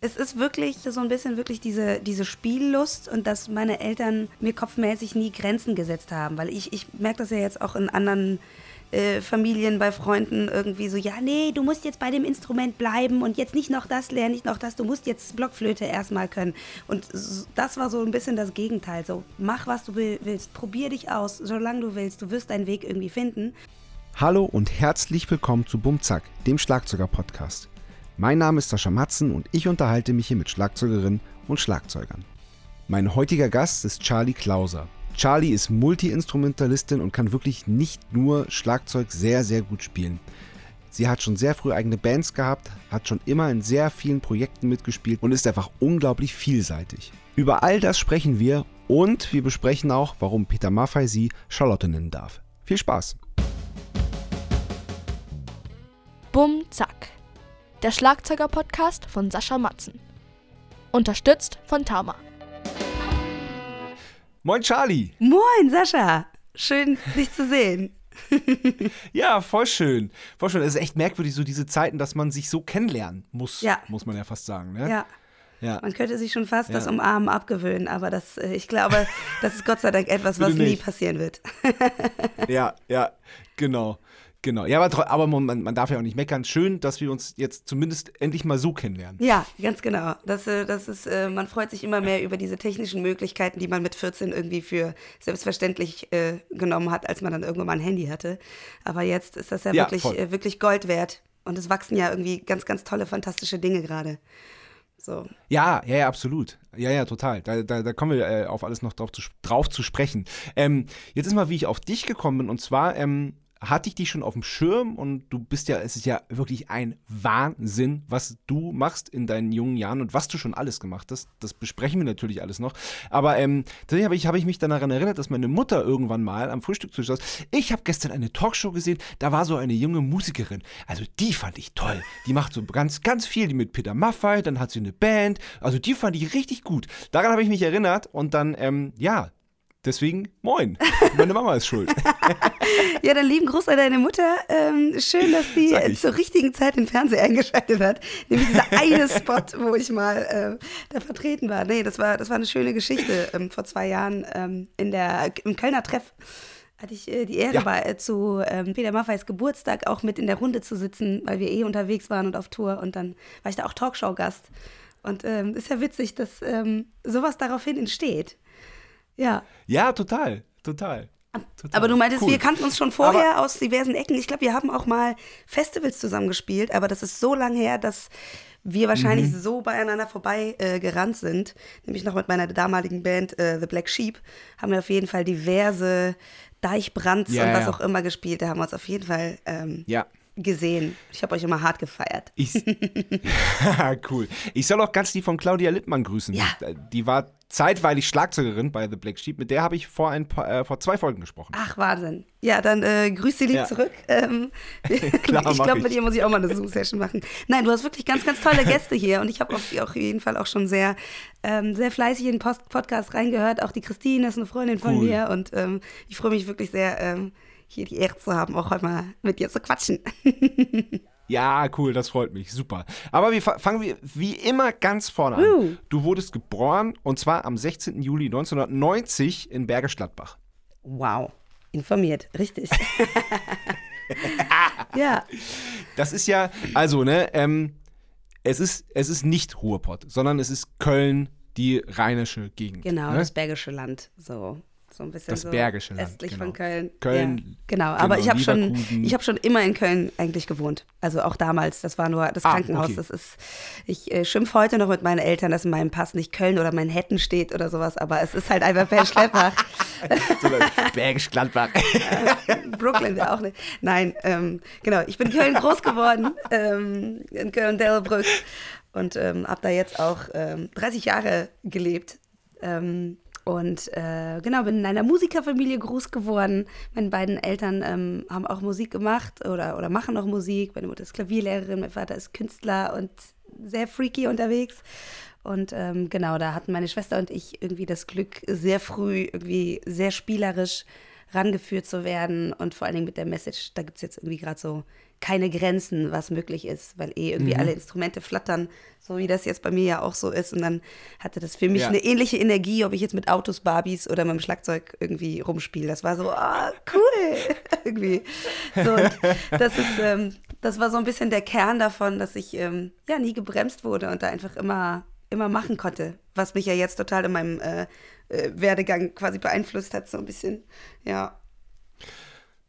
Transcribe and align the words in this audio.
Es 0.00 0.16
ist 0.16 0.38
wirklich 0.38 0.76
so 0.76 1.00
ein 1.00 1.08
bisschen 1.08 1.36
wirklich 1.36 1.60
diese, 1.60 1.98
diese 1.98 2.24
Spiellust 2.24 3.08
und 3.08 3.26
dass 3.26 3.48
meine 3.48 3.80
Eltern 3.80 4.28
mir 4.38 4.52
kopfmäßig 4.52 5.16
nie 5.16 5.32
Grenzen 5.32 5.74
gesetzt 5.74 6.12
haben. 6.12 6.38
Weil 6.38 6.50
ich, 6.50 6.72
ich 6.72 6.86
merke 6.92 7.18
das 7.18 7.30
ja 7.30 7.38
jetzt 7.38 7.60
auch 7.60 7.74
in 7.74 7.88
anderen 7.88 8.38
äh, 8.92 9.20
Familien, 9.20 9.80
bei 9.80 9.90
Freunden 9.90 10.46
irgendwie 10.46 10.88
so, 10.88 10.96
ja, 10.96 11.14
nee, 11.20 11.50
du 11.50 11.64
musst 11.64 11.84
jetzt 11.84 11.98
bei 11.98 12.12
dem 12.12 12.24
Instrument 12.24 12.78
bleiben 12.78 13.22
und 13.22 13.38
jetzt 13.38 13.56
nicht 13.56 13.70
noch 13.70 13.86
das 13.86 14.12
lernen, 14.12 14.34
nicht 14.34 14.44
noch 14.44 14.56
das, 14.56 14.76
du 14.76 14.84
musst 14.84 15.08
jetzt 15.08 15.34
Blockflöte 15.34 15.86
erstmal 15.86 16.28
können. 16.28 16.54
Und 16.86 17.08
das 17.56 17.76
war 17.76 17.90
so 17.90 18.00
ein 18.00 18.12
bisschen 18.12 18.36
das 18.36 18.54
Gegenteil. 18.54 19.04
So, 19.04 19.24
mach, 19.36 19.66
was 19.66 19.82
du 19.82 19.96
willst, 19.96 20.54
probier 20.54 20.90
dich 20.90 21.10
aus, 21.10 21.38
solange 21.38 21.80
du 21.80 21.96
willst, 21.96 22.22
du 22.22 22.30
wirst 22.30 22.50
deinen 22.50 22.68
Weg 22.68 22.84
irgendwie 22.84 23.10
finden. 23.10 23.52
Hallo 24.14 24.44
und 24.44 24.70
herzlich 24.70 25.28
willkommen 25.28 25.66
zu 25.66 25.78
Bumzack, 25.78 26.22
dem 26.46 26.56
Schlagzeuger-Podcast. 26.56 27.68
Mein 28.20 28.38
Name 28.38 28.58
ist 28.58 28.70
Sascha 28.70 28.90
Matzen 28.90 29.30
und 29.30 29.48
ich 29.52 29.68
unterhalte 29.68 30.12
mich 30.12 30.26
hier 30.26 30.36
mit 30.36 30.50
Schlagzeugerinnen 30.50 31.20
und 31.46 31.60
Schlagzeugern. 31.60 32.24
Mein 32.88 33.14
heutiger 33.14 33.48
Gast 33.48 33.84
ist 33.84 34.02
Charlie 34.02 34.32
Klauser. 34.32 34.88
Charlie 35.14 35.50
ist 35.50 35.70
Multi-Instrumentalistin 35.70 37.00
und 37.00 37.12
kann 37.12 37.30
wirklich 37.30 37.68
nicht 37.68 38.12
nur 38.12 38.50
Schlagzeug 38.50 39.12
sehr, 39.12 39.44
sehr 39.44 39.62
gut 39.62 39.84
spielen. 39.84 40.18
Sie 40.90 41.06
hat 41.06 41.22
schon 41.22 41.36
sehr 41.36 41.54
früh 41.54 41.72
eigene 41.72 41.96
Bands 41.96 42.34
gehabt, 42.34 42.72
hat 42.90 43.06
schon 43.06 43.20
immer 43.24 43.52
in 43.52 43.62
sehr 43.62 43.88
vielen 43.88 44.20
Projekten 44.20 44.68
mitgespielt 44.68 45.22
und 45.22 45.30
ist 45.30 45.46
einfach 45.46 45.70
unglaublich 45.78 46.34
vielseitig. 46.34 47.12
Über 47.36 47.62
all 47.62 47.78
das 47.78 48.00
sprechen 48.00 48.40
wir 48.40 48.66
und 48.88 49.32
wir 49.32 49.44
besprechen 49.44 49.92
auch, 49.92 50.16
warum 50.18 50.46
Peter 50.46 50.70
Maffei 50.70 51.06
sie 51.06 51.30
Charlotte 51.48 51.86
nennen 51.86 52.10
darf. 52.10 52.42
Viel 52.64 52.78
Spaß! 52.78 53.16
Bumm, 56.32 56.64
zack 56.70 57.17
der 57.82 57.92
Schlagzeuger-Podcast 57.92 59.06
von 59.06 59.30
Sascha 59.30 59.56
Matzen. 59.56 60.00
Unterstützt 60.90 61.58
von 61.64 61.84
Tama. 61.84 62.16
Moin 64.42 64.62
Charlie. 64.62 65.12
Moin 65.20 65.70
Sascha. 65.70 66.26
Schön, 66.54 66.98
dich 67.14 67.32
zu 67.32 67.48
sehen. 67.48 67.94
ja, 69.12 69.40
voll 69.40 69.66
schön. 69.66 70.10
Voll 70.38 70.50
schön. 70.50 70.62
Es 70.62 70.74
ist 70.74 70.80
echt 70.80 70.96
merkwürdig, 70.96 71.34
so 71.34 71.44
diese 71.44 71.66
Zeiten, 71.66 71.98
dass 71.98 72.16
man 72.16 72.32
sich 72.32 72.50
so 72.50 72.60
kennenlernen 72.60 73.24
muss, 73.30 73.60
ja. 73.60 73.78
muss 73.86 74.06
man 74.06 74.16
ja 74.16 74.24
fast 74.24 74.46
sagen. 74.46 74.72
Ne? 74.72 74.90
Ja. 74.90 75.06
Ja. 75.60 75.80
Man 75.82 75.92
könnte 75.92 76.18
sich 76.18 76.32
schon 76.32 76.46
fast 76.46 76.70
ja. 76.70 76.76
das 76.76 76.86
Umarmen 76.86 77.28
abgewöhnen, 77.28 77.88
aber 77.88 78.10
das, 78.10 78.38
äh, 78.38 78.54
ich 78.54 78.68
glaube, 78.68 79.06
das 79.42 79.56
ist 79.56 79.64
Gott 79.64 79.80
sei 79.80 79.90
Dank 79.90 80.08
etwas, 80.08 80.38
was 80.40 80.54
nie 80.54 80.76
passieren 80.76 81.18
wird. 81.18 81.40
ja, 82.48 82.74
ja, 82.88 83.12
genau. 83.56 83.98
Genau, 84.48 84.64
ja, 84.64 84.80
aber, 84.80 85.10
aber 85.10 85.26
man, 85.26 85.62
man, 85.62 85.74
darf 85.74 85.90
ja 85.90 85.98
auch 85.98 86.02
nicht 86.02 86.16
meckern. 86.16 86.42
Schön, 86.42 86.80
dass 86.80 87.02
wir 87.02 87.12
uns 87.12 87.34
jetzt 87.36 87.68
zumindest 87.68 88.18
endlich 88.18 88.46
mal 88.46 88.56
so 88.56 88.72
kennenlernen. 88.72 89.22
Ja, 89.22 89.44
ganz 89.60 89.82
genau. 89.82 90.14
Das, 90.24 90.46
äh, 90.46 90.64
das 90.64 90.88
ist, 90.88 91.06
äh, 91.06 91.28
man 91.28 91.48
freut 91.48 91.70
sich 91.70 91.84
immer 91.84 92.00
mehr 92.00 92.22
über 92.22 92.38
diese 92.38 92.56
technischen 92.56 93.02
Möglichkeiten, 93.02 93.60
die 93.60 93.68
man 93.68 93.82
mit 93.82 93.94
14 93.94 94.32
irgendwie 94.32 94.62
für 94.62 94.94
selbstverständlich 95.20 96.10
äh, 96.14 96.38
genommen 96.48 96.90
hat, 96.90 97.06
als 97.10 97.20
man 97.20 97.32
dann 97.32 97.42
irgendwann 97.42 97.66
mal 97.66 97.74
ein 97.74 97.80
Handy 97.80 98.06
hatte. 98.06 98.38
Aber 98.84 99.02
jetzt 99.02 99.36
ist 99.36 99.52
das 99.52 99.64
ja, 99.64 99.74
ja 99.74 99.82
wirklich, 99.82 100.18
äh, 100.18 100.30
wirklich 100.30 100.58
Gold 100.58 100.88
wert. 100.88 101.20
Und 101.44 101.58
es 101.58 101.68
wachsen 101.68 101.98
ja 101.98 102.08
irgendwie 102.08 102.38
ganz, 102.38 102.64
ganz 102.64 102.84
tolle, 102.84 103.04
fantastische 103.04 103.58
Dinge 103.58 103.82
gerade. 103.82 104.16
So. 104.96 105.26
Ja, 105.50 105.82
ja, 105.84 105.96
ja, 105.96 106.08
absolut. 106.08 106.56
Ja, 106.74 106.90
ja, 106.90 107.04
total. 107.04 107.42
Da, 107.42 107.62
da, 107.62 107.82
da 107.82 107.92
kommen 107.92 108.12
wir 108.12 108.26
äh, 108.26 108.46
auf 108.46 108.64
alles 108.64 108.80
noch 108.80 108.94
drauf 108.94 109.12
zu, 109.12 109.20
drauf 109.42 109.68
zu 109.68 109.82
sprechen. 109.82 110.24
Ähm, 110.56 110.86
jetzt 111.12 111.26
ist 111.26 111.34
mal, 111.34 111.50
wie 111.50 111.56
ich 111.56 111.66
auf 111.66 111.80
dich 111.80 112.06
gekommen 112.06 112.38
bin. 112.38 112.48
Und 112.48 112.62
zwar 112.62 112.96
ähm, 112.96 113.34
hatte 113.60 113.88
ich 113.88 113.94
dich 113.94 114.10
schon 114.10 114.22
auf 114.22 114.34
dem 114.34 114.42
Schirm 114.42 114.96
und 114.96 115.24
du 115.30 115.38
bist 115.38 115.68
ja, 115.68 115.78
es 115.78 115.96
ist 115.96 116.06
ja 116.06 116.22
wirklich 116.28 116.70
ein 116.70 116.96
Wahnsinn, 117.08 118.02
was 118.08 118.38
du 118.46 118.72
machst 118.72 119.08
in 119.08 119.26
deinen 119.26 119.52
jungen 119.52 119.76
Jahren 119.76 120.00
und 120.00 120.14
was 120.14 120.28
du 120.28 120.38
schon 120.38 120.54
alles 120.54 120.80
gemacht 120.80 121.10
hast. 121.10 121.28
Das 121.40 121.54
besprechen 121.54 122.00
wir 122.00 122.04
natürlich 122.04 122.42
alles 122.42 122.58
noch. 122.58 122.74
Aber 123.10 123.36
ähm, 123.38 123.64
tatsächlich 123.82 124.04
habe 124.04 124.16
ich, 124.16 124.26
hab 124.26 124.34
ich 124.36 124.44
mich 124.44 124.58
dann 124.58 124.70
daran 124.70 124.90
erinnert, 124.90 125.18
dass 125.18 125.30
meine 125.30 125.48
Mutter 125.48 125.82
irgendwann 125.84 126.22
mal 126.22 126.50
am 126.50 126.62
Frühstückstisch 126.62 127.08
saß. 127.08 127.18
Ich 127.50 127.72
habe 127.72 127.82
gestern 127.84 128.12
eine 128.12 128.32
Talkshow 128.32 128.72
gesehen, 128.72 128.98
da 129.18 129.32
war 129.32 129.44
so 129.44 129.56
eine 129.56 129.72
junge 129.72 130.00
Musikerin. 130.00 130.62
Also 130.86 131.04
die 131.18 131.32
fand 131.32 131.58
ich 131.58 131.72
toll. 131.74 132.02
Die 132.26 132.32
macht 132.32 132.52
so 132.52 132.62
ganz, 132.64 133.00
ganz 133.00 133.26
viel, 133.26 133.48
die 133.48 133.54
mit 133.54 133.72
Peter 133.72 133.94
Maffay, 133.94 134.42
dann 134.42 134.60
hat 134.60 134.70
sie 134.70 134.80
eine 134.80 134.92
Band. 134.92 135.38
Also 135.60 135.78
die 135.78 135.94
fand 135.94 136.16
ich 136.16 136.34
richtig 136.34 136.62
gut. 136.62 136.86
Daran 137.10 137.32
habe 137.32 137.42
ich 137.42 137.48
mich 137.48 137.62
erinnert 137.62 138.06
und 138.06 138.34
dann, 138.34 138.54
ähm, 138.58 138.92
ja, 138.96 139.30
Deswegen, 139.84 140.28
moin. 140.42 140.76
Meine 141.16 141.32
Mama 141.32 141.54
ist 141.54 141.66
schuld. 141.66 141.88
ja, 143.02 143.14
dann 143.14 143.26
lieben 143.26 143.46
Gruß 143.46 143.68
an 143.68 143.76
deine 143.76 143.98
Mutter. 143.98 144.36
Ähm, 144.48 144.98
schön, 144.98 145.30
dass 145.30 145.46
die 145.54 145.94
zur 145.94 146.16
richtigen 146.16 146.52
Zeit 146.52 146.76
den 146.76 146.88
Fernseher 146.88 147.22
eingeschaltet 147.22 147.80
hat. 147.80 148.00
Nämlich 148.28 148.48
dieser 148.48 148.72
eine 148.72 149.08
Spot, 149.08 149.42
wo 149.58 149.76
ich 149.76 149.90
mal 149.90 150.58
äh, 150.60 150.66
da 150.88 151.00
vertreten 151.00 151.48
war. 151.48 151.64
Nee, 151.64 151.84
das 151.84 151.98
war, 151.98 152.16
das 152.16 152.28
war 152.28 152.36
eine 152.36 152.46
schöne 152.46 152.74
Geschichte. 152.74 153.30
Ähm, 153.32 153.52
vor 153.52 153.64
zwei 153.64 153.86
Jahren 153.86 154.26
ähm, 154.34 154.66
in 154.76 154.90
der, 154.90 155.32
im 155.44 155.54
Kölner 155.54 155.84
Treff 155.84 156.12
hatte 156.78 156.94
ich 156.94 157.08
äh, 157.08 157.24
die 157.24 157.38
Ehre, 157.38 157.54
ja. 157.54 157.62
bei, 157.62 157.82
äh, 157.82 157.96
zu 157.96 158.42
ähm, 158.44 158.72
Peter 158.74 158.90
Maffeis 158.90 159.26
Geburtstag 159.26 159.86
auch 159.86 160.02
mit 160.02 160.18
in 160.18 160.26
der 160.26 160.36
Runde 160.36 160.60
zu 160.60 160.76
sitzen, 160.76 161.22
weil 161.24 161.38
wir 161.38 161.50
eh 161.50 161.62
unterwegs 161.62 162.10
waren 162.10 162.26
und 162.26 162.36
auf 162.36 162.48
Tour. 162.48 162.80
Und 162.80 162.96
dann 162.96 163.14
war 163.44 163.50
ich 163.50 163.56
da 163.56 163.64
auch 163.64 163.74
Talkshow-Gast. 163.74 164.46
Und 165.04 165.24
ähm, 165.24 165.54
ist 165.54 165.70
ja 165.70 165.80
witzig, 165.80 166.16
dass 166.16 166.42
ähm, 166.42 166.86
sowas 167.04 167.38
daraufhin 167.38 167.78
entsteht. 167.78 168.36
Ja. 169.18 169.42
Ja, 169.66 169.92
total, 169.92 170.44
total. 170.62 171.08
Total. 171.56 171.76
Aber 171.76 171.88
du 171.88 171.96
meintest, 171.96 172.22
cool. 172.22 172.30
wir 172.30 172.38
kannten 172.38 172.64
uns 172.64 172.76
schon 172.76 172.90
vorher 172.90 173.36
aber 173.36 173.44
aus 173.44 173.58
diversen 173.58 173.94
Ecken. 173.94 174.16
Ich 174.16 174.26
glaube, 174.26 174.40
wir 174.40 174.54
haben 174.54 174.70
auch 174.70 174.86
mal 174.86 175.14
Festivals 175.46 175.98
zusammen 175.98 176.26
gespielt, 176.26 176.74
aber 176.74 176.88
das 176.88 177.02
ist 177.02 177.20
so 177.20 177.34
lange 177.34 177.58
her, 177.58 177.78
dass 177.78 178.08
wir 178.64 178.88
wahrscheinlich 178.88 179.30
mhm. 179.30 179.38
so 179.38 179.60
beieinander 179.60 180.06
vorbei 180.06 180.56
äh, 180.58 180.80
gerannt 180.80 181.16
sind. 181.16 181.54
Nämlich 181.84 182.02
noch 182.02 182.14
mit 182.14 182.28
meiner 182.28 182.46
damaligen 182.46 183.02
Band 183.02 183.38
äh, 183.38 183.60
The 183.60 183.66
Black 183.66 183.88
Sheep 183.88 184.18
haben 184.56 184.72
wir 184.72 184.78
auf 184.80 184.90
jeden 184.90 185.06
Fall 185.06 185.24
diverse 185.24 186.16
Deichbrands 186.60 187.32
ja, 187.32 187.44
und 187.44 187.52
was 187.52 187.64
ja. 187.64 187.70
auch 187.70 187.80
immer 187.80 188.02
gespielt. 188.02 188.42
Da 188.42 188.48
haben 188.48 188.58
wir 188.58 188.64
uns 188.64 188.74
auf 188.74 188.88
jeden 188.88 189.04
Fall 189.04 189.38
ähm, 189.46 189.84
ja 189.86 190.06
gesehen. 190.42 190.96
Ich 191.12 191.22
habe 191.22 191.34
euch 191.34 191.42
immer 191.42 191.60
hart 191.62 191.78
gefeiert. 191.78 192.32
Ich, 192.34 192.54
cool. 194.10 194.28
Ich 194.54 194.66
soll 194.66 194.80
auch 194.80 194.92
ganz 194.92 195.14
lieb 195.14 195.24
von 195.24 195.36
Claudia 195.36 195.70
Littmann 195.70 196.04
grüßen. 196.04 196.34
Ja. 196.34 196.46
Die 196.92 197.06
war 197.06 197.26
zeitweilig 197.48 198.06
Schlagzeugerin 198.06 198.72
bei 198.72 198.88
The 198.88 198.96
Black 198.96 199.18
Sheep. 199.18 199.38
Mit 199.38 199.50
der 199.50 199.62
habe 199.62 199.74
ich 199.74 199.86
vor, 199.86 200.10
ein 200.10 200.28
paar, 200.28 200.48
äh, 200.48 200.64
vor 200.64 200.80
zwei 200.80 200.98
Folgen 200.98 201.20
gesprochen. 201.20 201.52
Ach, 201.56 201.78
Wahnsinn. 201.78 202.24
Ja, 202.40 202.60
dann 202.60 202.82
äh, 202.82 203.10
grüß 203.10 203.38
sie 203.38 203.46
lieb 203.46 203.56
ja. 203.56 203.64
zurück. 203.64 203.90
Ähm, 204.06 204.50
Klar, 205.22 205.46
ich 205.50 205.62
glaube, 205.62 205.80
mit 205.80 205.92
ihr 205.92 206.02
muss 206.02 206.14
ich 206.14 206.22
auch 206.22 206.28
mal 206.28 206.44
eine 206.44 206.54
Zoom-Session 206.54 207.00
machen. 207.00 207.22
Nein, 207.46 207.64
du 207.64 207.70
hast 207.70 207.84
wirklich 207.84 208.04
ganz, 208.04 208.24
ganz 208.24 208.40
tolle 208.40 208.64
Gäste 208.64 208.94
hier 208.94 209.20
und 209.20 209.28
ich 209.28 209.40
habe 209.40 209.54
auf, 209.54 209.76
auf 209.78 209.96
jeden 209.96 210.20
Fall 210.20 210.36
auch 210.36 210.46
schon 210.46 210.68
sehr, 210.68 210.94
ähm, 211.42 211.74
sehr 211.74 211.90
fleißig 211.90 212.26
in 212.26 212.32
den 212.32 212.38
Post 212.38 212.68
Podcast 212.68 213.14
reingehört. 213.14 213.62
Auch 213.62 213.72
die 213.72 213.80
Christine 213.80 214.28
ist 214.28 214.36
eine 214.36 214.46
Freundin 214.46 214.78
von 214.78 214.96
cool. 214.96 215.04
mir 215.04 215.28
und 215.30 215.50
ähm, 215.54 215.80
ich 216.08 216.16
freue 216.16 216.32
mich 216.32 216.46
wirklich 216.46 216.70
sehr 216.70 217.00
ähm, 217.00 217.32
hier 217.68 217.84
die 217.84 217.96
Ehre 217.96 218.16
zu 218.16 218.34
haben, 218.34 218.56
auch 218.56 218.70
heute 218.70 218.84
mal 218.84 219.04
mit 219.22 219.38
dir 219.38 219.48
zu 219.48 219.60
quatschen. 219.60 220.00
Ja, 221.28 221.68
cool, 221.76 221.92
das 221.92 222.08
freut 222.08 222.32
mich. 222.32 222.50
Super. 222.50 222.86
Aber 223.12 223.32
wir 223.32 223.42
fangen 223.42 223.82
wir 223.82 223.98
wie 224.00 224.32
immer 224.32 224.72
ganz 224.72 225.10
vorne 225.10 225.36
an. 225.36 225.44
Uh. 225.44 225.76
Du 225.90 226.02
wurdest 226.02 226.32
geboren 226.32 226.94
und 227.02 227.18
zwar 227.18 227.44
am 227.44 227.58
16. 227.58 228.00
Juli 228.00 228.26
1990 228.26 229.50
in 229.50 229.66
Bergisch 229.66 229.94
Gladbach. 229.94 230.38
Wow, 230.82 231.30
informiert, 231.70 232.30
richtig. 232.38 232.70
ja. 234.96 235.22
Das 235.96 236.14
ist 236.14 236.26
ja, 236.28 236.50
also, 236.72 237.04
ne, 237.04 237.28
ähm, 237.34 237.74
es 238.42 238.58
ist, 238.58 238.86
es 238.94 239.10
ist 239.10 239.26
nicht 239.26 239.62
Ruhrpott, 239.62 240.10
sondern 240.10 240.38
es 240.38 240.48
ist 240.48 240.78
Köln, 240.78 241.28
die 241.58 241.82
rheinische 241.86 242.48
Gegend. 242.50 242.84
Genau, 242.84 243.10
ne? 243.10 243.18
das 243.18 243.32
Bergische 243.32 243.70
Land, 243.70 244.10
so 244.16 244.62
so 244.98 245.04
ein 245.04 245.12
bisschen 245.12 245.30
das 245.30 245.42
so 245.42 245.50
Bergische 245.50 245.94
Land, 245.94 246.08
östlich 246.08 246.32
genau. 246.32 246.44
von 246.46 246.52
Köln. 246.52 246.90
Köln. 246.98 247.38
Ja, 247.38 247.54
genau, 247.68 247.84
aber 247.84 248.16
genau, 248.16 248.20
ich 248.20 248.28
habe 248.28 248.40
schon, 248.40 248.74
ich 248.74 249.16
schon 249.22 249.36
immer 249.36 249.62
in 249.62 249.72
Köln 249.72 250.10
eigentlich 250.16 250.48
gewohnt. 250.48 250.84
Also 251.00 251.22
auch 251.22 251.36
damals, 251.36 251.82
das 251.82 251.98
war 251.98 252.08
nur 252.08 252.26
das 252.26 252.44
ah, 252.44 252.50
Krankenhaus. 252.50 252.86
Okay. 252.86 252.94
Das 252.96 253.10
ist, 253.10 253.36
ich 253.86 254.12
äh, 254.12 254.24
schimpfe 254.24 254.58
heute 254.58 254.76
noch 254.76 254.88
mit 254.88 255.02
meinen 255.02 255.20
Eltern, 255.20 255.52
dass 255.52 255.64
in 255.64 255.70
meinem 255.70 255.90
Pass 255.90 256.14
nicht 256.14 256.32
Köln 256.32 256.58
oder 256.58 256.74
Manhattan 256.74 257.20
steht 257.20 257.54
oder 257.54 257.70
sowas, 257.70 257.96
aber 257.96 258.20
es 258.22 258.34
ist 258.34 258.50
halt 258.50 258.64
einfach 258.64 258.88
Bergisch 258.88 259.12
Gladbach. 259.12 259.52
Bergisch 260.94 261.30
Gladbach. 261.30 261.68
Brooklyn 262.76 263.14
wäre 263.14 263.32
auch 263.32 263.40
nicht. 263.40 263.56
Nein, 263.80 264.14
ähm, 264.24 264.60
genau, 264.82 265.02
ich 265.06 265.16
bin 265.16 265.30
in 265.30 265.38
Köln 265.38 265.54
groß 265.54 265.80
geworden, 265.80 266.32
ähm, 266.50 267.24
in 267.30 267.52
Köln-Delbrück 267.52 268.26
und 268.94 269.14
ähm, 269.14 269.46
habe 269.46 269.60
da 269.62 269.68
jetzt 269.68 270.00
auch 270.00 270.24
30 270.24 270.74
ähm, 270.74 271.02
Jahre 271.04 271.48
gelebt. 271.62 272.18
Ähm, 272.60 273.18
und 273.48 273.88
äh, 273.96 274.42
genau, 274.42 274.64
bin 274.64 274.80
in 274.80 274.84
einer 274.84 275.02
Musikerfamilie 275.02 275.78
groß 275.78 276.10
geworden. 276.10 276.66
Meine 276.92 277.08
beiden 277.08 277.42
Eltern 277.42 277.82
ähm, 277.82 278.26
haben 278.28 278.46
auch 278.46 278.60
Musik 278.60 278.90
gemacht 278.90 279.48
oder, 279.48 279.78
oder 279.78 279.88
machen 279.88 280.16
noch 280.16 280.26
Musik. 280.26 280.74
Meine 280.74 280.86
Mutter 280.86 281.02
ist 281.02 281.14
Klavierlehrerin, 281.14 281.80
mein 281.80 281.90
Vater 281.90 282.14
ist 282.14 282.34
Künstler 282.34 282.92
und 282.94 283.10
sehr 283.64 283.88
freaky 283.88 284.26
unterwegs. 284.26 284.82
Und 285.44 285.72
ähm, 285.74 286.10
genau, 286.10 286.36
da 286.36 286.52
hatten 286.52 286.72
meine 286.72 286.88
Schwester 286.88 287.16
und 287.16 287.30
ich 287.30 287.62
irgendwie 287.62 287.86
das 287.86 288.06
Glück, 288.06 288.42
sehr 288.46 288.80
früh 288.80 289.28
irgendwie 289.32 289.80
sehr 289.86 290.10
spielerisch 290.10 290.84
rangeführt 291.32 291.86
zu 291.86 292.04
werden 292.04 292.52
und 292.52 292.74
vor 292.74 292.86
allen 292.86 292.96
Dingen 292.96 293.06
mit 293.06 293.16
der 293.16 293.24
Message, 293.24 293.72
da 293.72 293.80
gibt 293.80 293.96
es 293.96 294.02
jetzt 294.02 294.18
irgendwie 294.18 294.36
gerade 294.36 294.60
so 294.60 294.84
keine 295.20 295.50
Grenzen, 295.50 296.12
was 296.12 296.30
möglich 296.30 296.66
ist, 296.66 296.98
weil 296.98 297.10
eh 297.16 297.32
irgendwie 297.32 297.54
mhm. 297.54 297.60
alle 297.60 297.72
Instrumente 297.72 298.20
flattern, 298.20 298.68
so 299.00 299.16
wie 299.16 299.26
das 299.26 299.44
jetzt 299.44 299.62
bei 299.62 299.70
mir 299.70 299.84
ja 299.84 300.02
auch 300.02 300.14
so 300.14 300.30
ist. 300.30 300.52
Und 300.52 300.62
dann 300.62 300.80
hatte 301.18 301.40
das 301.40 301.56
für 301.56 301.68
mich 301.68 301.82
ja. 301.82 301.88
eine 301.88 301.98
ähnliche 301.98 302.36
Energie, 302.36 302.84
ob 302.84 302.92
ich 302.92 303.00
jetzt 303.00 303.14
mit 303.14 303.28
Autos, 303.28 303.60
Barbies 303.60 304.08
oder 304.08 304.24
mit 304.24 304.34
dem 304.34 304.40
Schlagzeug 304.40 304.96
irgendwie 305.00 305.40
rumspiele. 305.40 305.88
Das 305.88 306.04
war 306.04 306.16
so, 306.16 306.30
ah, 306.30 306.70
oh, 306.70 306.92
cool, 306.94 307.36
irgendwie. 307.84 308.22
So, 308.74 308.96
das 309.58 309.78
ist, 309.78 309.98
ähm, 310.00 310.34
das 310.60 310.78
war 310.78 310.90
so 310.90 310.98
ein 310.98 311.04
bisschen 311.04 311.30
der 311.30 311.42
Kern 311.42 311.78
davon, 311.78 312.18
dass 312.18 312.36
ich 312.36 312.54
ähm, 312.54 312.92
ja 313.08 313.18
nie 313.18 313.32
gebremst 313.32 313.84
wurde 313.84 314.10
und 314.10 314.22
da 314.22 314.28
einfach 314.28 314.56
immer, 314.56 315.04
immer 315.30 315.48
machen 315.48 315.76
konnte, 315.76 316.18
was 316.34 316.54
mich 316.54 316.66
ja 316.66 316.74
jetzt 316.74 316.96
total 316.96 317.24
in 317.24 317.32
meinem 317.32 317.60
äh, 317.60 317.86
äh, 318.28 318.50
Werdegang 318.54 319.14
quasi 319.14 319.38
beeinflusst 319.38 319.94
hat, 319.94 320.08
so 320.08 320.18
ein 320.18 320.24
bisschen. 320.24 320.62
Ja. 321.04 321.37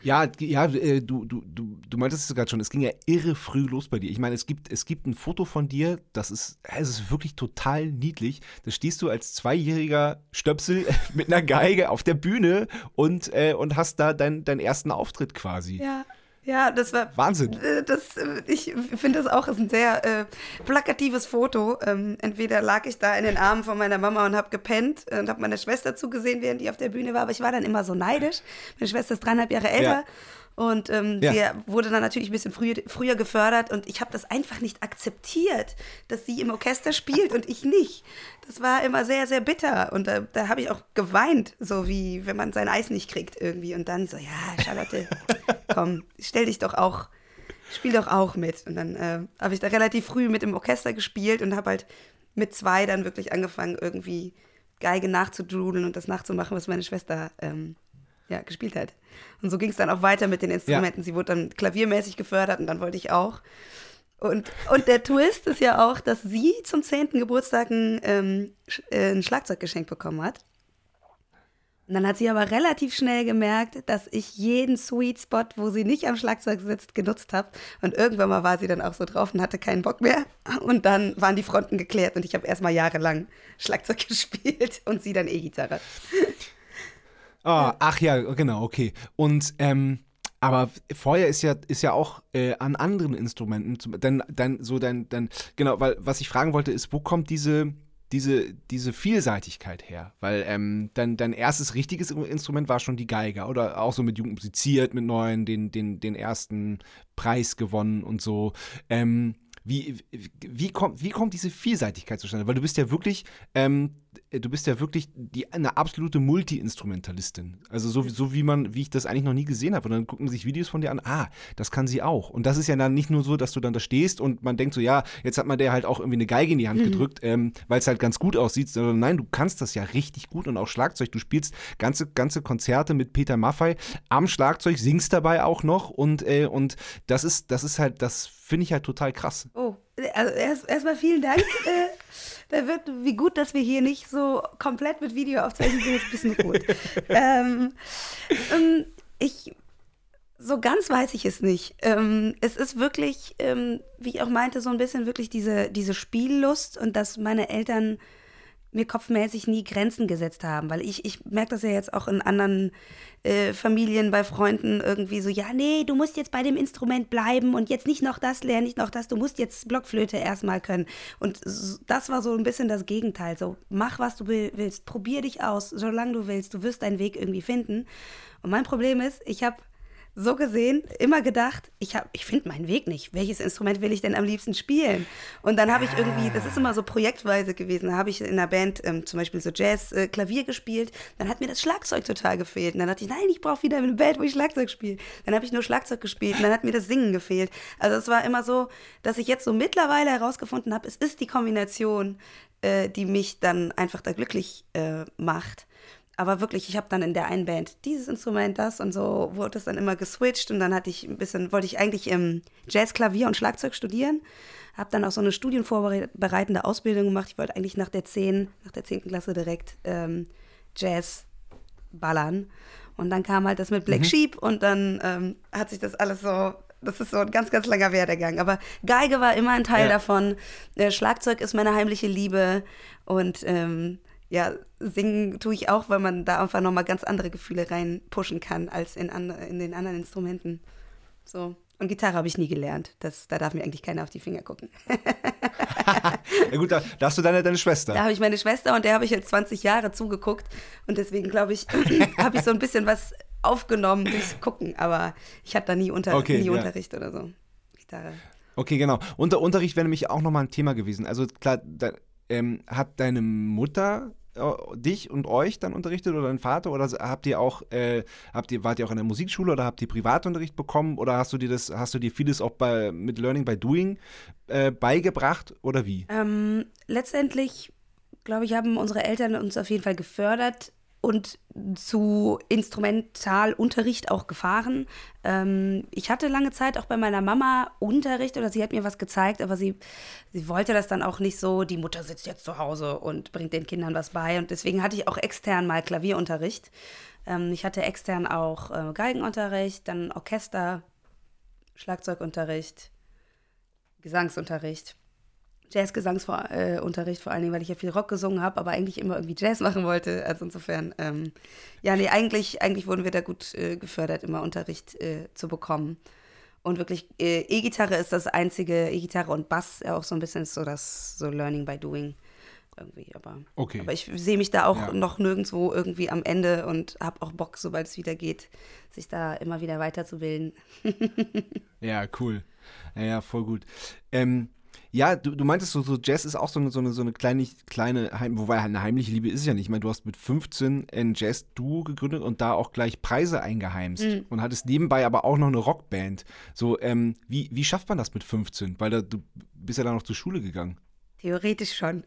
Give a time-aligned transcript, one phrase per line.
[0.02, 3.36] Ja, ja, äh, du, du, du, du meintest es gerade schon, es ging ja irre
[3.36, 4.10] früh los bei dir.
[4.10, 7.36] Ich meine, es gibt, es gibt ein Foto von dir, das ist, es ist wirklich
[7.36, 8.42] total niedlich.
[8.64, 13.76] Da stehst du als zweijähriger Stöpsel mit einer Geige auf der Bühne und, äh, und
[13.76, 15.78] hast da dein, deinen ersten Auftritt quasi.
[15.78, 16.06] Ja.
[16.44, 17.12] Ja, das war.
[17.16, 17.54] Wahnsinn.
[17.62, 20.26] Äh, das, äh, ich finde das auch ist ein sehr äh,
[20.66, 21.78] plakatives Foto.
[21.86, 25.30] Ähm, entweder lag ich da in den Armen von meiner Mama und habe gepennt und
[25.30, 27.84] habe meine Schwester zugesehen, während die auf der Bühne war, aber ich war dann immer
[27.84, 28.38] so neidisch.
[28.80, 29.84] Meine Schwester ist dreieinhalb Jahre älter.
[29.92, 30.04] Ja.
[30.60, 31.32] Und ähm, ja.
[31.32, 34.84] sie wurde dann natürlich ein bisschen früher, früher gefördert und ich habe das einfach nicht
[34.84, 35.78] akzeptiert,
[36.10, 38.04] dass sie im Orchester spielt und ich nicht.
[38.46, 42.26] Das war immer sehr, sehr bitter und da, da habe ich auch geweint, so wie
[42.26, 43.74] wenn man sein Eis nicht kriegt irgendwie.
[43.74, 45.08] Und dann so, ja, Charlotte,
[45.74, 47.08] komm, stell dich doch auch,
[47.72, 48.68] spiel doch auch mit.
[48.68, 51.86] Und dann äh, habe ich da relativ früh mit im Orchester gespielt und habe halt
[52.36, 54.34] mit zwei dann wirklich angefangen, irgendwie
[54.82, 57.78] Geige nachzudrudeln und das nachzumachen, was meine Schwester ähm,
[58.30, 58.94] ja, gespielt hat.
[59.42, 61.02] Und so ging es dann auch weiter mit den Instrumenten.
[61.02, 61.06] Ja.
[61.06, 63.42] Sie wurde dann klaviermäßig gefördert und dann wollte ich auch.
[64.20, 67.10] Und, und der Twist ist ja auch, dass sie zum 10.
[67.12, 68.54] Geburtstag ein, ähm,
[68.92, 70.44] äh, ein Schlagzeug geschenkt bekommen hat.
[71.88, 75.84] Und dann hat sie aber relativ schnell gemerkt, dass ich jeden Sweet Spot, wo sie
[75.84, 77.50] nicht am Schlagzeug sitzt, genutzt habe.
[77.82, 80.26] Und irgendwann mal war sie dann auch so drauf und hatte keinen Bock mehr.
[80.62, 83.26] Und dann waren die Fronten geklärt und ich habe erstmal jahrelang
[83.58, 85.80] Schlagzeug gespielt und sie dann E-Gitarre.
[87.44, 88.94] Oh, ach ja, genau, okay.
[89.16, 90.00] Und ähm,
[90.42, 95.10] aber Feuer ist ja, ist ja auch äh, an anderen Instrumenten, denn, denn so dein,
[95.10, 97.74] dein, genau, weil was ich fragen wollte, ist, wo kommt diese,
[98.14, 100.14] diese, diese Vielseitigkeit her?
[100.22, 104.18] Weil ähm, dein, dein erstes richtiges Instrument war schon die Geige, oder auch so mit
[104.18, 106.80] Jugend musiziert, mit neuen, den, den, den ersten
[107.18, 108.54] Preis gewonnen und so.
[108.90, 109.98] Ähm, wie,
[110.40, 112.48] wie, kommt, wie kommt diese Vielseitigkeit zustande?
[112.48, 113.96] Weil du bist ja wirklich, ähm,
[114.32, 117.58] du bist ja wirklich die, eine absolute Multi-Instrumentalistin.
[117.70, 119.86] Also so, so wie man, wie ich das eigentlich noch nie gesehen habe.
[119.86, 122.30] Und dann gucken sich Videos von dir an, ah, das kann sie auch.
[122.30, 124.58] Und das ist ja dann nicht nur so, dass du dann da stehst und man
[124.58, 126.80] denkt so, ja, jetzt hat man der halt auch irgendwie eine Geige in die Hand
[126.80, 126.86] mhm.
[126.86, 128.70] gedrückt, ähm, weil es halt ganz gut aussieht.
[128.70, 131.12] Sondern nein, du kannst das ja richtig gut und auch Schlagzeug.
[131.12, 133.76] Du spielst ganze, ganze Konzerte mit Peter Maffei
[134.10, 136.76] am Schlagzeug, singst dabei auch noch und, äh, und
[137.08, 139.50] das ist, das ist halt, das finde ich halt total krass.
[139.54, 139.76] Oh,
[140.14, 141.44] also erstmal erst vielen Dank.
[142.50, 146.06] da wird, wie gut, dass wir hier nicht so komplett mit Video aufzeichnen, sind jetzt
[146.06, 146.66] ein bisschen gut.
[147.10, 147.74] ähm,
[148.54, 148.86] ähm,
[149.20, 149.54] ich,
[150.40, 151.76] so ganz weiß ich es nicht.
[151.82, 155.94] Ähm, es ist wirklich, ähm, wie ich auch meinte, so ein bisschen wirklich diese, diese
[155.94, 158.00] Spiellust und dass meine Eltern
[158.72, 162.22] mir kopfmäßig nie Grenzen gesetzt haben, weil ich, ich merke das ja jetzt auch in
[162.22, 162.72] anderen
[163.24, 167.56] äh, Familien, bei Freunden irgendwie so, ja, nee, du musst jetzt bei dem Instrument bleiben
[167.56, 170.86] und jetzt nicht noch das lernen, nicht noch das, du musst jetzt Blockflöte erstmal können.
[171.20, 171.42] Und
[171.88, 175.70] das war so ein bisschen das Gegenteil, so mach, was du willst, probier dich aus,
[175.70, 177.88] solange du willst, du wirst deinen Weg irgendwie finden.
[178.42, 179.58] Und mein Problem ist, ich habe
[180.20, 183.14] so gesehen immer gedacht, ich, ich finde meinen Weg nicht.
[183.14, 185.06] Welches Instrument will ich denn am liebsten spielen?
[185.42, 188.48] Und dann habe ich irgendwie, das ist immer so projektweise gewesen, habe ich in einer
[188.48, 192.38] Band ähm, zum Beispiel so Jazz, äh, Klavier gespielt, dann hat mir das Schlagzeug total
[192.38, 192.74] gefehlt.
[192.74, 194.98] Und dann dachte ich, nein, ich brauche wieder eine Band, wo ich Schlagzeug spiele.
[195.26, 197.50] Dann habe ich nur Schlagzeug gespielt und dann hat mir das Singen gefehlt.
[197.80, 198.68] Also es war immer so,
[199.04, 202.18] dass ich jetzt so mittlerweile herausgefunden habe, es ist die Kombination,
[202.62, 205.66] äh, die mich dann einfach da glücklich äh, macht.
[206.20, 209.58] Aber wirklich, ich habe dann in der einen Band dieses Instrument, das und so wurde
[209.58, 212.94] es dann immer geswitcht und dann hatte ich ein bisschen, wollte ich eigentlich im Jazz,
[212.94, 214.20] Klavier und Schlagzeug studieren.
[214.76, 217.30] Habe dann auch so eine studienvorbereitende Ausbildung gemacht.
[217.30, 219.04] Ich wollte eigentlich nach der 10, nach der 10.
[219.04, 220.28] Klasse direkt ähm,
[220.76, 221.24] Jazz
[221.94, 222.50] ballern.
[222.98, 224.04] Und dann kam halt das mit Black mhm.
[224.04, 227.66] Sheep und dann ähm, hat sich das alles so das ist so ein ganz, ganz
[227.66, 228.40] langer Werdegang.
[228.40, 229.94] Aber Geige war immer ein Teil ja.
[229.94, 230.36] davon.
[230.76, 232.64] Äh, Schlagzeug ist meine heimliche Liebe.
[233.06, 234.00] Und ähm,
[234.30, 238.70] ja, singen tue ich auch, weil man da einfach nochmal ganz andere Gefühle reinpushen kann
[238.70, 240.62] als in, an, in den anderen Instrumenten.
[241.26, 241.56] So.
[241.80, 242.96] Und Gitarre habe ich nie gelernt.
[243.00, 244.70] Das, da darf mir eigentlich keiner auf die Finger gucken.
[246.52, 247.94] ja gut, da, da, hast du deine, deine Schwester.
[247.94, 250.46] Da habe ich meine Schwester und der habe ich jetzt 20 Jahre zugeguckt.
[250.88, 251.66] Und deswegen, glaube ich,
[252.18, 254.78] habe ich so ein bisschen was aufgenommen durchs Gucken.
[254.78, 256.52] Aber ich hatte da nie, unter, okay, nie ja.
[256.52, 257.32] Unterricht oder so.
[257.78, 258.14] Gitarre.
[258.58, 259.00] Okay, genau.
[259.16, 261.06] Und der Unterricht wäre nämlich auch nochmal ein Thema gewesen.
[261.06, 261.94] Also klar, da,
[262.28, 264.12] ähm, hat deine Mutter
[264.76, 266.72] dich und euch dann unterrichtet oder dein Vater?
[266.72, 269.82] Oder habt ihr auch äh, habt ihr wart ihr auch in der Musikschule oder habt
[269.82, 270.98] ihr Privatunterricht bekommen?
[270.98, 273.98] Oder hast du dir das hast du dir vieles auch bei mit Learning by Doing
[274.48, 275.54] äh, beigebracht?
[275.62, 276.06] Oder wie?
[276.10, 277.72] Ähm, letztendlich
[278.24, 280.72] glaube ich haben unsere Eltern uns auf jeden Fall gefördert
[281.02, 281.40] und
[281.76, 284.86] zu Instrumentalunterricht auch gefahren.
[285.24, 288.98] Ähm, ich hatte lange Zeit auch bei meiner Mama Unterricht oder sie hat mir was
[288.98, 289.76] gezeigt, aber sie,
[290.34, 293.54] sie wollte das dann auch nicht so, die Mutter sitzt jetzt zu Hause und bringt
[293.54, 294.38] den Kindern was bei.
[294.40, 296.70] Und deswegen hatte ich auch extern mal Klavierunterricht.
[297.26, 300.84] Ähm, ich hatte extern auch äh, Geigenunterricht, dann Orchester,
[301.76, 302.92] Schlagzeugunterricht,
[304.02, 304.99] Gesangsunterricht.
[305.72, 309.36] Jazz-Gesangsunterricht, vor allen Dingen, weil ich ja viel Rock gesungen habe, aber eigentlich immer irgendwie
[309.38, 310.26] Jazz machen wollte.
[310.26, 311.32] Also insofern, ähm,
[311.82, 315.98] ja, nee, eigentlich, eigentlich wurden wir da gut äh, gefördert, immer Unterricht äh, zu bekommen.
[316.62, 320.46] Und wirklich, äh, E-Gitarre ist das einzige, E-Gitarre und Bass ja auch so ein bisschen
[320.46, 322.16] so das so Learning by Doing
[322.80, 323.14] irgendwie.
[323.16, 323.82] Aber, okay.
[323.82, 324.94] aber ich sehe mich da auch ja.
[324.94, 328.50] noch nirgendwo irgendwie am Ende und habe auch Bock, sobald es wieder geht,
[328.92, 330.54] sich da immer wieder weiterzubilden.
[331.82, 332.44] ja, cool.
[332.96, 333.66] Ja, ja voll gut.
[334.12, 334.50] Ähm,
[334.92, 337.14] ja, du, du meintest so, so Jazz ist auch so eine, so eine, so eine
[337.14, 339.64] kleine, kleine, wobei eine heimliche Liebe ist es ja nicht.
[339.64, 344.04] Ich meine, du hast mit 15 ein Jazz-Duo gegründet und da auch gleich Preise eingeheimst
[344.04, 344.26] mhm.
[344.30, 346.26] und hattest nebenbei aber auch noch eine Rockband.
[346.56, 348.80] So, ähm, wie, wie schafft man das mit 15?
[348.80, 349.22] Weil da, du
[349.54, 350.78] bist ja dann noch zur Schule gegangen.
[351.22, 352.02] Theoretisch schon.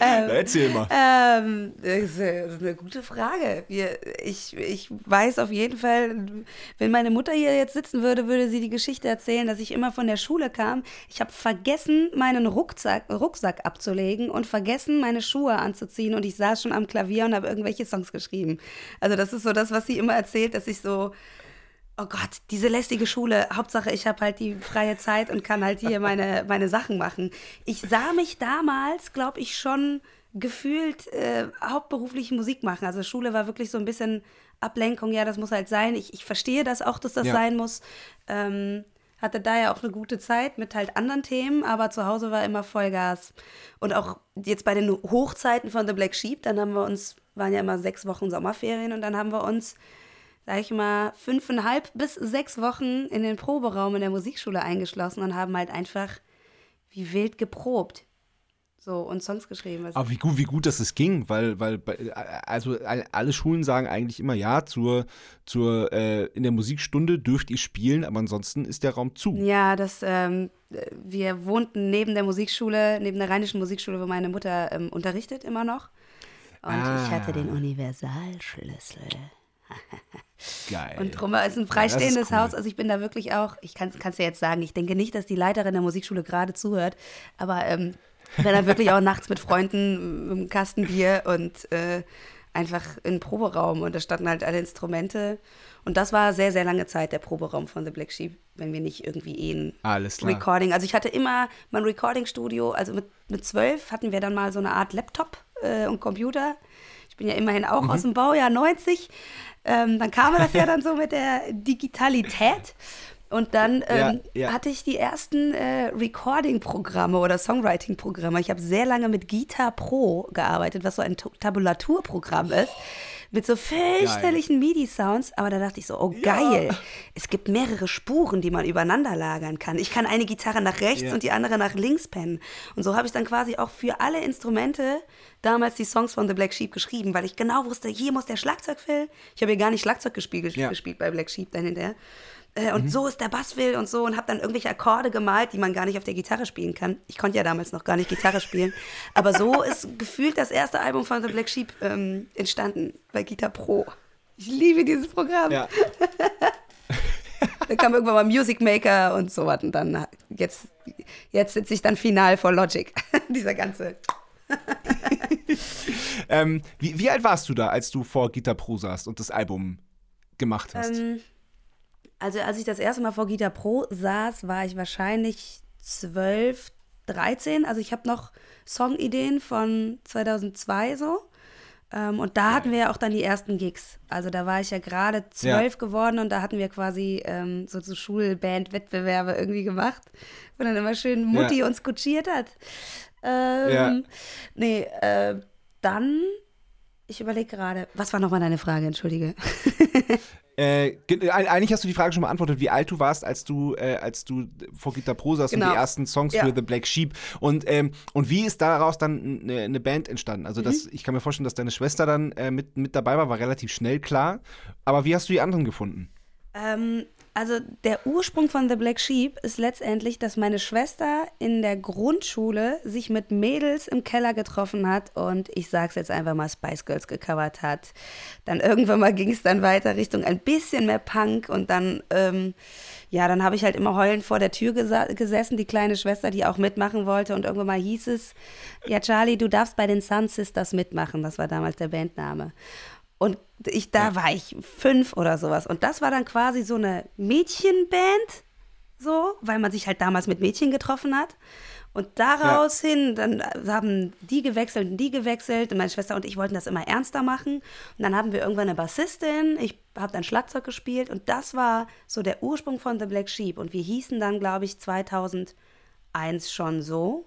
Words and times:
ähm, 0.00 0.30
Erzähl 0.30 0.70
mal. 0.70 0.88
Ähm, 0.90 1.74
das 1.82 2.18
ist 2.18 2.20
eine 2.62 2.74
gute 2.74 3.02
Frage. 3.02 3.64
Wir, 3.68 3.98
ich, 4.24 4.56
ich 4.56 4.88
weiß 4.90 5.38
auf 5.38 5.50
jeden 5.50 5.76
Fall, 5.76 6.44
wenn 6.78 6.90
meine 6.90 7.10
Mutter 7.10 7.32
hier 7.32 7.54
jetzt 7.54 7.74
sitzen 7.74 8.02
würde, 8.02 8.28
würde 8.28 8.48
sie 8.48 8.60
die 8.60 8.70
Geschichte 8.70 9.08
erzählen, 9.08 9.46
dass 9.46 9.58
ich 9.58 9.72
immer 9.72 9.92
von 9.92 10.06
der 10.06 10.16
Schule 10.16 10.48
kam. 10.48 10.84
Ich 11.10 11.20
habe 11.20 11.32
vergessen, 11.32 12.10
meinen 12.16 12.46
Rucksack, 12.46 13.10
Rucksack 13.10 13.66
abzulegen 13.66 14.30
und 14.30 14.46
vergessen, 14.46 15.00
meine 15.00 15.20
Schuhe 15.20 15.56
anzuziehen. 15.56 16.14
Und 16.14 16.24
ich 16.24 16.36
saß 16.36 16.62
schon 16.62 16.72
am 16.72 16.86
Klavier 16.86 17.26
und 17.26 17.34
habe 17.34 17.48
irgendwelche 17.48 17.84
Songs 17.84 18.10
geschrieben. 18.10 18.56
Also 19.00 19.16
das 19.16 19.34
ist 19.34 19.42
so 19.42 19.52
das, 19.52 19.70
was 19.70 19.86
sie 19.86 19.98
immer 19.98 20.14
erzählt, 20.14 20.54
dass 20.54 20.66
ich 20.66 20.80
so 20.80 21.12
oh 22.02 22.06
Gott, 22.06 22.38
diese 22.50 22.68
lästige 22.68 23.06
Schule, 23.06 23.46
Hauptsache 23.52 23.90
ich 23.90 24.06
habe 24.06 24.20
halt 24.20 24.40
die 24.40 24.54
freie 24.56 24.96
Zeit 24.96 25.30
und 25.30 25.44
kann 25.44 25.64
halt 25.64 25.80
hier 25.80 26.00
meine, 26.00 26.44
meine 26.48 26.68
Sachen 26.68 26.98
machen. 26.98 27.30
Ich 27.64 27.80
sah 27.80 28.12
mich 28.12 28.38
damals, 28.38 29.12
glaube 29.12 29.40
ich, 29.40 29.56
schon 29.56 30.00
gefühlt 30.34 31.06
äh, 31.08 31.48
hauptberuflich 31.62 32.32
Musik 32.32 32.62
machen. 32.62 32.86
Also 32.86 33.02
Schule 33.02 33.32
war 33.32 33.46
wirklich 33.46 33.70
so 33.70 33.78
ein 33.78 33.84
bisschen 33.84 34.22
Ablenkung, 34.60 35.12
ja, 35.12 35.24
das 35.24 35.38
muss 35.38 35.52
halt 35.52 35.68
sein. 35.68 35.94
Ich, 35.94 36.14
ich 36.14 36.24
verstehe 36.24 36.64
das 36.64 36.82
auch, 36.82 36.98
dass 36.98 37.12
das 37.12 37.26
ja. 37.26 37.32
sein 37.32 37.56
muss. 37.56 37.82
Ähm, 38.26 38.84
hatte 39.20 39.40
da 39.40 39.56
ja 39.56 39.72
auch 39.72 39.82
eine 39.82 39.92
gute 39.92 40.18
Zeit 40.18 40.58
mit 40.58 40.74
halt 40.74 40.96
anderen 40.96 41.22
Themen, 41.22 41.62
aber 41.62 41.90
zu 41.90 42.06
Hause 42.06 42.32
war 42.32 42.44
immer 42.44 42.64
Vollgas. 42.64 43.32
Und 43.78 43.92
auch 43.92 44.18
jetzt 44.34 44.64
bei 44.64 44.74
den 44.74 44.90
Hochzeiten 44.90 45.70
von 45.70 45.86
The 45.86 45.92
Black 45.92 46.16
Sheep, 46.16 46.42
dann 46.42 46.58
haben 46.58 46.72
wir 46.72 46.84
uns, 46.84 47.14
waren 47.36 47.52
ja 47.52 47.60
immer 47.60 47.78
sechs 47.78 48.04
Wochen 48.04 48.30
Sommerferien 48.30 48.92
und 48.92 49.00
dann 49.00 49.16
haben 49.16 49.30
wir 49.30 49.44
uns 49.44 49.76
sag 50.46 50.60
ich 50.60 50.70
mal, 50.70 51.12
fünfeinhalb 51.14 51.90
bis 51.94 52.14
sechs 52.14 52.58
Wochen 52.58 53.06
in 53.06 53.22
den 53.22 53.36
Proberaum 53.36 53.94
in 53.94 54.00
der 54.00 54.10
Musikschule 54.10 54.62
eingeschlossen 54.62 55.22
und 55.22 55.34
haben 55.34 55.56
halt 55.56 55.70
einfach 55.70 56.18
wie 56.90 57.12
wild 57.12 57.38
geprobt. 57.38 58.04
So, 58.84 58.98
und 59.02 59.22
Songs 59.22 59.46
geschrieben. 59.46 59.86
Aber 59.94 60.10
wie 60.10 60.16
gut, 60.16 60.38
wie 60.38 60.42
gut, 60.42 60.66
dass 60.66 60.80
es 60.80 60.96
ging, 60.96 61.28
weil, 61.28 61.60
weil, 61.60 61.80
also 62.44 62.76
alle 63.12 63.32
Schulen 63.32 63.62
sagen 63.62 63.86
eigentlich 63.86 64.18
immer, 64.18 64.34
ja, 64.34 64.66
zur, 64.66 65.06
zur, 65.46 65.92
äh, 65.92 66.24
in 66.34 66.42
der 66.42 66.50
Musikstunde 66.50 67.20
dürft 67.20 67.52
ihr 67.52 67.58
spielen, 67.58 68.04
aber 68.04 68.18
ansonsten 68.18 68.64
ist 68.64 68.82
der 68.82 68.94
Raum 68.94 69.14
zu. 69.14 69.36
Ja, 69.36 69.76
das, 69.76 70.00
ähm, 70.02 70.50
wir 71.04 71.44
wohnten 71.44 71.90
neben 71.90 72.14
der 72.14 72.24
Musikschule, 72.24 72.98
neben 72.98 73.20
der 73.20 73.30
rheinischen 73.30 73.60
Musikschule, 73.60 74.00
wo 74.00 74.06
meine 74.06 74.28
Mutter 74.28 74.72
ähm, 74.72 74.88
unterrichtet 74.88 75.44
immer 75.44 75.62
noch. 75.62 75.90
Und 76.62 76.72
ah. 76.72 77.04
ich 77.04 77.10
hatte 77.12 77.32
den 77.32 77.50
Universalschlüssel. 77.50 79.02
Geil. 80.70 80.96
Und 80.98 81.12
drum 81.12 81.34
ist 81.34 81.56
ein 81.56 81.66
freistehendes 81.66 82.14
ja, 82.14 82.20
ist 82.22 82.30
cool. 82.32 82.38
Haus. 82.38 82.54
Also 82.54 82.68
ich 82.68 82.76
bin 82.76 82.88
da 82.88 83.00
wirklich 83.00 83.32
auch, 83.32 83.56
ich 83.60 83.74
kann 83.74 83.90
es 83.90 84.16
dir 84.16 84.24
jetzt 84.24 84.40
sagen, 84.40 84.62
ich 84.62 84.74
denke 84.74 84.96
nicht, 84.96 85.14
dass 85.14 85.26
die 85.26 85.36
Leiterin 85.36 85.72
der 85.72 85.82
Musikschule 85.82 86.22
gerade 86.22 86.52
zuhört, 86.52 86.96
aber 87.38 87.64
ähm, 87.66 87.94
ich 88.36 88.44
bin 88.44 88.52
da 88.52 88.66
wirklich 88.66 88.90
auch 88.90 89.00
nachts 89.00 89.28
mit 89.28 89.38
Freunden 89.38 90.28
mit 90.28 90.38
einem 90.38 90.48
Kasten 90.48 90.86
Bier 90.86 91.22
und 91.26 91.70
äh, 91.70 92.02
einfach 92.54 92.96
in 93.02 93.14
den 93.14 93.20
Proberaum 93.20 93.82
und 93.82 93.94
da 93.94 94.00
standen 94.00 94.28
halt 94.28 94.44
alle 94.44 94.58
Instrumente. 94.58 95.38
Und 95.84 95.96
das 95.96 96.12
war 96.12 96.32
sehr, 96.32 96.52
sehr 96.52 96.64
lange 96.64 96.86
Zeit 96.86 97.12
der 97.12 97.18
Proberaum 97.18 97.66
von 97.66 97.84
The 97.84 97.90
Black 97.90 98.12
Sheep, 98.12 98.36
wenn 98.54 98.72
wir 98.72 98.80
nicht 98.80 99.06
irgendwie 99.06 99.36
eh 99.36 99.52
ein 99.52 99.74
Alles 99.82 100.24
Recording. 100.24 100.72
Also 100.72 100.84
ich 100.84 100.94
hatte 100.94 101.08
immer 101.08 101.48
mein 101.70 101.82
Recording-Studio, 101.82 102.70
also 102.70 102.92
mit, 102.92 103.06
mit 103.28 103.44
zwölf 103.44 103.90
hatten 103.90 104.12
wir 104.12 104.20
dann 104.20 104.34
mal 104.34 104.52
so 104.52 104.58
eine 104.58 104.72
Art 104.72 104.92
Laptop 104.92 105.38
äh, 105.62 105.86
und 105.86 106.00
Computer. 106.00 106.56
Ich 107.08 107.16
bin 107.16 107.26
ja 107.26 107.34
immerhin 107.34 107.64
auch 107.64 107.82
mhm. 107.82 107.90
aus 107.90 108.02
dem 108.02 108.14
Baujahr 108.14 108.50
90. 108.50 109.08
Ähm, 109.64 109.98
dann 109.98 110.10
kam 110.10 110.34
das 110.36 110.52
ja 110.52 110.66
dann 110.66 110.82
so 110.82 110.94
mit 110.96 111.12
der 111.12 111.52
Digitalität. 111.52 112.74
Und 113.30 113.54
dann 113.54 113.82
ähm, 113.88 114.20
ja, 114.34 114.48
ja. 114.48 114.52
hatte 114.52 114.68
ich 114.68 114.84
die 114.84 114.98
ersten 114.98 115.54
äh, 115.54 115.86
Recording-Programme 115.96 117.18
oder 117.18 117.38
Songwriting-Programme. 117.38 118.38
Ich 118.40 118.50
habe 118.50 118.60
sehr 118.60 118.84
lange 118.84 119.08
mit 119.08 119.26
Guitar 119.26 119.70
Pro 119.70 120.28
gearbeitet, 120.34 120.84
was 120.84 120.96
so 120.96 121.02
ein 121.02 121.16
Tabulaturprogramm 121.16 122.52
ist 122.52 122.72
mit 123.32 123.46
so 123.46 123.56
fürchterlichen 123.56 124.58
MIDI-Sounds. 124.58 125.32
Aber 125.36 125.50
da 125.50 125.58
dachte 125.58 125.80
ich 125.80 125.86
so, 125.86 125.98
oh 125.98 126.14
geil, 126.22 126.68
ja. 126.70 126.78
es 127.14 127.28
gibt 127.28 127.48
mehrere 127.48 127.88
Spuren, 127.88 128.40
die 128.40 128.50
man 128.50 128.64
übereinander 128.64 129.16
lagern 129.16 129.58
kann. 129.58 129.78
Ich 129.78 129.90
kann 129.90 130.06
eine 130.06 130.26
Gitarre 130.26 130.60
nach 130.60 130.80
rechts 130.80 131.02
ja. 131.02 131.14
und 131.14 131.22
die 131.22 131.32
andere 131.32 131.58
nach 131.58 131.74
links 131.74 132.06
pennen. 132.06 132.40
Und 132.76 132.82
so 132.84 132.94
habe 132.94 133.06
ich 133.06 133.12
dann 133.12 133.24
quasi 133.24 133.56
auch 133.56 133.70
für 133.70 134.00
alle 134.00 134.20
Instrumente 134.20 135.00
damals 135.40 135.74
die 135.74 135.84
Songs 135.84 136.14
von 136.14 136.28
The 136.28 136.34
Black 136.34 136.52
Sheep 136.52 136.72
geschrieben, 136.72 137.14
weil 137.14 137.24
ich 137.24 137.34
genau 137.34 137.64
wusste, 137.64 137.88
hier 137.88 138.12
muss 138.12 138.26
der 138.26 138.36
Schlagzeug 138.36 138.78
fällen. 138.78 139.08
Ich 139.34 139.42
habe 139.42 139.52
ja 139.52 139.58
gar 139.58 139.70
nicht 139.70 139.80
Schlagzeug 139.80 140.14
gespielt, 140.14 140.54
ja. 140.54 140.68
gespielt 140.68 140.98
bei 140.98 141.10
Black 141.10 141.30
Sheep 141.30 141.50
dann 141.52 141.64
hinterher. 141.64 141.94
Äh, 142.54 142.72
und 142.72 142.84
mhm. 142.84 142.88
so 142.88 143.06
ist 143.06 143.20
der 143.20 143.28
Bass 143.28 143.56
will 143.56 143.76
und 143.76 143.88
so 143.88 144.04
und 144.04 144.16
habe 144.16 144.26
dann 144.26 144.38
irgendwelche 144.38 144.68
Akkorde 144.68 145.10
gemalt, 145.10 145.52
die 145.52 145.58
man 145.58 145.72
gar 145.72 145.86
nicht 145.86 145.96
auf 145.96 146.04
der 146.04 146.14
Gitarre 146.14 146.44
spielen 146.44 146.74
kann. 146.74 146.98
Ich 147.06 147.16
konnte 147.16 147.38
ja 147.38 147.44
damals 147.44 147.72
noch 147.72 147.84
gar 147.84 147.96
nicht 147.96 148.10
Gitarre 148.10 148.40
spielen. 148.40 148.74
Aber 149.14 149.32
so 149.32 149.62
ist 149.70 149.98
gefühlt 149.98 150.36
das 150.36 150.50
erste 150.50 150.80
Album 150.80 151.04
von 151.04 151.22
The 151.22 151.28
Black 151.32 151.48
Sheep 151.48 151.72
ähm, 151.80 152.28
entstanden 152.34 152.92
bei 153.12 153.22
Guitar 153.22 153.50
Pro. 153.50 153.86
Ich 154.36 154.46
liebe 154.46 154.84
dieses 154.84 155.08
Programm. 155.08 155.50
Ja. 155.50 155.68
dann 157.68 157.76
kam 157.76 157.94
irgendwann 157.94 158.14
mal 158.14 158.24
Music 158.24 158.60
Maker 158.60 159.14
und 159.14 159.32
so 159.32 159.46
was. 159.46 159.62
Und 159.62 159.72
dann 159.72 160.06
jetzt, 160.28 160.68
jetzt 161.30 161.54
sitze 161.54 161.72
ich 161.72 161.80
dann 161.80 161.96
final 161.96 162.36
vor 162.36 162.52
Logic. 162.52 162.92
Dieser 163.28 163.54
ganze. 163.54 163.96
ähm, 166.28 166.60
wie, 166.78 166.98
wie, 166.98 167.08
alt 167.08 167.24
warst 167.24 167.48
du 167.48 167.54
da, 167.54 167.68
als 167.68 167.90
du 167.90 168.04
vor 168.04 168.30
Guitar 168.30 168.54
Pro 168.54 168.76
saßt 168.76 169.08
und 169.08 169.20
das 169.20 169.30
Album 169.30 169.78
gemacht 170.36 170.74
hast? 170.74 170.98
Ähm, 170.98 171.20
also 172.22 172.40
als 172.40 172.58
ich 172.58 172.64
das 172.64 172.78
erste 172.78 173.02
Mal 173.02 173.12
vor 173.12 173.26
Gita 173.26 173.50
Pro 173.50 173.86
saß, 173.90 174.46
war 174.46 174.64
ich 174.64 174.76
wahrscheinlich 174.76 175.60
12, 175.80 176.72
13. 177.06 177.64
Also 177.64 177.80
ich 177.80 177.92
habe 177.92 178.06
noch 178.06 178.32
Songideen 178.66 179.40
von 179.40 179.98
2002 180.04 180.96
so. 180.96 181.28
Ähm, 181.92 182.20
und 182.20 182.36
da 182.36 182.54
hatten 182.54 182.70
wir 182.70 182.78
ja 182.78 182.90
auch 182.90 182.96
dann 182.96 183.10
die 183.10 183.22
ersten 183.22 183.58
Gigs. 183.58 183.98
Also 184.08 184.30
da 184.30 184.46
war 184.46 184.60
ich 184.60 184.70
ja 184.70 184.78
gerade 184.78 185.24
zwölf 185.30 185.74
ja. 185.74 185.78
geworden 185.78 186.18
und 186.18 186.30
da 186.30 186.40
hatten 186.40 186.58
wir 186.58 186.68
quasi 186.68 187.22
ähm, 187.24 187.66
so, 187.66 187.80
so 187.80 187.94
Schulband-Wettbewerbe 187.94 189.32
irgendwie 189.32 189.64
gemacht, 189.64 190.02
wo 190.56 190.64
dann 190.64 190.76
immer 190.76 190.94
schön 190.94 191.24
Mutti 191.24 191.58
ja. 191.58 191.66
uns 191.66 191.82
kutschiert 191.82 192.28
hat. 192.28 192.46
Ähm, 193.22 193.70
ja. 193.70 194.00
Nee, 194.54 194.86
äh, 195.00 195.40
dann, 195.80 196.20
ich 197.08 197.20
überlege 197.20 197.56
gerade, 197.56 197.88
was 197.94 198.12
war 198.12 198.20
nochmal 198.20 198.40
deine 198.40 198.58
Frage, 198.58 198.86
entschuldige. 198.86 199.34
Äh, 200.56 200.98
eigentlich 201.30 201.72
hast 201.72 201.82
du 201.84 201.88
die 201.88 201.94
Frage 201.94 202.12
schon 202.12 202.22
beantwortet, 202.22 202.60
wie 202.60 202.68
alt 202.68 202.90
du 202.90 202.98
warst, 202.98 203.24
als 203.24 203.44
du, 203.44 203.74
äh, 203.74 203.96
als 203.96 204.24
du 204.24 204.48
vor 204.74 204.92
Gitter 204.92 205.14
Pro 205.14 205.34
saß 205.34 205.50
genau. 205.50 205.66
und 205.66 205.72
die 205.72 205.76
ersten 205.76 206.06
Songs 206.06 206.34
ja. 206.34 206.44
für 206.44 206.52
The 206.54 206.62
Black 206.62 206.86
Sheep. 206.86 207.14
Und, 207.40 207.64
ähm, 207.66 207.92
und 208.12 208.28
wie 208.28 208.42
ist 208.42 208.60
daraus 208.60 208.98
dann 208.98 209.40
eine, 209.42 209.62
eine 209.62 209.80
Band 209.80 210.08
entstanden? 210.08 210.46
Also 210.46 210.60
das, 210.60 210.84
mhm. 210.84 210.90
ich 210.92 211.04
kann 211.04 211.14
mir 211.14 211.20
vorstellen, 211.20 211.44
dass 211.44 211.54
deine 211.54 211.70
Schwester 211.70 212.06
dann 212.06 212.32
äh, 212.32 212.50
mit, 212.50 212.76
mit 212.76 212.94
dabei 212.94 213.16
war, 213.16 213.28
war 213.28 213.38
relativ 213.38 213.72
schnell 213.72 214.00
klar. 214.00 214.40
Aber 214.84 215.04
wie 215.04 215.14
hast 215.14 215.28
du 215.28 215.32
die 215.32 215.40
anderen 215.40 215.64
gefunden? 215.64 216.10
Ähm, 216.54 217.06
also 217.34 217.60
der 217.82 218.06
Ursprung 218.06 218.50
von 218.50 218.68
The 218.68 218.76
Black 218.76 219.00
Sheep 219.00 219.38
ist 219.42 219.56
letztendlich, 219.56 220.18
dass 220.18 220.36
meine 220.36 220.58
Schwester 220.58 221.26
in 221.38 221.62
der 221.62 221.78
Grundschule 221.78 222.78
sich 222.84 223.08
mit 223.08 223.30
Mädels 223.30 223.88
im 223.88 224.04
Keller 224.04 224.34
getroffen 224.34 224.86
hat 224.86 225.16
und 225.16 225.48
ich 225.54 225.70
sag's 225.70 225.94
jetzt 225.94 226.10
einfach 226.10 226.34
mal 226.34 226.50
Spice 226.50 226.84
Girls 226.84 227.08
gecovert 227.08 227.62
hat. 227.62 227.94
Dann 228.44 228.60
irgendwann 228.60 229.00
mal 229.00 229.14
ging 229.14 229.30
es 229.30 229.42
dann 229.42 229.62
weiter 229.62 229.96
Richtung 229.96 230.24
ein 230.24 230.40
bisschen 230.40 230.84
mehr 230.84 230.98
Punk 230.98 231.48
und 231.48 231.70
dann, 231.70 232.02
ähm, 232.10 232.52
ja, 233.08 233.28
dann 233.28 233.42
habe 233.42 233.56
ich 233.56 233.64
halt 233.64 233.76
immer 233.76 233.96
heulend 233.96 234.24
vor 234.24 234.38
der 234.38 234.50
Tür 234.50 234.74
gesessen, 234.74 235.56
die 235.56 235.64
kleine 235.64 235.96
Schwester, 235.96 236.30
die 236.30 236.44
auch 236.44 236.58
mitmachen 236.58 237.06
wollte 237.06 237.34
und 237.34 237.46
irgendwann 237.46 237.66
mal 237.68 237.80
hieß 237.80 238.08
es, 238.08 238.34
ja 238.86 239.00
Charlie, 239.00 239.38
du 239.38 239.48
darfst 239.48 239.76
bei 239.76 239.86
den 239.86 240.02
Sun 240.02 240.28
Sisters 240.28 240.74
mitmachen, 240.74 241.22
das 241.22 241.38
war 241.38 241.48
damals 241.48 241.76
der 241.76 241.88
Bandname. 241.88 242.52
Und 243.22 243.38
ich, 243.68 243.92
da 243.92 244.08
ja. 244.08 244.14
war 244.16 244.32
ich 244.32 244.56
fünf 244.60 245.12
oder 245.12 245.38
sowas. 245.38 245.68
Und 245.68 245.84
das 245.84 246.02
war 246.02 246.10
dann 246.10 246.24
quasi 246.24 246.62
so 246.64 246.74
eine 246.74 247.08
Mädchenband, 247.16 248.42
so, 248.98 249.34
weil 249.40 249.60
man 249.60 249.70
sich 249.70 249.86
halt 249.86 250.00
damals 250.00 250.26
mit 250.26 250.40
Mädchen 250.40 250.72
getroffen 250.72 251.16
hat. 251.16 251.36
Und 251.92 252.08
daraus 252.16 252.82
ja. 252.82 252.88
hin, 252.88 253.14
dann 253.14 253.40
haben 253.68 254.12
die 254.22 254.42
gewechselt 254.42 254.90
und 254.90 254.96
die 254.96 255.12
gewechselt. 255.12 255.70
Und 255.70 255.78
meine 255.78 255.90
Schwester 255.90 256.16
und 256.16 256.24
ich 256.24 256.36
wollten 256.36 256.54
das 256.54 256.66
immer 256.66 256.88
ernster 256.88 257.22
machen. 257.22 257.58
Und 257.58 258.02
dann 258.02 258.16
haben 258.16 258.32
wir 258.32 258.40
irgendwann 258.40 258.68
eine 258.68 258.74
Bassistin. 258.74 259.56
Ich 259.60 259.78
habe 259.96 260.12
dann 260.12 260.24
Schlagzeug 260.24 260.64
gespielt. 260.64 261.08
Und 261.08 261.28
das 261.28 261.54
war 261.54 261.86
so 262.08 262.22
der 262.22 262.42
Ursprung 262.42 262.80
von 262.80 262.98
The 262.98 263.06
Black 263.06 263.28
Sheep. 263.28 263.56
Und 263.56 263.72
wir 263.72 263.82
hießen 263.82 264.18
dann, 264.18 264.40
glaube 264.40 264.64
ich, 264.64 264.80
2001 264.80 265.54
schon 266.50 266.82
so. 266.82 267.24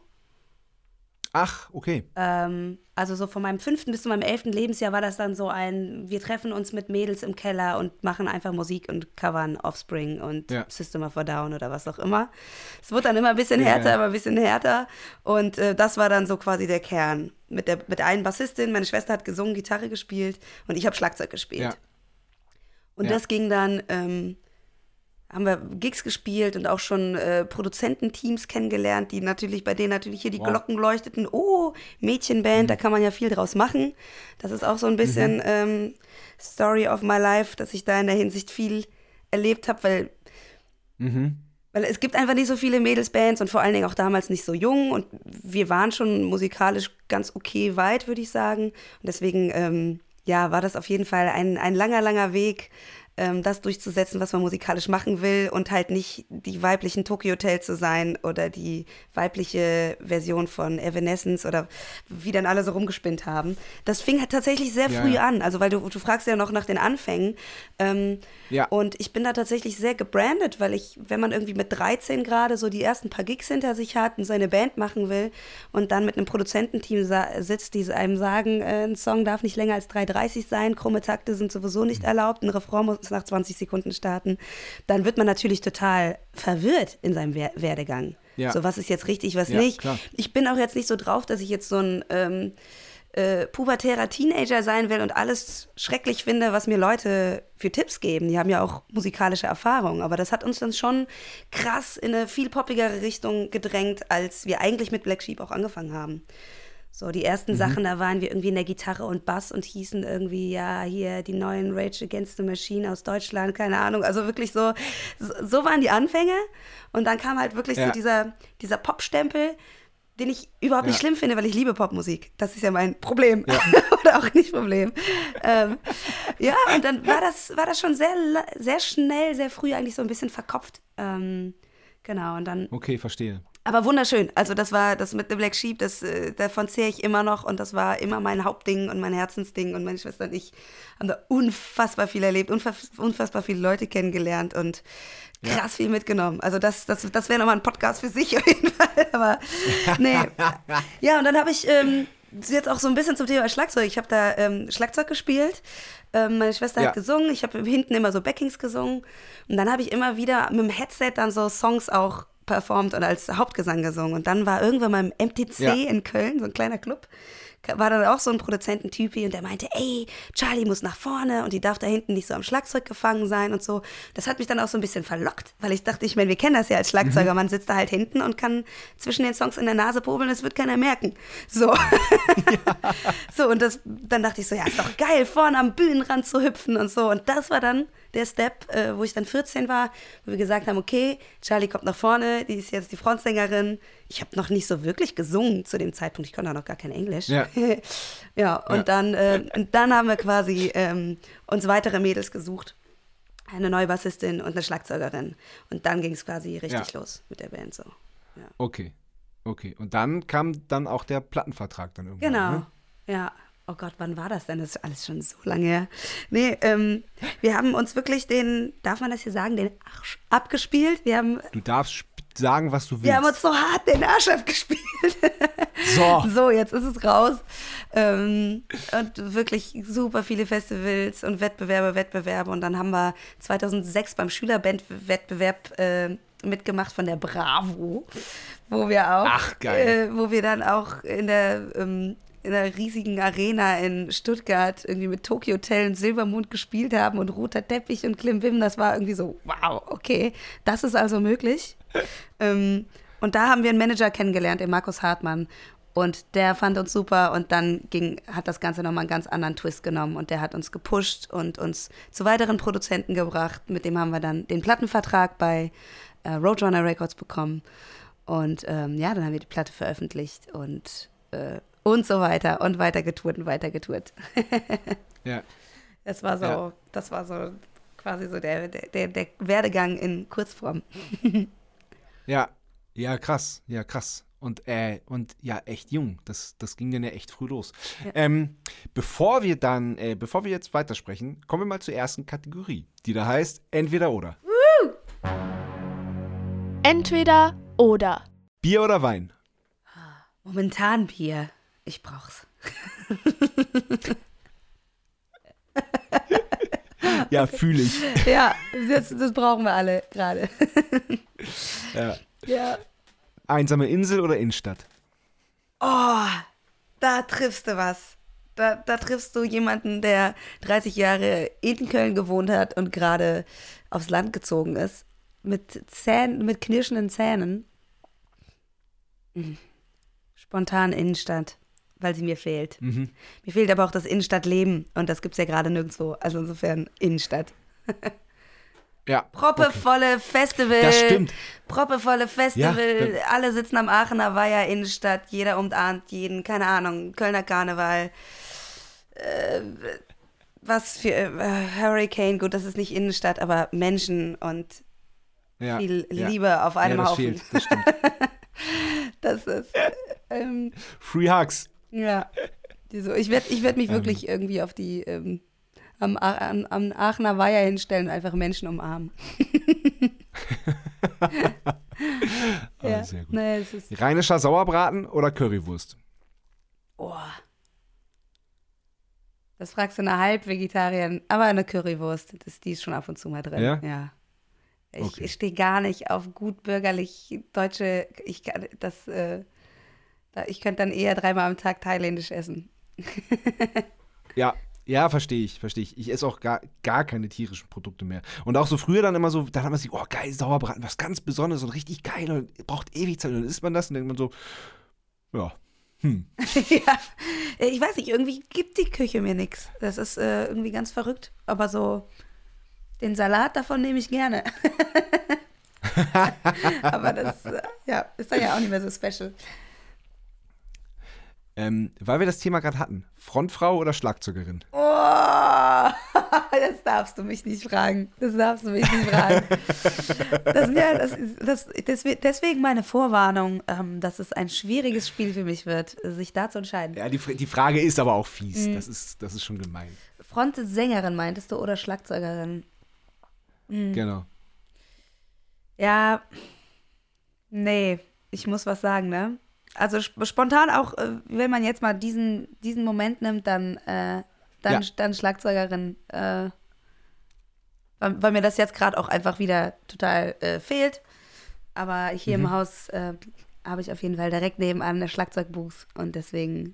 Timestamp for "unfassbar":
141.30-142.08, 142.52-143.42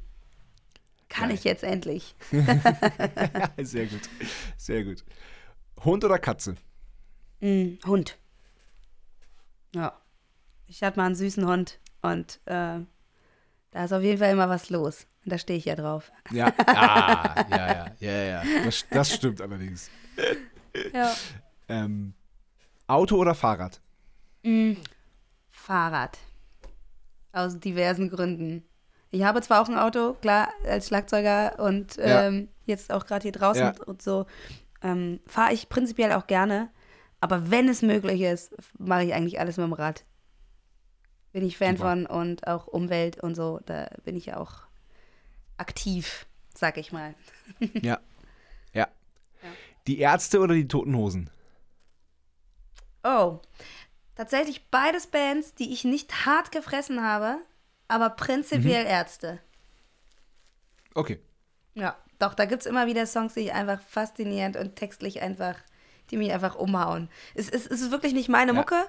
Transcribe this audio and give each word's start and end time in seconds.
kann 1.10 1.30
Geil. 1.30 1.38
ich 1.38 1.44
jetzt 1.44 1.64
endlich. 1.64 2.16
Sehr 3.62 3.88
gut. 3.88 4.02
Sehr 4.58 4.84
gut. 4.84 5.04
Hund 5.84 6.04
oder 6.06 6.20
Katze? 6.20 6.56
Mm, 7.40 7.74
Hund. 7.86 8.18
Ja. 9.74 9.98
Ich 10.68 10.84
hatte 10.84 11.00
mal 11.00 11.08
einen 11.08 11.16
süßen 11.16 11.46
Hund 11.48 11.80
und 12.02 12.40
äh, 12.46 12.80
da 13.72 13.84
ist 13.86 13.94
auf 13.94 14.02
jeden 14.04 14.18
Fall 14.20 14.32
immer 14.32 14.50
was 14.50 14.70
los. 14.70 15.08
Und 15.24 15.32
da 15.32 15.38
stehe 15.38 15.58
ich 15.60 15.66
ja 15.66 15.76
drauf. 15.76 16.12
Ja, 16.32 16.48
ah, 16.68 17.46
ja, 17.50 17.68
ja, 17.74 17.86
ja, 18.00 18.24
ja. 18.24 18.44
Das, 18.66 18.86
das 18.90 19.14
stimmt 19.14 19.40
allerdings. 19.42 19.90
Ja. 20.94 21.14
Ähm, 21.70 22.14
Auto 22.88 23.18
oder 23.18 23.36
Fahrrad? 23.36 23.80
Mm, 24.44 24.74
Fahrrad. 25.50 26.18
Aus 27.34 27.60
diversen 27.60 28.10
Gründen. 28.10 28.64
Ich 29.12 29.24
habe 29.24 29.42
zwar 29.42 29.62
auch 29.62 29.70
ein 29.70 29.78
Auto, 29.78 30.14
klar, 30.22 30.50
als 30.66 30.88
Schlagzeuger 30.88 31.60
und 31.60 31.98
Ja. 31.98 32.24
ähm, 32.24 32.48
jetzt 32.66 32.92
auch 32.92 33.06
gerade 33.06 33.24
hier 33.24 33.32
draußen 33.32 33.62
Ja. 33.78 33.84
und 33.86 34.02
so, 34.02 34.26
ähm, 34.82 35.20
fahre 35.28 35.54
ich 35.54 35.70
prinzipiell 35.70 36.14
auch 36.14 36.28
gerne. 36.28 36.70
Aber 37.20 37.52
wenn 37.52 37.70
es 37.70 37.82
möglich 37.84 38.22
ist, 38.22 38.56
mache 38.80 39.04
ich 39.04 39.14
eigentlich 39.14 39.40
alles 39.40 39.58
mit 39.58 39.66
dem 39.68 39.74
Rad. 39.74 40.04
Bin 41.34 41.46
ich 41.46 41.58
Fan 41.58 41.78
Super. 41.78 41.90
von 41.92 42.06
und 42.06 42.48
auch 42.48 42.68
Umwelt 42.68 43.22
und 43.22 43.36
so, 43.36 43.60
da 43.66 43.90
bin 44.04 44.16
ich 44.18 44.26
ja 44.28 44.38
auch 44.38 44.64
aktiv, 45.58 46.26
sag 46.56 46.78
ich 46.78 46.92
mal. 46.92 47.16
Ja. 47.82 48.00
Ja. 48.74 48.88
Die 49.88 50.00
Ärzte 50.00 50.40
oder 50.40 50.54
die 50.54 50.68
Toten 50.68 50.96
Hosen? 50.96 51.30
Oh, 53.04 53.40
Tatsächlich 54.16 54.70
beides 54.70 55.08
Bands, 55.08 55.56
die 55.56 55.74
ich 55.74 55.84
nicht 55.84 56.26
hart 56.26 56.52
gefressen 56.52 57.02
habe, 57.02 57.38
aber 57.88 58.10
prinzipiell 58.12 58.84
Mhm. 58.84 58.90
Ärzte. 58.90 59.40
Okay. 60.94 61.20
Ja, 61.74 61.98
doch, 62.20 62.34
da 62.36 62.46
gibt 62.46 62.62
es 62.62 62.68
immer 62.68 62.86
wieder 62.86 63.08
Songs, 63.08 63.34
die 63.34 63.40
ich 63.42 63.54
einfach 63.54 63.82
faszinierend 63.82 64.58
und 64.58 64.76
textlich 64.76 65.22
einfach, 65.22 65.56
die 66.12 66.18
mich 66.18 66.32
einfach 66.34 66.56
umhauen. 66.56 67.10
Es, 67.34 67.50
es, 67.50 67.66
es 67.66 67.82
ist 67.82 67.92
wirklich 67.92 68.14
nicht 68.14 68.30
meine 68.30 68.52
Ja. 68.52 68.60
Mucke. 68.60 68.86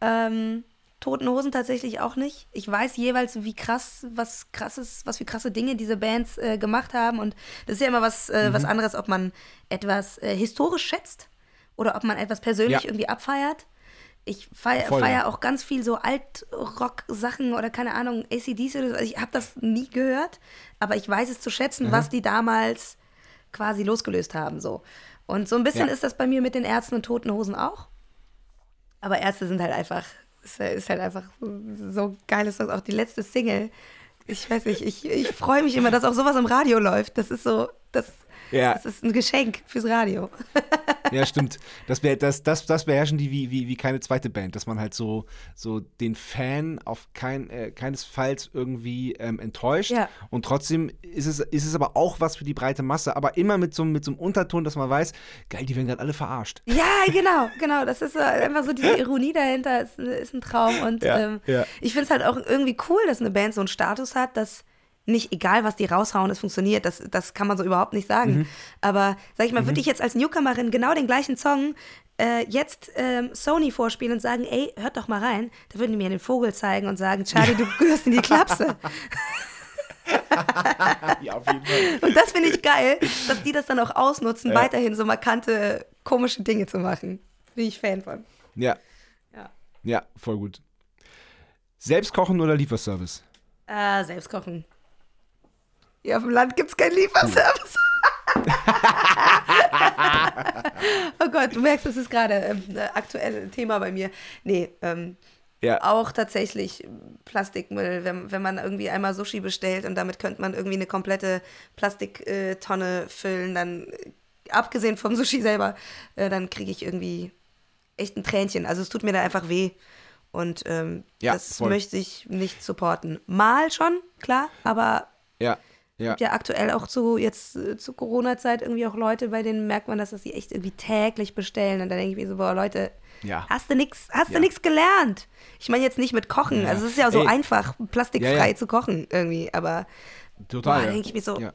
Ähm, 0.00 0.64
Toten 1.00 1.28
Hosen 1.28 1.52
tatsächlich 1.52 2.00
auch 2.00 2.16
nicht. 2.16 2.48
Ich 2.52 2.66
weiß 2.66 2.96
jeweils, 2.96 3.42
wie 3.44 3.54
krass, 3.54 4.06
was 4.14 4.50
krasses, 4.52 5.02
was 5.04 5.18
für 5.18 5.24
krasse 5.26 5.50
Dinge 5.50 5.76
diese 5.76 5.96
Bands 5.98 6.38
äh, 6.38 6.56
gemacht 6.56 6.94
haben. 6.94 7.18
Und 7.18 7.36
das 7.66 7.74
ist 7.74 7.80
ja 7.82 7.88
immer 7.88 8.00
was, 8.00 8.30
äh, 8.30 8.48
Mhm. 8.48 8.54
was 8.54 8.64
anderes, 8.64 8.94
ob 8.94 9.08
man 9.08 9.32
etwas 9.68 10.16
äh, 10.18 10.34
historisch 10.34 10.84
schätzt 10.86 11.28
oder 11.76 11.94
ob 11.96 12.04
man 12.04 12.16
etwas 12.16 12.40
persönlich 12.40 12.82
Ja. 12.84 12.88
irgendwie 12.88 13.08
abfeiert. 13.08 13.66
Ich 14.24 14.48
feiere 14.54 14.86
Voll, 14.86 15.00
feier 15.02 15.18
ja. 15.20 15.26
auch 15.26 15.40
ganz 15.40 15.62
viel 15.62 15.82
so 15.84 15.96
Alt-Rock-Sachen 15.96 17.52
oder 17.52 17.68
keine 17.68 17.92
Ahnung, 17.94 18.24
ACDC 18.32 18.76
oder 18.76 18.88
so. 18.88 18.94
Also 18.94 19.04
ich 19.04 19.18
habe 19.18 19.30
das 19.32 19.56
nie 19.56 19.88
gehört, 19.90 20.40
aber 20.78 20.96
ich 20.96 21.06
weiß 21.06 21.28
es 21.28 21.40
zu 21.40 21.50
schätzen, 21.50 21.92
was 21.92 22.08
die 22.08 22.22
damals 22.22 22.96
quasi 23.52 23.82
losgelöst 23.82 24.34
haben. 24.34 24.60
So. 24.60 24.82
Und 25.26 25.48
so 25.50 25.56
ein 25.56 25.64
bisschen 25.64 25.88
Ja. 25.88 25.92
ist 25.92 26.02
das 26.02 26.16
bei 26.16 26.26
mir 26.26 26.40
mit 26.40 26.54
den 26.54 26.64
Ärzten 26.64 26.94
und 26.94 27.02
Toten 27.04 27.30
Hosen 27.30 27.54
auch. 27.54 27.88
Aber 29.02 29.18
Ärzte 29.18 29.46
sind 29.46 29.60
halt 29.60 29.72
einfach, 29.74 30.04
ist, 30.44 30.60
ist 30.60 30.90
halt 30.90 31.00
einfach 31.00 31.24
so 31.90 32.16
geile 32.26 32.52
Songs. 32.52 32.70
Auch 32.70 32.80
die 32.80 32.92
letzte 32.92 33.22
Single. 33.22 33.70
Ich 34.26 34.48
weiß 34.48 34.64
nicht, 34.66 34.82
ich, 34.82 35.04
ich 35.04 35.28
freue 35.28 35.62
mich 35.62 35.76
immer, 35.76 35.90
dass 35.90 36.04
auch 36.04 36.14
sowas 36.14 36.36
im 36.36 36.46
Radio 36.46 36.78
läuft. 36.78 37.18
Das 37.18 37.30
ist 37.30 37.42
so, 37.42 37.68
das, 37.92 38.12
Ja. 38.56 38.74
das 38.74 38.84
ist 38.86 39.04
ein 39.04 39.12
Geschenk 39.12 39.62
fürs 39.66 39.84
Radio. 39.86 40.30
Ja, 41.12 41.26
stimmt. 41.26 41.58
Das, 41.86 42.02
wär, 42.02 42.16
das, 42.16 42.42
das, 42.42 42.66
das 42.66 42.84
beherrschen 42.84 43.18
die 43.18 43.30
wie, 43.30 43.50
wie, 43.50 43.68
wie 43.68 43.76
keine 43.76 44.00
zweite 44.00 44.30
Band, 44.30 44.56
dass 44.56 44.66
man 44.66 44.80
halt 44.80 44.94
so, 44.94 45.26
so 45.54 45.80
den 45.80 46.14
Fan 46.14 46.78
auf 46.84 47.08
kein, 47.14 47.50
äh, 47.50 47.70
keinesfalls 47.70 48.50
irgendwie 48.52 49.12
ähm, 49.14 49.38
enttäuscht. 49.38 49.90
Ja. 49.90 50.08
Und 50.30 50.44
trotzdem 50.44 50.90
ist 51.02 51.26
es, 51.26 51.40
ist 51.40 51.66
es 51.66 51.74
aber 51.74 51.96
auch 51.96 52.20
was 52.20 52.36
für 52.36 52.44
die 52.44 52.54
breite 52.54 52.82
Masse, 52.82 53.16
aber 53.16 53.36
immer 53.36 53.58
mit 53.58 53.74
so, 53.74 53.82
einem- 53.82 53.92
mit 53.92 54.04
so 54.04 54.10
einem 54.12 54.20
Unterton, 54.20 54.64
dass 54.64 54.76
man 54.76 54.88
weiß, 54.90 55.12
geil, 55.50 55.64
die 55.66 55.76
werden 55.76 55.86
gerade 55.88 56.00
alle 56.00 56.12
verarscht. 56.12 56.62
Ja, 56.66 56.84
genau, 57.12 57.50
genau. 57.58 57.84
Das 57.84 58.02
ist 58.02 58.14
so, 58.14 58.18
einfach 58.20 58.64
so 58.64 58.72
diese 58.72 58.96
Ironie 58.98 59.32
dahinter, 59.32 59.82
ist, 59.82 59.98
ist 59.98 60.34
ein 60.34 60.40
Traum. 60.40 60.80
Und 60.82 61.02
Ja, 61.04 61.18
ähm, 61.18 61.40
ja. 61.46 61.64
ich 61.80 61.92
finde 61.92 62.04
es 62.04 62.10
halt 62.10 62.22
auch 62.24 62.36
irgendwie 62.36 62.76
cool, 62.88 63.00
dass 63.06 63.20
eine 63.20 63.30
Band 63.30 63.54
so 63.54 63.60
einen 63.60 63.68
Status 63.68 64.14
hat, 64.14 64.36
dass 64.36 64.64
nicht 65.06 65.32
egal, 65.32 65.64
was 65.64 65.76
die 65.76 65.84
raushauen, 65.84 66.30
es 66.30 66.38
funktioniert. 66.38 66.84
Das, 66.84 67.02
das 67.10 67.34
kann 67.34 67.46
man 67.46 67.56
so 67.58 67.64
überhaupt 67.64 67.92
nicht 67.92 68.08
sagen. 68.08 68.38
Mhm. 68.38 68.46
Aber 68.80 69.16
sag 69.36 69.46
ich 69.46 69.52
mal, 69.52 69.66
würde 69.66 69.80
ich 69.80 69.86
jetzt 69.86 70.00
als 70.00 70.14
Newcomerin 70.14 70.70
genau 70.70 70.94
den 70.94 71.06
gleichen 71.06 71.36
Song 71.36 71.74
äh, 72.20 72.44
jetzt 72.48 72.90
ähm, 72.96 73.30
Sony 73.34 73.70
vorspielen 73.70 74.14
und 74.14 74.20
sagen, 74.20 74.44
ey, 74.44 74.72
hört 74.78 74.96
doch 74.96 75.08
mal 75.08 75.20
rein, 75.22 75.50
da 75.72 75.78
würden 75.78 75.90
die 75.92 75.98
mir 75.98 76.08
den 76.08 76.20
Vogel 76.20 76.54
zeigen 76.54 76.86
und 76.86 76.96
sagen, 76.96 77.24
Charlie, 77.24 77.54
du 77.54 77.66
gehörst 77.78 78.06
in 78.06 78.12
die 78.12 78.22
Klapse. 78.22 78.76
ja, 81.22 81.32
auf 81.34 81.46
jeden 81.46 81.64
Fall. 81.64 81.98
Und 82.02 82.16
das 82.16 82.32
finde 82.32 82.50
ich 82.50 82.62
geil, 82.62 82.98
dass 83.28 83.42
die 83.42 83.52
das 83.52 83.66
dann 83.66 83.78
auch 83.78 83.94
ausnutzen, 83.96 84.50
Ja. 84.52 84.56
weiterhin 84.56 84.94
so 84.94 85.04
markante, 85.04 85.86
komische 86.04 86.42
Dinge 86.42 86.66
zu 86.66 86.78
machen. 86.78 87.18
Bin 87.54 87.66
ich 87.66 87.78
Fan 87.80 88.02
von. 88.02 88.24
Ja, 88.54 88.76
Ja. 89.34 89.50
ja, 89.82 90.02
voll 90.16 90.36
gut. 90.38 90.60
Selbst 91.78 92.12
kochen 92.14 92.40
oder 92.40 92.54
Lieferservice? 92.54 93.22
Äh, 93.66 94.04
selbst 94.04 94.28
Hier 96.04 96.18
auf 96.18 96.22
dem 96.22 96.30
Land 96.32 96.54
gibt 96.54 96.68
es 96.70 96.76
keinen 96.76 96.94
Lieferservice. 96.94 97.76
oh 101.18 101.28
Gott, 101.30 101.54
du 101.54 101.60
merkst, 101.60 101.86
das 101.86 101.96
ist 101.96 102.10
gerade 102.10 102.34
ähm, 102.34 102.62
äh, 102.74 102.80
aktuell 102.94 103.48
Thema 103.48 103.78
bei 103.78 103.90
mir. 103.90 104.10
Nee, 104.44 104.70
ähm, 104.82 105.16
Ja. 105.62 105.82
auch 105.82 106.12
tatsächlich 106.12 106.86
Plastikmüll, 107.24 108.04
wenn, 108.04 108.30
wenn 108.30 108.42
man 108.42 108.58
irgendwie 108.58 108.90
einmal 108.90 109.14
Sushi 109.14 109.40
bestellt 109.40 109.86
und 109.86 109.94
damit 109.94 110.18
könnte 110.18 110.40
man 110.42 110.52
irgendwie 110.52 110.76
eine 110.76 110.84
komplette 110.86 111.40
Plastiktonne 111.76 113.06
füllen, 113.08 113.54
dann 113.54 113.86
äh, 113.88 114.10
abgesehen 114.50 114.96
vom 114.98 115.16
Sushi 115.16 115.40
selber, 115.40 115.74
äh, 116.16 116.28
dann 116.28 116.50
kriege 116.50 116.70
ich 116.70 116.82
irgendwie 116.84 117.32
echt 117.96 118.16
ein 118.18 118.24
Tränchen. 118.24 118.66
Also 118.66 118.82
es 118.82 118.90
tut 118.90 119.04
mir 119.04 119.12
da 119.14 119.22
einfach 119.22 119.48
weh. 119.48 119.70
Und 120.32 120.64
ähm, 120.66 121.04
Ja, 121.22 121.32
das 121.32 121.56
voll. 121.58 121.70
möchte 121.70 121.96
ich 121.96 122.26
nicht 122.28 122.62
supporten. 122.62 123.20
Mal 123.26 123.70
schon, 123.70 124.00
klar, 124.20 124.48
aber 124.64 125.06
Ja, 125.40 125.56
ja. 125.98 126.10
gibt 126.10 126.20
ja 126.20 126.32
aktuell 126.32 126.70
auch 126.72 126.86
zu 126.86 127.16
jetzt 127.18 127.56
äh, 127.56 127.76
zu 127.76 127.92
Corona-Zeit 127.92 128.62
irgendwie 128.62 128.86
auch 128.86 128.94
Leute, 128.94 129.28
bei 129.28 129.42
denen 129.42 129.66
merkt 129.66 129.88
man, 129.88 129.98
dass 129.98 130.10
das 130.10 130.22
sie 130.22 130.32
echt 130.32 130.52
irgendwie 130.52 130.72
täglich 130.72 131.34
bestellen. 131.34 131.80
Und 131.80 131.88
dann 131.88 131.98
denke 131.98 132.10
ich 132.12 132.16
mir 132.16 132.28
so, 132.28 132.36
boah, 132.36 132.54
Leute, 132.54 132.90
Ja. 133.22 133.46
hast 133.48 133.70
du 133.70 133.74
nix, 133.76 134.08
hast 134.10 134.28
Ja. 134.30 134.34
du 134.36 134.40
nix 134.40 134.60
gelernt? 134.62 135.28
Ich 135.60 135.68
meine 135.68 135.82
jetzt 135.84 135.98
nicht 135.98 136.12
mit 136.12 136.28
Kochen. 136.28 136.62
Ja. 136.62 136.68
Also 136.70 136.86
es 136.86 136.92
ist 136.92 136.98
ja 136.98 137.10
so 137.10 137.20
Ey. 137.22 137.26
einfach, 137.28 137.74
plastikfrei 137.90 138.52
zu 138.54 138.66
kochen 138.66 139.06
irgendwie, 139.10 139.52
aber 139.54 139.86
Total. 140.48 140.80
boah, 140.80 140.86
ja. 140.86 140.92
denke 140.92 141.08
ich 141.08 141.14
mir 141.14 141.22
so, 141.22 141.38
Ja. 141.40 141.52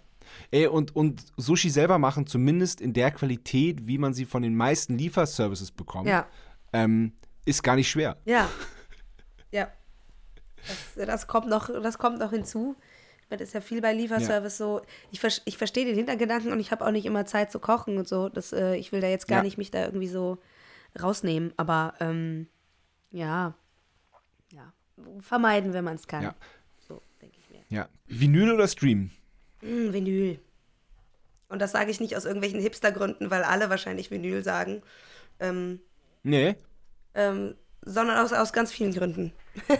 Ey, 0.51 0.67
und, 0.67 0.95
und 0.95 1.23
Sushi 1.37 1.69
selber 1.71 1.97
machen, 1.97 2.27
zumindest 2.27 2.81
in 2.81 2.93
der 2.93 3.09
Qualität, 3.11 3.87
wie 3.87 3.97
man 3.97 4.13
sie 4.13 4.25
von 4.25 4.41
den 4.43 4.55
meisten 4.55 4.97
Lieferservices 4.97 5.71
bekommt, 5.71 6.09
ähm, 6.71 7.13
ist 7.45 7.63
gar 7.63 7.75
nicht 7.75 7.89
schwer. 7.89 8.15
ja, 8.25 8.47
ja. 9.51 9.67
Das, 10.95 11.07
das, 11.07 11.27
kommt 11.27 11.47
noch, 11.47 11.67
das 11.81 11.97
kommt 11.97 12.19
noch 12.19 12.29
hinzu. 12.31 12.75
Das 13.29 13.41
ist 13.41 13.53
ja 13.53 13.61
viel 13.61 13.79
bei 13.81 13.93
Lieferservice 13.93 14.57
so. 14.57 14.81
Ich, 15.11 15.21
ich 15.45 15.57
verstehe 15.57 15.85
den 15.85 15.95
Hintergedanken 15.95 16.51
und 16.51 16.59
ich 16.59 16.71
habe 16.71 16.85
auch 16.85 16.91
nicht 16.91 17.05
immer 17.05 17.25
Zeit 17.25 17.51
zu 17.51 17.59
kochen 17.59 17.97
und 17.97 18.07
so. 18.07 18.27
Das, 18.29 18.51
äh, 18.53 18.75
ich 18.75 18.91
will 18.91 19.01
da 19.01 19.07
jetzt 19.07 19.27
gar 19.27 19.37
Ja. 19.39 19.43
nicht 19.43 19.57
mich 19.57 19.69
da 19.71 19.85
irgendwie 19.85 20.07
so 20.07 20.39
rausnehmen. 20.99 21.53
Aber 21.57 21.93
ähm, 21.99 22.47
ja, 23.11 23.53
ja, 24.51 24.73
vermeiden, 25.19 25.73
wenn 25.73 25.83
man 25.83 25.95
es 25.95 26.07
kann. 26.07 26.23
Ja. 26.23 26.35
So, 26.87 27.01
denke 27.21 27.37
ich 27.39 27.49
mir. 27.51 27.61
Ja. 27.69 27.87
Vinyl 28.07 28.51
oder 28.51 28.67
Stream? 28.67 29.11
Mm, 29.61 29.93
Vinyl. 29.93 30.39
Und 31.49 31.61
das 31.61 31.71
sage 31.71 31.91
ich 31.91 31.99
nicht 31.99 32.15
aus 32.17 32.25
irgendwelchen 32.25 32.59
Hipstergründen, 32.59 33.29
weil 33.31 33.43
alle 33.43 33.69
wahrscheinlich 33.69 34.09
Vinyl 34.11 34.43
sagen, 34.43 34.81
ähm, 35.39 35.79
Nee. 36.23 36.55
ähm, 37.13 37.55
sondern 37.81 38.17
aus, 38.17 38.33
aus 38.33 38.53
ganz 38.53 38.71
vielen 38.71 38.93
Gründen. 38.93 39.33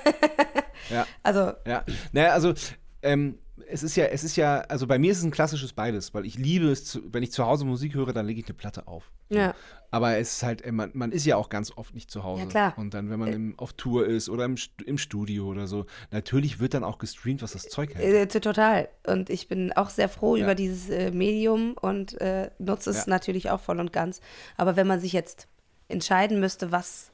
Ja. 0.89 1.05
Also, 1.23 1.53
Ja. 1.67 1.83
Naja, 2.13 2.31
also, 2.33 2.53
ähm, 3.01 3.37
es 3.67 3.83
ist 3.83 3.95
ja, 3.97 4.05
es 4.05 4.23
ist 4.23 4.35
ja, 4.37 4.61
also 4.61 4.87
bei 4.87 4.97
mir 4.97 5.11
ist 5.11 5.17
es 5.19 5.23
ein 5.25 5.31
klassisches 5.31 5.73
beides, 5.73 6.13
weil 6.13 6.25
ich 6.25 6.37
liebe 6.37 6.69
es, 6.71 6.85
zu, 6.85 7.01
wenn 7.13 7.23
ich 7.23 7.31
zu 7.33 7.45
Hause 7.45 7.65
Musik 7.65 7.93
höre, 7.93 8.13
dann 8.13 8.25
lege 8.25 8.39
ich 8.39 8.45
eine 8.47 8.53
Platte 8.55 8.87
auf. 8.87 9.11
ja. 9.29 9.53
Aber 9.91 10.17
es 10.17 10.33
ist 10.35 10.43
halt, 10.43 10.61
äh, 10.61 10.71
man, 10.71 10.91
man 10.93 11.11
ist 11.11 11.25
ja 11.25 11.35
auch 11.35 11.49
ganz 11.49 11.75
oft 11.75 11.95
nicht 11.95 12.11
zu 12.11 12.23
Hause. 12.23 12.43
Ja, 12.43 12.47
klar. 12.47 12.73
Und 12.77 12.93
dann, 12.93 13.09
wenn 13.09 13.17
man 13.17 13.33
im, 13.33 13.57
auf 13.57 13.73
Tour 13.73 14.05
ist 14.05 14.29
oder 14.29 14.45
im, 14.45 14.55
im 14.85 14.99
Studio 14.99 15.47
oder 15.47 15.65
so, 15.65 15.87
natürlich 16.11 16.59
wird 16.59 16.75
dann 16.75 16.83
auch 16.83 16.99
gestreamt, 16.99 17.41
was 17.41 17.53
das 17.53 17.63
Zeug 17.69 17.95
hält. 17.95 18.35
Äh, 18.35 18.39
total. 18.39 18.87
Und 19.07 19.31
ich 19.31 19.47
bin 19.47 19.73
auch 19.73 19.89
sehr 19.89 20.07
froh 20.07 20.35
Ja. 20.35 20.43
über 20.43 20.53
dieses 20.53 20.89
äh, 20.91 21.09
Medium 21.09 21.73
und 21.73 22.21
äh, 22.21 22.51
nutze 22.59 22.91
es 22.91 22.97
Ja. 22.97 23.03
natürlich 23.07 23.49
auch 23.49 23.61
voll 23.61 23.79
und 23.79 23.91
ganz. 23.91 24.21
Aber 24.57 24.75
wenn 24.75 24.85
man 24.85 24.99
sich 24.99 25.11
jetzt 25.11 25.47
entscheiden 25.87 26.39
müsste, 26.39 26.71
was, 26.71 27.11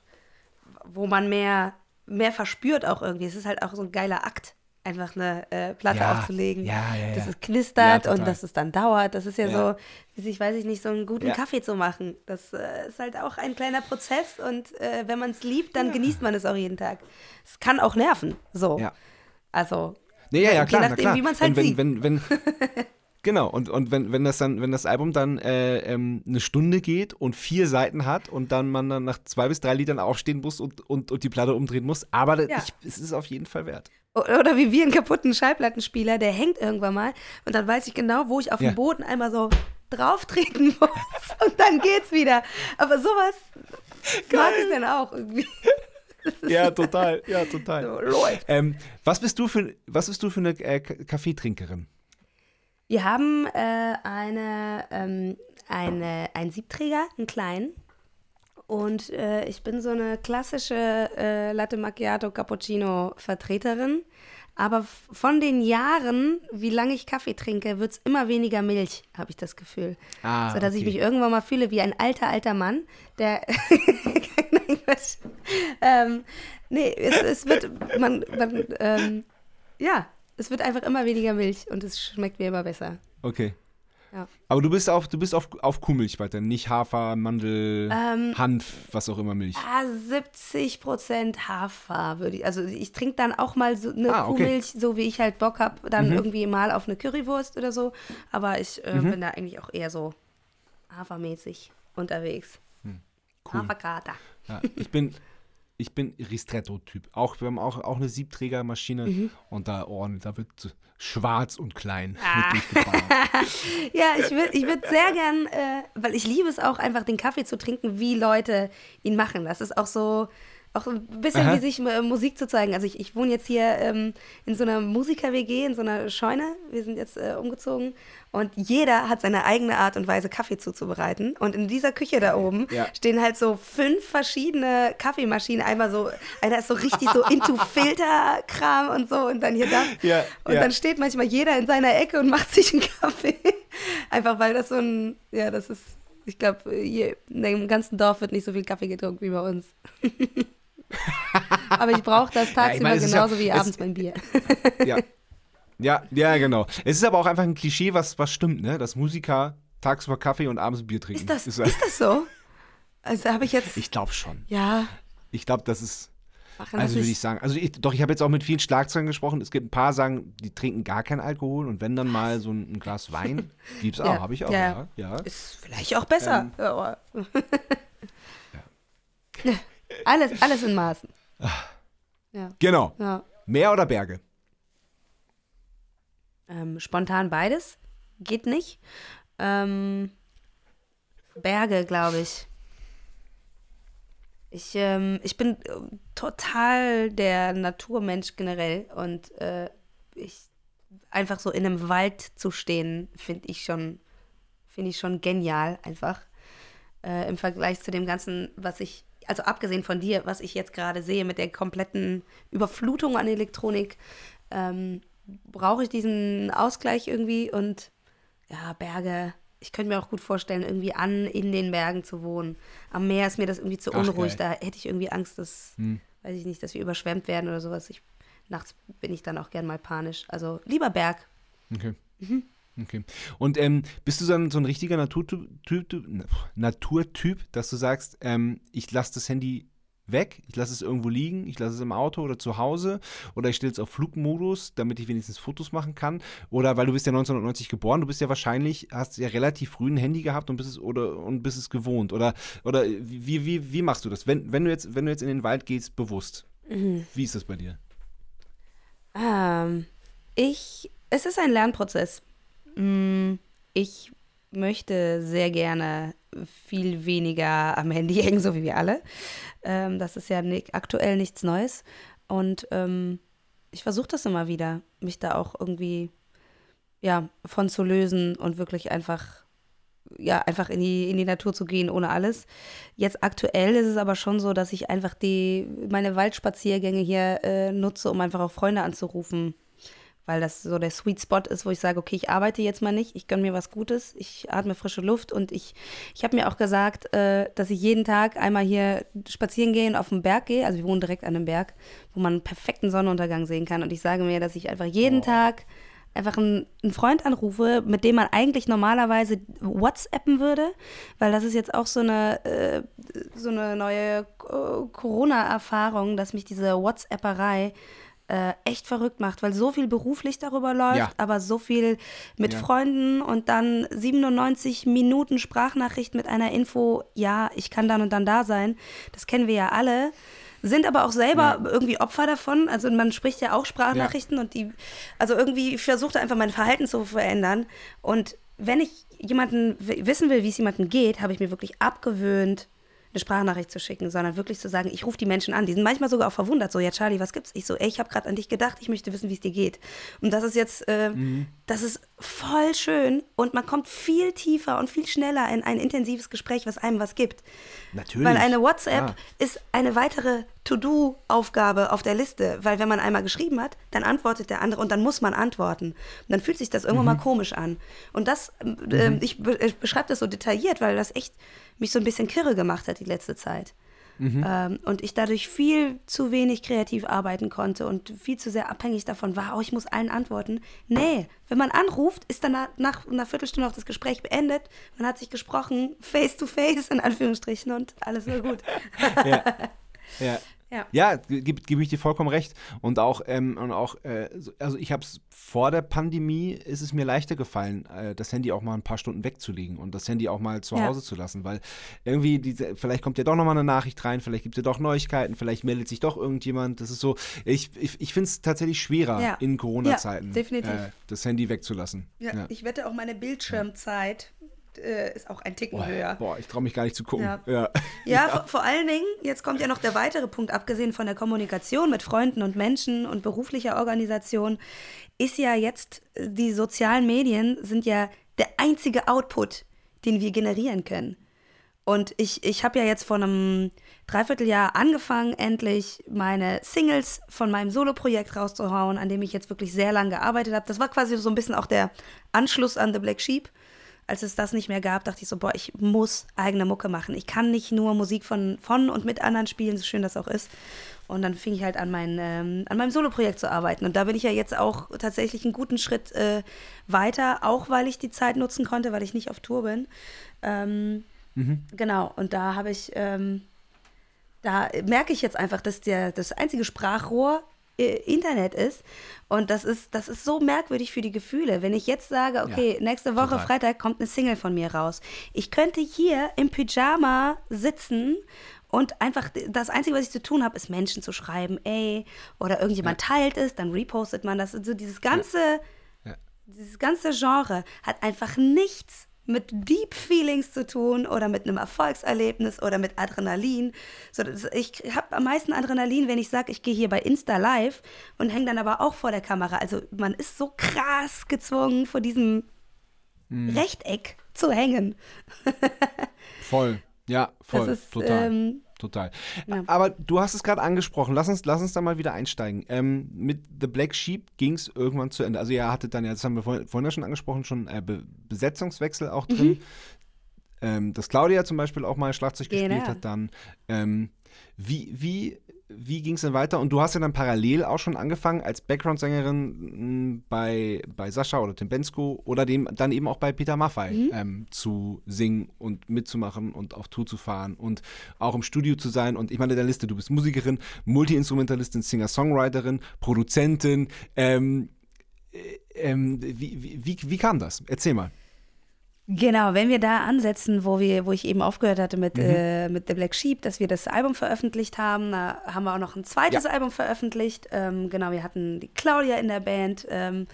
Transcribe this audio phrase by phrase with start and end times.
[0.84, 4.54] wo man mehr, mehr verspürt auch irgendwie, es ist halt auch so ein geiler Akt,
[4.86, 6.12] einfach eine äh, Platte Ja.
[6.20, 9.16] aufzulegen, Ja, ja, dass es knistert und dass es dann dauert.
[9.16, 9.76] Das ist ja, so,
[10.16, 11.32] wie sich, weiß ich nicht, so einen guten.
[11.34, 12.16] Kaffee zu machen.
[12.28, 15.92] Das äh, ist halt auch ein kleiner Prozess und äh, wenn man es liebt, dann
[15.92, 17.00] genießt man es auch jeden Tag.
[17.44, 18.78] Es kann auch nerven, so.
[18.80, 18.94] Ja.
[19.52, 19.96] Also,
[20.32, 21.16] Nee, ja, ja, je klar, na nachdem, klar.
[21.16, 21.78] wie man's halt wenn, sieht.
[21.78, 22.22] wenn, wenn,
[23.22, 26.82] genau, und, und wenn, wenn das dann, wenn das Album dann äh, ähm, eine Stunde
[26.82, 30.42] geht und vier Seiten hat und dann man dann nach zwei bis drei Liedern aufstehen
[30.42, 32.58] muss und, und, und die Platte umdrehen muss, aber Ja.
[32.58, 33.90] ich, es ist auf jeden Fall wert.
[34.16, 37.14] Oder wie wir einen kaputten Schallplattenspieler, der hängt irgendwann mal
[37.46, 38.72] und dann weiß ich genau, wo ich auf Ja.
[38.72, 39.50] dem Boden einmal so
[39.90, 40.90] drauf treten muss
[41.46, 42.42] und dann geht's wieder.
[42.78, 43.36] Aber sowas
[44.34, 45.48] mag ich dann auch irgendwie.
[46.48, 48.02] Ja, total, ja, total.
[48.10, 48.26] So.
[48.48, 51.86] Ähm, was bist du für, was bist du für eine äh, Kaffeetrinkerin?
[52.88, 57.76] Wir haben äh, eine, ähm, eine, einen Siebträger, einen kleinen.
[58.68, 64.04] Und äh, ich bin so eine klassische äh, Latte Macchiato Cappuccino Vertreterin.
[64.56, 69.30] Aber von den Jahren, wie lange ich Kaffee trinke, wird es immer weniger Milch, habe
[69.30, 69.98] ich das Gefühl.
[70.24, 70.80] Ah, so dass okay.
[70.80, 72.84] ich mich irgendwann mal fühle wie ein alter, alter Mann,
[73.20, 73.42] der.
[74.52, 75.18] Nein, Quatsch.
[75.82, 76.24] Ähm,
[76.70, 77.70] nee, es, es wird.
[78.00, 79.26] Man, man, ähm,
[79.78, 82.98] ja, es wird einfach immer weniger Milch und es schmeckt mir immer besser.
[83.24, 83.54] Okay.
[84.16, 84.30] Ja.
[84.48, 88.74] Aber du bist auf, du bist auf, auf Kuhmilch weiter, nicht Hafer, Mandel, Ähm, Hanf,
[88.94, 89.58] was auch immer Milch.
[89.58, 92.46] Ah, 70 Prozent Hafer würde ich.
[92.46, 94.44] Also ich trinke dann auch mal so eine Ah, okay.
[94.46, 97.92] Kuhmilch, so wie ich halt Bock habe, dann irgendwie mal auf eine Currywurst oder so.
[98.32, 100.14] Aber ich äh, bin da eigentlich auch eher so
[100.96, 102.60] hafermäßig unterwegs.
[103.54, 103.60] Cool.
[103.62, 104.14] Haferkater.
[104.48, 105.14] Ja, ich bin,
[105.78, 107.10] ich bin Ristretto-Typ.
[107.12, 109.30] Auch, wir haben auch, auch eine Siebträgermaschine Mhm.
[109.50, 112.54] und da, oh, da wird schwarz und klein Ah.
[113.94, 117.18] Ja, ich würde ich würd sehr gern, äh, weil ich liebe es auch einfach, den
[117.18, 118.70] Kaffee zu trinken, wie Leute
[119.04, 119.44] ihn machen.
[119.46, 120.30] Das ist auch so,
[120.76, 121.56] auch ein bisschen Aha.
[121.56, 122.74] wie sich äh, Musik zu zeigen.
[122.74, 124.14] Also ich, ich wohne jetzt hier ähm,
[124.46, 126.44] in so einer Musiker-WG, in so einer Scheune.
[126.70, 127.94] Wir sind jetzt äh, umgezogen
[128.32, 131.36] und jeder hat seine eigene Art und Weise, Kaffee zuzubereiten.
[131.40, 132.88] Und in dieser Küche da oben Ja.
[132.94, 135.66] stehen halt so fünf verschiedene Kaffeemaschinen.
[135.66, 136.10] Einmal so,
[136.42, 139.86] einer ist so richtig so into Filterkram und so und dann hier das.
[140.02, 140.60] Ja, und ja.
[140.62, 143.36] dann steht manchmal jeder in seiner Ecke und macht sich einen Kaffee.
[144.10, 145.82] Einfach weil das so ein, ja, das ist,
[146.26, 149.66] ich glaube, in dem ganzen Dorf wird nicht so viel Kaffee getrunken wie bei uns.
[151.70, 153.94] Aber ich brauche das ich tagsüber meine, es ist ja- genauso wie es- abends mein
[153.94, 154.14] Bier.
[154.86, 154.98] ja.
[155.80, 156.66] ja, ja, genau.
[156.86, 158.78] Es ist aber auch einfach ein Klischee, was, was stimmt, ne?
[158.78, 161.22] Dass Musiker tagsüber Kaffee und abends Bier trinken.
[161.22, 162.26] Ist das, Ist, ist das so?
[163.04, 164.46] Also habe ich jetzt, ich glaube schon.
[164.48, 164.88] ja,
[165.32, 166.10] Ich glaube, das ist.
[166.58, 169.06] machen Also würde ich sagen, also ich, doch, ich habe jetzt auch mit vielen Schlagzeugern
[169.06, 169.42] gesprochen.
[169.42, 172.50] Es gibt ein paar, sagen, die trinken gar keinen Alkohol und wenn dann mal so
[172.52, 174.88] ein, ein Glas Wein, gibt's auch, Ja, habe ich auch, ja.
[174.96, 175.10] ja.
[175.12, 175.16] ja.
[175.18, 176.50] Ist vielleicht auch besser.
[176.58, 177.26] Ähm.
[179.44, 179.54] Ja,
[180.06, 181.10] alles, alles in Maßen.
[182.32, 182.94] Ja, Genau.
[183.00, 183.24] ja.
[183.46, 184.20] Meer oder Berge?
[186.48, 187.78] Ähm, spontan beides.
[188.20, 188.80] Geht nicht.
[189.40, 190.12] Ähm,
[191.36, 192.48] Berge, glaube ich.
[194.50, 195.80] Ich, ähm, ich bin äh,
[196.16, 199.70] total der Naturmensch generell und äh,
[200.16, 200.44] ich
[201.10, 204.00] einfach so in einem Wald zu stehen, finde ich schon,
[204.68, 206.22] finde ich schon genial einfach.
[207.04, 210.74] Äh, Im Vergleich zu dem Ganzen, was ich, also abgesehen von dir, was ich jetzt
[210.74, 213.98] gerade sehe mit der kompletten Überflutung an Elektronik,
[214.52, 215.02] ähm,
[215.52, 217.92] brauche ich diesen Ausgleich irgendwie und
[218.50, 219.34] ja, Berge.
[219.60, 222.56] Ich könnte mir auch gut vorstellen, irgendwie an in den Bergen zu wohnen.
[222.92, 224.38] Am Meer ist mir das irgendwie zu Ach, unruhig.
[224.38, 224.58] geil.
[224.60, 226.00] Da hätte ich irgendwie Angst, dass, Hm.
[226.22, 227.90] weiß ich nicht, dass wir überschwemmt werden oder sowas.
[227.90, 228.02] Ich,
[228.50, 230.26] nachts bin ich dann auch gern mal panisch.
[230.28, 231.28] Also lieber Berg.
[231.74, 231.96] Okay.
[232.20, 232.44] Mhm.
[232.82, 233.04] Okay.
[233.38, 237.70] Und ähm, bist du so ein, so ein richtiger Naturtyp, Typ, Typ- na, Naturtyp, dass
[237.70, 239.68] du sagst, ähm, ich lasse das Handy
[240.08, 243.00] weg, ich lasse es irgendwo liegen, ich lasse es im Auto oder zu Hause
[243.34, 246.22] oder ich stelle es auf Flugmodus, damit ich wenigstens Fotos machen kann?
[246.50, 249.90] Oder weil du bist ja 1990 geboren, du bist ja wahrscheinlich, hast ja relativ früh
[249.90, 252.14] ein Handy gehabt und bist es oder und bist es gewohnt.
[252.14, 252.34] Oder,
[252.64, 254.28] oder wie, wie, wie machst du das?
[254.28, 256.46] Wenn, wenn du jetzt, wenn du jetzt in den Wald gehst, bewusst.
[256.70, 257.06] Mhm.
[257.14, 257.80] Wie ist das bei dir?
[259.16, 259.86] Ähm,
[260.36, 262.22] ich, es ist ein Lernprozess.
[262.76, 263.36] Mm,
[263.74, 264.12] Ich
[264.52, 266.16] möchte sehr gerne
[266.68, 269.02] viel weniger am Handy hängen, so wie wir alle.
[269.64, 270.42] Ähm, das ist ja
[270.74, 271.84] aktuell nichts Neues.
[272.28, 273.20] Und ähm,
[273.72, 276.10] ich versuche das immer wieder, mich da auch irgendwie
[277.02, 279.46] ja, von zu lösen und wirklich einfach,
[280.18, 282.48] ja, einfach in die, in die Natur zu gehen ohne alles.
[282.96, 287.72] Jetzt aktuell ist es aber schon so, dass ich einfach die, meine Waldspaziergänge hier äh,
[287.72, 289.56] nutze, um einfach auch Freunde anzurufen.
[290.26, 292.92] Weil das so der Sweet Spot ist, wo ich sage, okay, ich arbeite jetzt mal
[292.92, 295.76] nicht, ich gönne mir was Gutes, ich atme frische Luft und ich,
[296.16, 299.96] ich habe mir auch gesagt, äh, dass ich jeden Tag einmal hier spazieren gehe und
[299.96, 300.66] auf den Berg gehe.
[300.66, 301.74] Also wir wohnen direkt an einem Berg,
[302.14, 303.84] wo man einen perfekten Sonnenuntergang sehen kann.
[303.84, 305.66] Und ich sage mir, dass ich einfach jeden Tag
[306.16, 310.72] einfach einen, einen Freund anrufe, mit dem man eigentlich normalerweise WhatsAppen würde,
[311.20, 312.84] weil das ist jetzt auch so eine, äh,
[313.36, 317.74] so eine neue Corona-Erfahrung, dass mich diese WhatsApperei
[318.28, 321.10] äh, echt verrückt macht, weil so viel beruflich darüber läuft, Ja.
[321.18, 321.98] aber so viel
[322.38, 322.60] mit Ja.
[322.60, 328.26] Freunden und dann 97 Minuten Sprachnachricht mit einer Info, ja, ich kann dann und dann
[328.26, 328.78] da sein.
[329.12, 330.12] Das kennen wir ja alle.
[330.64, 332.68] Sind aber auch selber irgendwie Opfer davon.
[332.68, 334.72] Also man spricht ja auch Sprachnachrichten und die,
[335.20, 337.68] also irgendwie versucht einfach mein Verhalten zu verändern.
[338.02, 342.68] Und wenn ich jemanden wissen will, wie es jemandem geht, habe ich mir wirklich abgewöhnt,
[343.16, 345.66] eine Sprachnachricht zu schicken, sondern wirklich zu sagen, ich rufe die Menschen an.
[345.66, 347.52] Die sind manchmal sogar auch verwundert, so, ja Charlie, was gibt's?
[347.54, 349.52] Ich so, ey, ich habe gerade an dich gedacht, ich möchte wissen, wie es dir
[349.52, 349.80] geht.
[350.22, 351.12] Und das ist jetzt, äh,
[351.66, 356.30] das ist voll schön und man kommt viel tiefer und viel schneller in ein intensives
[356.30, 357.44] Gespräch, was einem was gibt.
[357.94, 358.28] Natürlich.
[358.28, 359.16] Weil eine WhatsApp Ja.
[359.40, 364.50] ist eine weitere To-Do-Aufgabe auf der Liste, weil wenn man einmal geschrieben hat, dann antwortet
[364.50, 365.92] der andere und dann muss man antworten.
[365.92, 365.96] Und
[366.30, 367.18] dann fühlt sich das irgendwann mhm.
[367.18, 367.78] mal komisch an.
[368.14, 369.20] Und das, äh, mhm.
[369.22, 371.34] ich, be ich beschreibe das so detailliert, weil das echt
[371.78, 373.74] mich so ein bisschen kirre gemacht hat die letzte Zeit.
[374.18, 374.46] Mhm.
[374.48, 379.04] Ähm, und ich dadurch viel zu wenig kreativ arbeiten konnte und viel zu sehr abhängig
[379.04, 380.62] davon war, oh, ich muss allen antworten.
[380.88, 384.64] Nee, wenn man anruft, ist dann nach, nach einer Viertelstunde auch das Gespräch beendet.
[384.98, 388.60] Man hat sich gesprochen, face to face in Anführungsstrichen und alles nur gut.
[389.26, 389.44] ja.
[390.20, 390.40] ja.
[390.76, 392.54] Ja, ja gebe geb ich dir vollkommen recht.
[392.82, 396.94] Und auch, ähm, und auch äh, also ich habe es vor der Pandemie, ist es
[396.94, 400.28] mir leichter gefallen, äh, das Handy auch mal ein paar Stunden wegzulegen und das Handy
[400.28, 400.88] auch mal zu ja.
[400.88, 401.60] Hause zu lassen, weil
[402.04, 404.80] irgendwie, diese, vielleicht kommt ja doch nochmal eine Nachricht rein, vielleicht gibt es ja doch
[404.80, 406.82] Neuigkeiten, vielleicht meldet sich doch irgendjemand.
[406.82, 407.16] Das ist so,
[407.46, 409.34] ich, ich, ich finde es tatsächlich schwerer ja.
[409.36, 412.08] in Corona-Zeiten, äh, das Handy wegzulassen.
[412.20, 414.32] Ja, ich wette auch meine Bildschirmzeit
[414.78, 416.16] äh, ist auch ein Ticken boah, höher.
[416.16, 417.26] Boah, ich traue mich gar nicht zu gucken.
[417.26, 417.70] Ja, ja.
[418.06, 421.16] ja vor, vor, allen Dingen, jetzt kommt ja noch der weitere Punkt, abgesehen von der
[421.16, 424.58] Kommunikation mit Freunden und Menschen und beruflicher Organisation,
[425.18, 429.66] ist ja jetzt, äh, die sozialen Medien sind ja der einzige Output,
[430.06, 431.18] den wir generieren können.
[431.86, 433.70] Und ich, ich habe ja jetzt vor einem
[434.08, 439.92] Dreivierteljahr angefangen, endlich meine Singles von meinem Solo-Projekt rauszuhauen, an dem ich jetzt wirklich sehr
[439.92, 440.66] lange gearbeitet habe.
[440.68, 441.92] Das war quasi so ein bisschen auch der
[442.32, 443.50] Anschluss an The Black Sheep
[444.08, 447.16] als es das nicht mehr gab, dachte ich so, boah, ich muss eigene Mucke machen.
[447.16, 450.28] Ich kann nicht nur Musik von, von und mit anderen spielen, so schön das auch
[450.28, 450.50] ist.
[451.08, 453.86] Und dann fing ich halt an, mein, ähm, an meinem Soloprojekt zu arbeiten.
[453.86, 456.44] Und da bin ich ja jetzt auch tatsächlich einen guten Schritt äh,
[456.88, 459.88] weiter, auch weil ich die Zeit nutzen konnte, weil ich nicht auf Tour bin.
[460.42, 461.04] Ähm,
[461.34, 461.64] mhm.
[461.76, 463.42] Genau, und da habe ich, ähm,
[464.42, 467.44] da merke ich jetzt einfach, dass der, das einzige Sprachrohr
[467.78, 468.84] Internet ist.
[469.28, 471.62] Und das ist, das ist so merkwürdig für die Gefühle.
[471.62, 473.48] Wenn ich jetzt sage, okay, ja, nächste Woche total.
[473.48, 475.02] Freitag kommt eine Single von mir raus.
[475.34, 478.18] Ich könnte hier im Pyjama sitzen
[478.70, 482.06] und einfach das Einzige, was ich zu tun habe, ist Menschen zu schreiben, ey,
[482.40, 483.08] oder irgendjemand ja.
[483.08, 484.52] teilt es, dann repostet man das.
[484.52, 485.62] So dieses ganze,
[486.04, 486.16] ja.
[486.46, 492.62] dieses ganze Genre hat einfach nichts mit Deep Feelings zu tun oder mit einem Erfolgserlebnis
[492.62, 493.72] oder mit Adrenalin.
[494.12, 494.24] So,
[494.54, 497.82] ich habe am meisten Adrenalin, wenn ich sage, ich gehe hier bei Insta live
[498.18, 499.58] und hänge dann aber auch vor der Kamera.
[499.58, 502.44] Also man ist so krass gezwungen, vor diesem
[503.30, 503.58] hm.
[503.58, 504.96] Rechteck zu hängen.
[506.42, 508.28] voll, ja, voll, ist, total.
[508.28, 509.12] Ähm, total.
[509.48, 509.64] Ja.
[509.68, 512.66] Aber du hast es gerade angesprochen, lass uns, lass uns da mal wieder einsteigen.
[512.70, 515.40] Ähm, mit The Black Sheep ging es irgendwann zu Ende.
[515.40, 517.82] Also ihr hattet dann, ja, das haben wir vorhin, vorhin ja schon angesprochen, schon äh,
[517.82, 519.48] Be Besetzungswechsel auch drin.
[519.48, 519.58] Mhm.
[520.62, 522.64] Ähm, dass Claudia zum Beispiel auch mal Schlagzeug genau.
[522.64, 523.30] gespielt hat dann.
[523.68, 524.10] Ähm,
[524.58, 525.38] wie, wie
[525.68, 526.60] wie ging es denn weiter?
[526.60, 531.40] Und du hast ja dann parallel auch schon angefangen als Background-Sängerin hm, bei, bei Sascha
[531.40, 534.10] oder Tim Bensko oder dem, dann eben auch bei Peter Maffei mhm.
[534.14, 537.82] ähm, zu singen und mitzumachen und auf Tour zu fahren und
[538.20, 539.18] auch im Studio zu sein.
[539.18, 543.88] Und ich meine, der Liste, du bist Musikerin, Multi-Instrumentalistin, Singer-Songwriterin, Produzentin.
[544.16, 544.70] Ähm,
[545.32, 545.40] äh,
[545.74, 547.64] ähm, wie, wie, wie, wie kam das?
[547.68, 548.12] Erzähl mal.
[549.08, 552.24] Genau, wenn wir da ansetzen, wo wir, wo ich eben aufgehört hatte mit, mhm.
[552.24, 555.80] äh, mit The Black Sheep, dass wir das Album veröffentlicht haben, da haben wir auch
[555.80, 556.50] noch ein zweites ja.
[556.50, 557.48] Album veröffentlicht.
[557.52, 560.26] Ähm, genau, wir hatten die Claudia in der Band, ähm,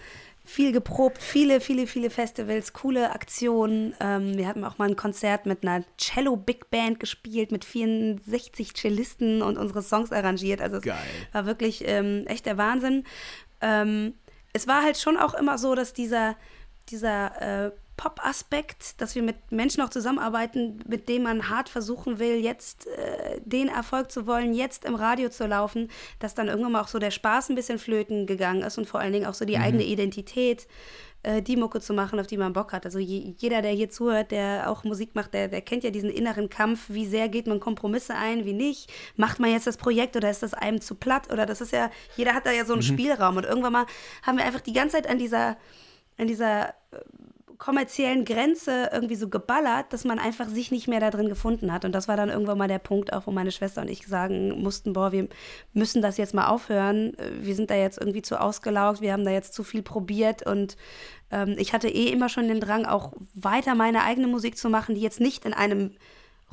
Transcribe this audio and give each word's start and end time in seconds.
viel 0.44 0.72
geprobt, 0.72 1.18
viele, 1.22 1.60
viele, 1.60 1.86
viele 1.86 2.08
Festivals, 2.08 2.72
coole 2.72 3.12
Aktionen. 3.12 3.94
Ähm, 4.00 4.38
wir 4.38 4.48
hatten 4.48 4.64
auch 4.64 4.78
mal 4.78 4.88
ein 4.88 4.96
Konzert 4.96 5.44
mit 5.44 5.62
einer 5.62 5.84
Cello 5.98 6.36
Big 6.36 6.70
Band 6.70 6.98
gespielt, 6.98 7.52
mit 7.52 7.66
64 7.66 8.74
Cellisten 8.74 9.42
und 9.42 9.58
unsere 9.58 9.82
Songs 9.82 10.12
arrangiert. 10.12 10.62
Also 10.62 10.78
es 10.78 10.82
Geil. 10.82 10.96
war 11.32 11.44
wirklich 11.44 11.84
ähm, 11.86 12.24
echt 12.26 12.46
der 12.46 12.56
Wahnsinn. 12.56 13.04
Ähm, 13.60 14.14
es 14.54 14.66
war 14.66 14.82
halt 14.82 14.96
schon 14.96 15.18
auch 15.18 15.34
immer 15.34 15.58
so, 15.58 15.74
dass 15.74 15.92
dieser 15.92 16.36
dieser 16.88 17.66
äh, 17.66 17.70
Pop-Aspekt, 17.96 19.00
dass 19.00 19.14
wir 19.14 19.22
mit 19.22 19.36
Menschen 19.50 19.82
auch 19.82 19.90
zusammenarbeiten, 19.90 20.80
mit 20.86 21.08
denen 21.08 21.24
man 21.24 21.48
hart 21.48 21.68
versuchen 21.68 22.18
will, 22.18 22.36
jetzt 22.36 22.86
äh, 22.86 23.40
den 23.44 23.68
Erfolg 23.68 24.10
zu 24.10 24.26
wollen, 24.26 24.54
jetzt 24.54 24.84
im 24.84 24.94
Radio 24.94 25.28
zu 25.28 25.46
laufen, 25.46 25.88
dass 26.18 26.34
dann 26.34 26.48
irgendwann 26.48 26.72
mal 26.72 26.80
auch 26.80 26.88
so 26.88 26.98
der 26.98 27.10
Spaß 27.10 27.50
ein 27.50 27.54
bisschen 27.54 27.78
flöten 27.78 28.26
gegangen 28.26 28.62
ist 28.62 28.78
und 28.78 28.86
vor 28.86 29.00
allen 29.00 29.12
Dingen 29.12 29.26
auch 29.26 29.34
so 29.34 29.44
die 29.44 29.56
mhm. 29.56 29.62
eigene 29.62 29.84
Identität, 29.84 30.66
äh, 31.22 31.40
die 31.40 31.56
Mucke 31.56 31.80
zu 31.80 31.94
machen, 31.94 32.18
auf 32.18 32.26
die 32.26 32.36
man 32.36 32.52
Bock 32.52 32.72
hat. 32.72 32.84
Also 32.84 32.98
je, 32.98 33.34
jeder, 33.38 33.62
der 33.62 33.70
hier 33.70 33.90
zuhört, 33.90 34.32
der 34.32 34.68
auch 34.68 34.82
Musik 34.82 35.14
macht, 35.14 35.34
der, 35.34 35.48
der 35.48 35.60
kennt 35.60 35.84
ja 35.84 35.90
diesen 35.90 36.10
inneren 36.10 36.48
Kampf, 36.48 36.86
wie 36.88 37.06
sehr 37.06 37.28
geht 37.28 37.46
man 37.46 37.60
Kompromisse 37.60 38.14
ein, 38.14 38.44
wie 38.44 38.52
nicht. 38.52 38.92
Macht 39.16 39.38
man 39.38 39.50
jetzt 39.52 39.66
das 39.66 39.76
Projekt 39.76 40.16
oder 40.16 40.30
ist 40.30 40.42
das 40.42 40.54
einem 40.54 40.80
zu 40.80 40.96
platt? 40.96 41.32
Oder 41.32 41.46
das 41.46 41.60
ist 41.60 41.72
ja, 41.72 41.90
jeder 42.16 42.34
hat 42.34 42.46
da 42.46 42.50
ja 42.50 42.64
so 42.64 42.72
einen 42.72 42.82
mhm. 42.82 42.86
Spielraum. 42.86 43.36
Und 43.36 43.44
irgendwann 43.44 43.72
mal 43.72 43.86
haben 44.22 44.38
wir 44.38 44.44
einfach 44.44 44.60
die 44.60 44.72
ganze 44.72 44.96
Zeit 44.96 45.08
an 45.08 45.18
dieser, 45.18 45.56
an 46.18 46.26
dieser 46.26 46.70
äh, 46.70 46.72
kommerziellen 47.62 48.24
Grenze 48.24 48.90
irgendwie 48.92 49.14
so 49.14 49.28
geballert, 49.28 49.92
dass 49.92 50.04
man 50.04 50.18
einfach 50.18 50.48
sich 50.48 50.72
nicht 50.72 50.88
mehr 50.88 50.98
da 50.98 51.10
drin 51.10 51.28
gefunden 51.28 51.72
hat. 51.72 51.84
Und 51.84 51.92
das 51.92 52.08
war 52.08 52.16
dann 52.16 52.28
irgendwann 52.28 52.58
mal 52.58 52.66
der 52.66 52.80
Punkt, 52.80 53.12
auch 53.12 53.28
wo 53.28 53.30
meine 53.30 53.52
Schwester 53.52 53.82
und 53.82 53.88
ich 53.88 54.04
sagen 54.08 54.60
mussten, 54.60 54.94
boah, 54.94 55.12
wir 55.12 55.28
müssen 55.72 56.02
das 56.02 56.16
jetzt 56.16 56.34
mal 56.34 56.48
aufhören. 56.48 57.12
Wir 57.40 57.54
sind 57.54 57.70
da 57.70 57.76
jetzt 57.76 57.98
irgendwie 57.98 58.22
zu 58.22 58.40
ausgelaugt, 58.40 59.00
wir 59.00 59.12
haben 59.12 59.24
da 59.24 59.30
jetzt 59.30 59.54
zu 59.54 59.62
viel 59.62 59.82
probiert 59.82 60.44
und 60.44 60.76
ähm, 61.30 61.54
ich 61.56 61.72
hatte 61.72 61.88
eh 61.88 62.08
immer 62.08 62.28
schon 62.28 62.48
den 62.48 62.58
Drang, 62.58 62.84
auch 62.84 63.12
weiter 63.32 63.76
meine 63.76 64.02
eigene 64.02 64.26
Musik 64.26 64.58
zu 64.58 64.68
machen, 64.68 64.96
die 64.96 65.00
jetzt 65.00 65.20
nicht 65.20 65.44
in 65.44 65.54
einem 65.54 65.92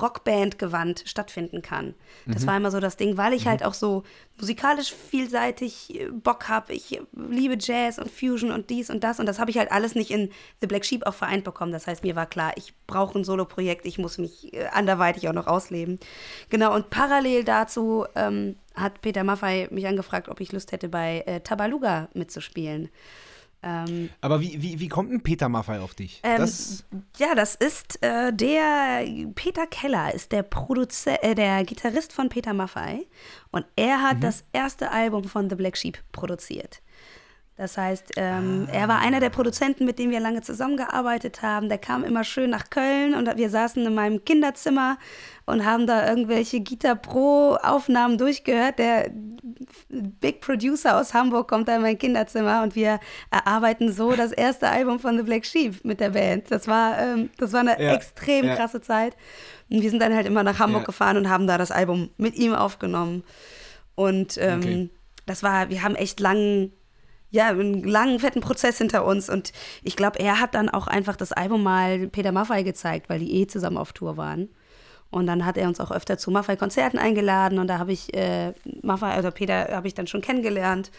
Rockband-Gewand 0.00 1.04
stattfinden 1.06 1.62
kann. 1.62 1.94
Das 2.26 2.42
mhm. 2.42 2.46
war 2.46 2.56
immer 2.56 2.70
so 2.70 2.80
das 2.80 2.96
Ding, 2.96 3.16
weil 3.16 3.32
ich 3.32 3.44
mhm. 3.44 3.50
halt 3.50 3.64
auch 3.64 3.74
so 3.74 4.04
musikalisch 4.38 4.92
vielseitig 4.92 6.00
äh, 6.00 6.08
Bock 6.10 6.48
habe. 6.48 6.72
Ich 6.72 7.00
liebe 7.12 7.56
Jazz 7.58 7.98
und 7.98 8.10
Fusion 8.10 8.50
und 8.50 8.70
dies 8.70 8.90
und 8.90 9.04
das 9.04 9.20
und 9.20 9.26
das 9.26 9.38
habe 9.38 9.50
ich 9.50 9.58
halt 9.58 9.72
alles 9.72 9.94
nicht 9.94 10.10
in 10.10 10.30
The 10.60 10.66
Black 10.66 10.84
Sheep 10.84 11.06
auch 11.06 11.14
vereint 11.14 11.44
bekommen. 11.44 11.72
Das 11.72 11.86
heißt, 11.86 12.02
mir 12.02 12.16
war 12.16 12.26
klar, 12.26 12.52
ich 12.56 12.74
brauche 12.86 13.18
ein 13.18 13.24
Solo-Projekt, 13.24 13.86
ich 13.86 13.98
muss 13.98 14.18
mich 14.18 14.52
äh, 14.52 14.66
anderweitig 14.66 15.28
auch 15.28 15.32
noch 15.34 15.46
ausleben. 15.46 15.98
Genau, 16.48 16.74
und 16.74 16.90
parallel 16.90 17.44
dazu 17.44 18.06
ähm, 18.14 18.56
hat 18.74 19.00
Peter 19.02 19.24
Maffei 19.24 19.68
mich 19.70 19.86
angefragt, 19.86 20.28
ob 20.28 20.40
ich 20.40 20.52
Lust 20.52 20.72
hätte, 20.72 20.88
bei 20.88 21.22
äh, 21.26 21.40
Tabaluga 21.40 22.08
mitzuspielen. 22.14 22.88
Ähm, 23.62 24.08
Aber 24.20 24.40
wie, 24.40 24.62
wie, 24.62 24.80
wie 24.80 24.88
kommt 24.88 25.12
ein 25.12 25.22
Peter 25.22 25.48
Maffay 25.48 25.78
auf 25.78 25.94
dich? 25.94 26.20
Ähm, 26.22 26.38
das 26.38 26.84
ja, 27.18 27.34
das 27.34 27.54
ist 27.54 28.02
äh, 28.02 28.32
der 28.32 29.04
Peter 29.34 29.66
Keller, 29.66 30.14
ist 30.14 30.32
der 30.32 30.42
Produzer, 30.42 31.22
äh, 31.22 31.34
der 31.34 31.64
Gitarrist 31.64 32.12
von 32.12 32.28
Peter 32.28 32.54
Maffay. 32.54 33.06
Und 33.50 33.66
er 33.76 34.02
hat 34.02 34.16
mhm. 34.16 34.20
das 34.22 34.44
erste 34.52 34.90
Album 34.90 35.24
von 35.24 35.50
The 35.50 35.56
Black 35.56 35.76
Sheep 35.76 35.98
produziert. 36.12 36.80
Das 37.60 37.76
heißt, 37.76 38.12
ähm, 38.16 38.68
ah. 38.70 38.74
er 38.74 38.88
war 38.88 39.00
einer 39.00 39.20
der 39.20 39.28
Produzenten, 39.28 39.84
mit 39.84 39.98
dem 39.98 40.10
wir 40.10 40.18
lange 40.18 40.40
zusammengearbeitet 40.40 41.42
haben. 41.42 41.68
Der 41.68 41.76
kam 41.76 42.04
immer 42.04 42.24
schön 42.24 42.48
nach 42.48 42.70
Köln 42.70 43.12
und 43.12 43.36
wir 43.36 43.50
saßen 43.50 43.84
in 43.84 43.94
meinem 43.94 44.24
Kinderzimmer 44.24 44.96
und 45.44 45.66
haben 45.66 45.86
da 45.86 46.08
irgendwelche 46.08 46.62
Guitar 46.62 46.94
Pro 46.94 47.58
Aufnahmen 47.62 48.16
durchgehört. 48.16 48.78
Der 48.78 49.10
Big 49.90 50.40
Producer 50.40 50.98
aus 50.98 51.12
Hamburg 51.12 51.48
kommt 51.48 51.68
da 51.68 51.76
in 51.76 51.82
mein 51.82 51.98
Kinderzimmer 51.98 52.62
und 52.62 52.76
wir 52.76 52.98
erarbeiten 53.30 53.92
so 53.92 54.12
das 54.12 54.32
erste 54.32 54.70
Album 54.70 54.98
von 54.98 55.18
The 55.18 55.22
Black 55.22 55.44
Sheep 55.44 55.84
mit 55.84 56.00
der 56.00 56.10
Band. 56.10 56.50
Das 56.50 56.66
war, 56.66 56.98
ähm, 56.98 57.28
das 57.36 57.52
war 57.52 57.60
eine 57.60 57.78
ja. 57.78 57.92
extrem 57.92 58.46
ja. 58.46 58.56
krasse 58.56 58.80
Zeit. 58.80 59.18
Und 59.68 59.82
wir 59.82 59.90
sind 59.90 60.00
dann 60.00 60.14
halt 60.14 60.26
immer 60.26 60.44
nach 60.44 60.60
Hamburg 60.60 60.84
ja. 60.84 60.86
gefahren 60.86 61.18
und 61.18 61.28
haben 61.28 61.46
da 61.46 61.58
das 61.58 61.72
Album 61.72 62.08
mit 62.16 62.36
ihm 62.36 62.54
aufgenommen. 62.54 63.22
Und 63.96 64.38
ähm, 64.38 64.60
okay. 64.60 64.90
das 65.26 65.42
war, 65.42 65.68
wir 65.68 65.82
haben 65.82 65.94
echt 65.94 66.20
lang 66.20 66.70
ja, 67.30 67.48
einen 67.48 67.84
langen, 67.84 68.18
fetten 68.18 68.40
Prozess 68.40 68.78
hinter 68.78 69.04
uns. 69.04 69.28
Und 69.28 69.52
ich 69.82 69.96
glaube, 69.96 70.18
er 70.18 70.40
hat 70.40 70.54
dann 70.54 70.68
auch 70.68 70.86
einfach 70.86 71.16
das 71.16 71.32
Album 71.32 71.62
mal 71.62 72.08
Peter 72.08 72.32
Maffay 72.32 72.64
gezeigt, 72.64 73.08
weil 73.08 73.20
die 73.20 73.40
eh 73.40 73.46
zusammen 73.46 73.78
auf 73.78 73.92
Tour 73.92 74.16
waren. 74.16 74.48
Und 75.10 75.26
dann 75.26 75.44
hat 75.44 75.56
er 75.56 75.66
uns 75.66 75.80
auch 75.80 75.90
öfter 75.90 76.18
zu 76.18 76.30
Maffay-Konzerten 76.30 76.98
eingeladen 76.98 77.58
und 77.58 77.66
da 77.66 77.78
habe 77.78 77.90
ich 77.90 78.14
äh, 78.14 78.52
Maffay, 78.82 79.10
also 79.10 79.32
Peter 79.32 79.68
habe 79.72 79.88
ich 79.88 79.94
dann 79.94 80.06
schon 80.06 80.20
kennengelernt. 80.20 80.92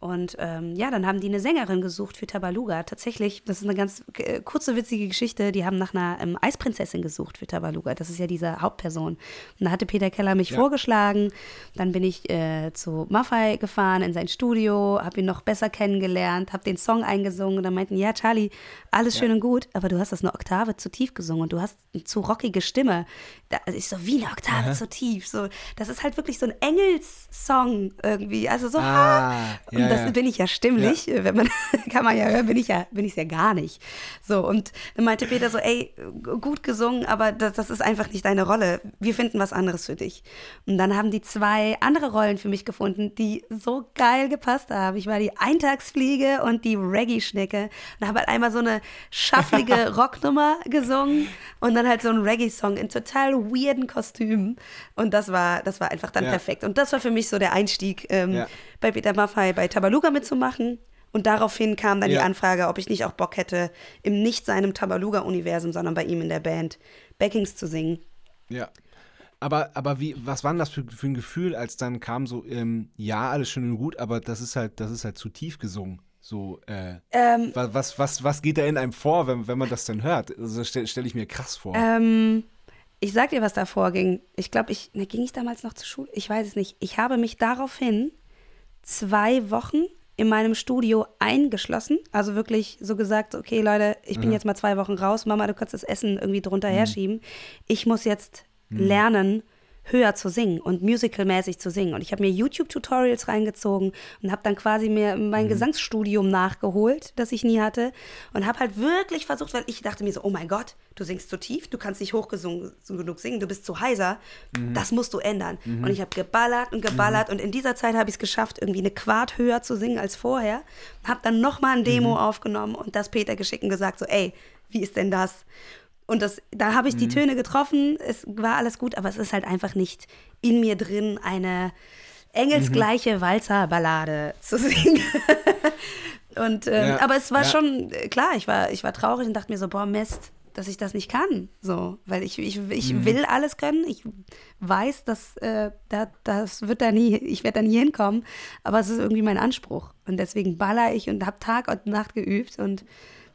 Und 0.00 0.36
ähm, 0.38 0.74
ja, 0.76 0.90
dann 0.90 1.06
haben 1.06 1.20
die 1.20 1.28
eine 1.28 1.40
Sängerin 1.40 1.82
gesucht 1.82 2.16
für 2.16 2.26
Tabaluga. 2.26 2.84
Tatsächlich, 2.84 3.44
das 3.44 3.58
ist 3.58 3.64
eine 3.64 3.74
ganz 3.74 4.02
äh, 4.16 4.40
kurze, 4.40 4.74
witzige 4.74 5.06
Geschichte. 5.08 5.52
Die 5.52 5.66
haben 5.66 5.76
nach 5.76 5.92
einer 5.92 6.16
ähm, 6.22 6.38
Eisprinzessin 6.40 7.02
gesucht 7.02 7.36
für 7.36 7.46
Tabaluga. 7.46 7.94
Das 7.94 8.08
ist 8.08 8.18
ja 8.18 8.26
diese 8.26 8.62
Hauptperson. 8.62 9.12
Und 9.12 9.18
da 9.58 9.70
hatte 9.70 9.84
Peter 9.84 10.08
Keller 10.10 10.34
mich 10.34 10.50
ja. 10.50 10.56
vorgeschlagen. 10.56 11.30
Dann 11.74 11.92
bin 11.92 12.02
ich 12.02 12.30
äh, 12.30 12.72
zu 12.72 13.06
Maffei 13.10 13.58
gefahren 13.58 14.00
in 14.00 14.14
sein 14.14 14.28
Studio, 14.28 14.98
habe 15.02 15.20
ihn 15.20 15.26
noch 15.26 15.42
besser 15.42 15.68
kennengelernt, 15.68 16.54
habe 16.54 16.64
den 16.64 16.78
Song 16.78 17.04
eingesungen. 17.04 17.58
Und 17.58 17.64
dann 17.64 17.74
meinten, 17.74 17.94
ja, 17.94 18.14
Charlie, 18.14 18.48
alles 18.90 19.16
ja. 19.16 19.20
schön 19.20 19.32
und 19.32 19.40
gut, 19.40 19.68
aber 19.74 19.90
du 19.90 19.98
hast 19.98 20.12
das 20.12 20.22
eine 20.22 20.32
Oktave 20.32 20.78
zu 20.78 20.90
tief 20.90 21.12
gesungen 21.12 21.42
und 21.42 21.52
du 21.52 21.60
hast 21.60 21.76
eine 21.92 22.04
zu 22.04 22.20
rockige 22.20 22.62
Stimme. 22.62 23.04
Da, 23.50 23.58
also 23.66 23.76
ich 23.76 23.86
so, 23.86 23.96
wie 24.06 24.22
eine 24.22 24.32
Oktave 24.32 24.70
Aha. 24.70 24.72
zu 24.72 24.88
tief? 24.88 25.28
So, 25.28 25.48
das 25.76 25.90
ist 25.90 26.02
halt 26.02 26.16
wirklich 26.16 26.38
so 26.38 26.46
ein 26.46 26.54
Engelssong 26.62 27.92
irgendwie. 28.02 28.48
Also 28.48 28.68
so, 28.68 28.78
ah, 28.78 29.34
ja, 29.72 29.89
das 29.90 30.00
ja. 30.00 30.10
bin 30.10 30.26
ich 30.26 30.38
ja 30.38 30.46
stimmlich, 30.46 31.06
ja. 31.06 31.24
wenn 31.24 31.36
man, 31.36 31.48
kann 31.90 32.04
man 32.04 32.16
ja 32.16 32.26
hören, 32.26 32.46
bin 32.46 32.56
ich 32.56 32.68
ja, 32.68 32.86
bin 32.90 33.04
ich 33.04 33.16
ja 33.16 33.24
gar 33.24 33.54
nicht. 33.54 33.82
So, 34.26 34.46
und 34.46 34.72
dann 34.96 35.04
meinte 35.04 35.26
Peter 35.26 35.50
so, 35.50 35.58
ey, 35.58 35.94
gut 36.40 36.62
gesungen, 36.62 37.04
aber 37.06 37.32
das, 37.32 37.52
das 37.54 37.70
ist 37.70 37.82
einfach 37.82 38.10
nicht 38.10 38.24
deine 38.24 38.46
Rolle. 38.46 38.80
Wir 38.98 39.14
finden 39.14 39.38
was 39.38 39.52
anderes 39.52 39.86
für 39.86 39.96
dich. 39.96 40.22
Und 40.66 40.78
dann 40.78 40.96
haben 40.96 41.10
die 41.10 41.20
zwei 41.20 41.76
andere 41.80 42.12
Rollen 42.12 42.38
für 42.38 42.48
mich 42.48 42.64
gefunden, 42.64 43.14
die 43.14 43.44
so 43.50 43.90
geil 43.94 44.28
gepasst 44.28 44.70
haben. 44.70 44.96
Ich 44.96 45.06
war 45.06 45.18
die 45.18 45.36
Eintagsfliege 45.36 46.42
und 46.42 46.64
die 46.64 46.76
Reggae-Schnecke 46.76 47.70
und 48.00 48.06
habe 48.08 48.20
halt 48.20 48.28
einmal 48.28 48.50
so 48.50 48.58
eine 48.58 48.80
schafflige 49.10 49.94
Rocknummer 49.96 50.56
gesungen 50.64 51.28
und 51.60 51.74
dann 51.74 51.88
halt 51.88 52.02
so 52.02 52.08
ein 52.08 52.18
Reggae-Song 52.18 52.76
in 52.76 52.88
total 52.88 53.34
weirden 53.34 53.86
Kostümen. 53.86 54.56
Und 54.94 55.14
das 55.14 55.32
war, 55.32 55.62
das 55.62 55.80
war 55.80 55.90
einfach 55.90 56.10
dann 56.10 56.24
ja. 56.24 56.30
perfekt. 56.30 56.64
Und 56.64 56.78
das 56.78 56.92
war 56.92 57.00
für 57.00 57.10
mich 57.10 57.28
so 57.28 57.38
der 57.38 57.52
Einstieg 57.52 58.06
ähm, 58.10 58.34
ja. 58.34 58.46
Bei 58.80 58.92
Peter 58.92 59.14
Maffay 59.14 59.52
bei 59.52 59.68
Tabaluga 59.68 60.10
mitzumachen. 60.10 60.78
Und 61.12 61.26
daraufhin 61.26 61.74
kam 61.74 62.00
dann 62.00 62.10
ja. 62.10 62.18
die 62.18 62.24
Anfrage, 62.24 62.68
ob 62.68 62.78
ich 62.78 62.88
nicht 62.88 63.04
auch 63.04 63.12
Bock 63.12 63.36
hätte, 63.36 63.70
im 64.02 64.22
nicht 64.22 64.46
seinem 64.46 64.74
Tabaluga-Universum, 64.74 65.72
sondern 65.72 65.94
bei 65.94 66.04
ihm 66.04 66.20
in 66.20 66.28
der 66.28 66.40
Band 66.40 66.78
Backings 67.18 67.56
zu 67.56 67.66
singen. 67.66 67.98
Ja. 68.48 68.68
Aber, 69.40 69.70
aber 69.74 69.98
wie, 69.98 70.14
was 70.24 70.44
war 70.44 70.52
denn 70.52 70.58
das 70.58 70.68
für, 70.68 70.84
für 70.84 71.06
ein 71.06 71.14
Gefühl, 71.14 71.56
als 71.56 71.76
dann 71.76 71.98
kam 71.98 72.26
so, 72.26 72.44
ähm, 72.44 72.90
ja, 72.96 73.30
alles 73.30 73.50
schön 73.50 73.70
und 73.70 73.78
gut, 73.78 73.98
aber 73.98 74.20
das 74.20 74.40
ist 74.40 74.54
halt, 74.54 74.78
das 74.80 74.90
ist 74.90 75.04
halt 75.04 75.16
zu 75.16 75.30
tief 75.30 75.58
gesungen. 75.58 76.00
So, 76.20 76.60
äh, 76.66 76.96
ähm, 77.12 77.50
was, 77.54 77.98
was, 77.98 78.22
was 78.22 78.42
geht 78.42 78.58
da 78.58 78.66
in 78.66 78.76
einem 78.76 78.92
vor, 78.92 79.26
wenn, 79.26 79.48
wenn 79.48 79.56
man 79.56 79.70
das 79.70 79.86
dann 79.86 80.02
hört? 80.02 80.36
Also 80.38 80.62
stelle 80.64 80.86
stell 80.86 81.06
ich 81.06 81.14
mir 81.14 81.24
krass 81.24 81.56
vor. 81.56 81.74
Ähm, 81.74 82.44
ich 83.00 83.14
sag 83.14 83.30
dir, 83.30 83.40
was 83.40 83.54
da 83.54 83.64
vorging. 83.64 84.20
Ich 84.36 84.50
glaube, 84.50 84.70
ich, 84.72 84.90
ne, 84.92 85.06
ging 85.06 85.22
ich 85.22 85.32
damals 85.32 85.62
noch 85.62 85.72
zur 85.72 85.86
Schule? 85.86 86.10
Ich 86.12 86.28
weiß 86.28 86.46
es 86.46 86.56
nicht. 86.56 86.76
Ich 86.80 86.98
habe 86.98 87.16
mich 87.16 87.38
daraufhin 87.38 88.12
zwei 88.82 89.50
Wochen 89.50 89.84
in 90.16 90.28
meinem 90.28 90.54
Studio 90.54 91.06
eingeschlossen. 91.18 91.98
Also 92.12 92.34
wirklich 92.34 92.76
so 92.80 92.94
gesagt, 92.94 93.34
okay, 93.34 93.62
Leute, 93.62 93.96
ich 94.04 94.18
bin 94.18 94.28
mhm. 94.28 94.34
jetzt 94.34 94.44
mal 94.44 94.54
zwei 94.54 94.76
Wochen 94.76 94.94
raus. 94.94 95.24
Mama, 95.24 95.46
du 95.46 95.54
kannst 95.54 95.72
das 95.72 95.82
Essen 95.82 96.18
irgendwie 96.18 96.42
drunter 96.42 96.68
mhm. 96.68 96.74
herschieben. 96.74 97.20
Ich 97.66 97.86
muss 97.86 98.04
jetzt 98.04 98.44
mhm. 98.68 98.78
lernen, 98.78 99.42
höher 99.90 100.14
zu 100.14 100.28
singen 100.28 100.60
und 100.60 100.82
musicalmäßig 100.82 101.58
zu 101.58 101.70
singen. 101.70 101.94
Und 101.94 102.02
ich 102.02 102.12
habe 102.12 102.22
mir 102.22 102.30
YouTube-Tutorials 102.30 103.28
reingezogen 103.28 103.92
und 104.22 104.30
habe 104.30 104.42
dann 104.44 104.56
quasi 104.56 104.88
mir 104.88 105.16
mein 105.16 105.46
mhm. 105.46 105.50
Gesangsstudium 105.50 106.28
nachgeholt, 106.28 107.12
das 107.16 107.32
ich 107.32 107.44
nie 107.44 107.60
hatte. 107.60 107.92
Und 108.32 108.46
habe 108.46 108.60
halt 108.60 108.78
wirklich 108.78 109.26
versucht, 109.26 109.54
weil 109.54 109.64
ich 109.66 109.82
dachte 109.82 110.04
mir 110.04 110.12
so, 110.12 110.22
oh 110.22 110.30
mein 110.30 110.48
Gott, 110.48 110.76
du 110.94 111.04
singst 111.04 111.30
zu 111.30 111.38
tief, 111.38 111.68
du 111.68 111.78
kannst 111.78 112.00
nicht 112.00 112.12
hoch 112.12 112.28
genug 112.28 113.20
singen, 113.20 113.40
du 113.40 113.46
bist 113.46 113.64
zu 113.64 113.80
heiser, 113.80 114.18
mhm. 114.56 114.74
das 114.74 114.92
musst 114.92 115.14
du 115.14 115.18
ändern. 115.18 115.58
Mhm. 115.64 115.84
Und 115.84 115.90
ich 115.90 116.00
habe 116.00 116.10
geballert 116.14 116.72
und 116.72 116.82
geballert 116.82 117.28
mhm. 117.28 117.34
und 117.34 117.40
in 117.40 117.52
dieser 117.52 117.74
Zeit 117.74 117.94
habe 117.94 118.10
ich 118.10 118.14
es 118.14 118.18
geschafft, 118.18 118.58
irgendwie 118.60 118.80
eine 118.80 118.90
Quart 118.90 119.38
höher 119.38 119.62
zu 119.62 119.76
singen 119.76 119.98
als 119.98 120.16
vorher. 120.16 120.62
Habe 121.04 121.20
dann 121.22 121.40
nochmal 121.40 121.78
ein 121.78 121.84
Demo 121.84 122.10
mhm. 122.10 122.16
aufgenommen 122.16 122.74
und 122.74 122.96
das 122.96 123.08
Peter 123.08 123.36
geschickt 123.36 123.62
und 123.62 123.70
gesagt 123.70 123.98
so, 123.98 124.04
ey, 124.06 124.32
wie 124.70 124.82
ist 124.82 124.96
denn 124.96 125.10
das? 125.10 125.44
Und 126.10 126.22
das, 126.22 126.42
da 126.50 126.74
habe 126.74 126.88
ich 126.88 126.96
die 126.96 127.06
mhm. 127.06 127.10
Töne 127.10 127.36
getroffen, 127.36 127.96
es 128.04 128.24
war 128.26 128.56
alles 128.56 128.78
gut, 128.78 128.98
aber 128.98 129.08
es 129.08 129.16
ist 129.16 129.32
halt 129.32 129.44
einfach 129.44 129.76
nicht 129.76 130.08
in 130.40 130.58
mir 130.58 130.74
drin, 130.74 131.20
eine 131.22 131.70
engelsgleiche 132.32 133.18
mhm. 133.18 133.20
Walzerballade 133.20 134.34
zu 134.40 134.58
singen. 134.58 135.00
und, 136.34 136.66
ähm, 136.66 136.88
ja, 136.88 137.00
aber 137.00 137.14
es 137.14 137.30
war 137.30 137.42
ja. 137.42 137.48
schon, 137.48 137.92
äh, 137.92 138.08
klar, 138.08 138.30
ich 138.34 138.48
war, 138.48 138.72
ich 138.72 138.82
war 138.82 138.92
traurig 138.92 139.28
und 139.28 139.34
dachte 139.34 139.52
mir 139.52 139.58
so, 139.58 139.68
boah, 139.68 139.86
Mist, 139.86 140.32
dass 140.54 140.66
ich 140.66 140.76
das 140.76 140.94
nicht 140.94 141.08
kann. 141.08 141.48
So, 141.62 141.98
weil 142.06 142.24
ich, 142.24 142.40
ich, 142.40 142.58
ich 142.70 142.92
mhm. 142.92 143.04
will 143.04 143.24
alles 143.24 143.56
können. 143.56 143.84
Ich 143.86 144.02
weiß, 144.58 145.04
dass 145.04 145.36
äh, 145.36 145.70
da, 145.90 146.10
das 146.24 146.66
wird 146.66 146.82
da 146.82 146.90
nie, 146.90 147.18
ich 147.18 147.44
werde 147.44 147.60
da 147.60 147.62
nie 147.62 147.78
hinkommen. 147.78 148.24
Aber 148.64 148.80
es 148.80 148.88
ist 148.88 148.98
irgendwie 148.98 149.22
mein 149.22 149.38
Anspruch. 149.38 149.94
Und 150.08 150.16
deswegen 150.16 150.58
baller 150.58 150.92
ich 150.92 151.08
und 151.08 151.24
habe 151.24 151.38
Tag 151.38 151.68
und 151.68 151.86
Nacht 151.86 152.14
geübt. 152.14 152.58
Und 152.58 152.84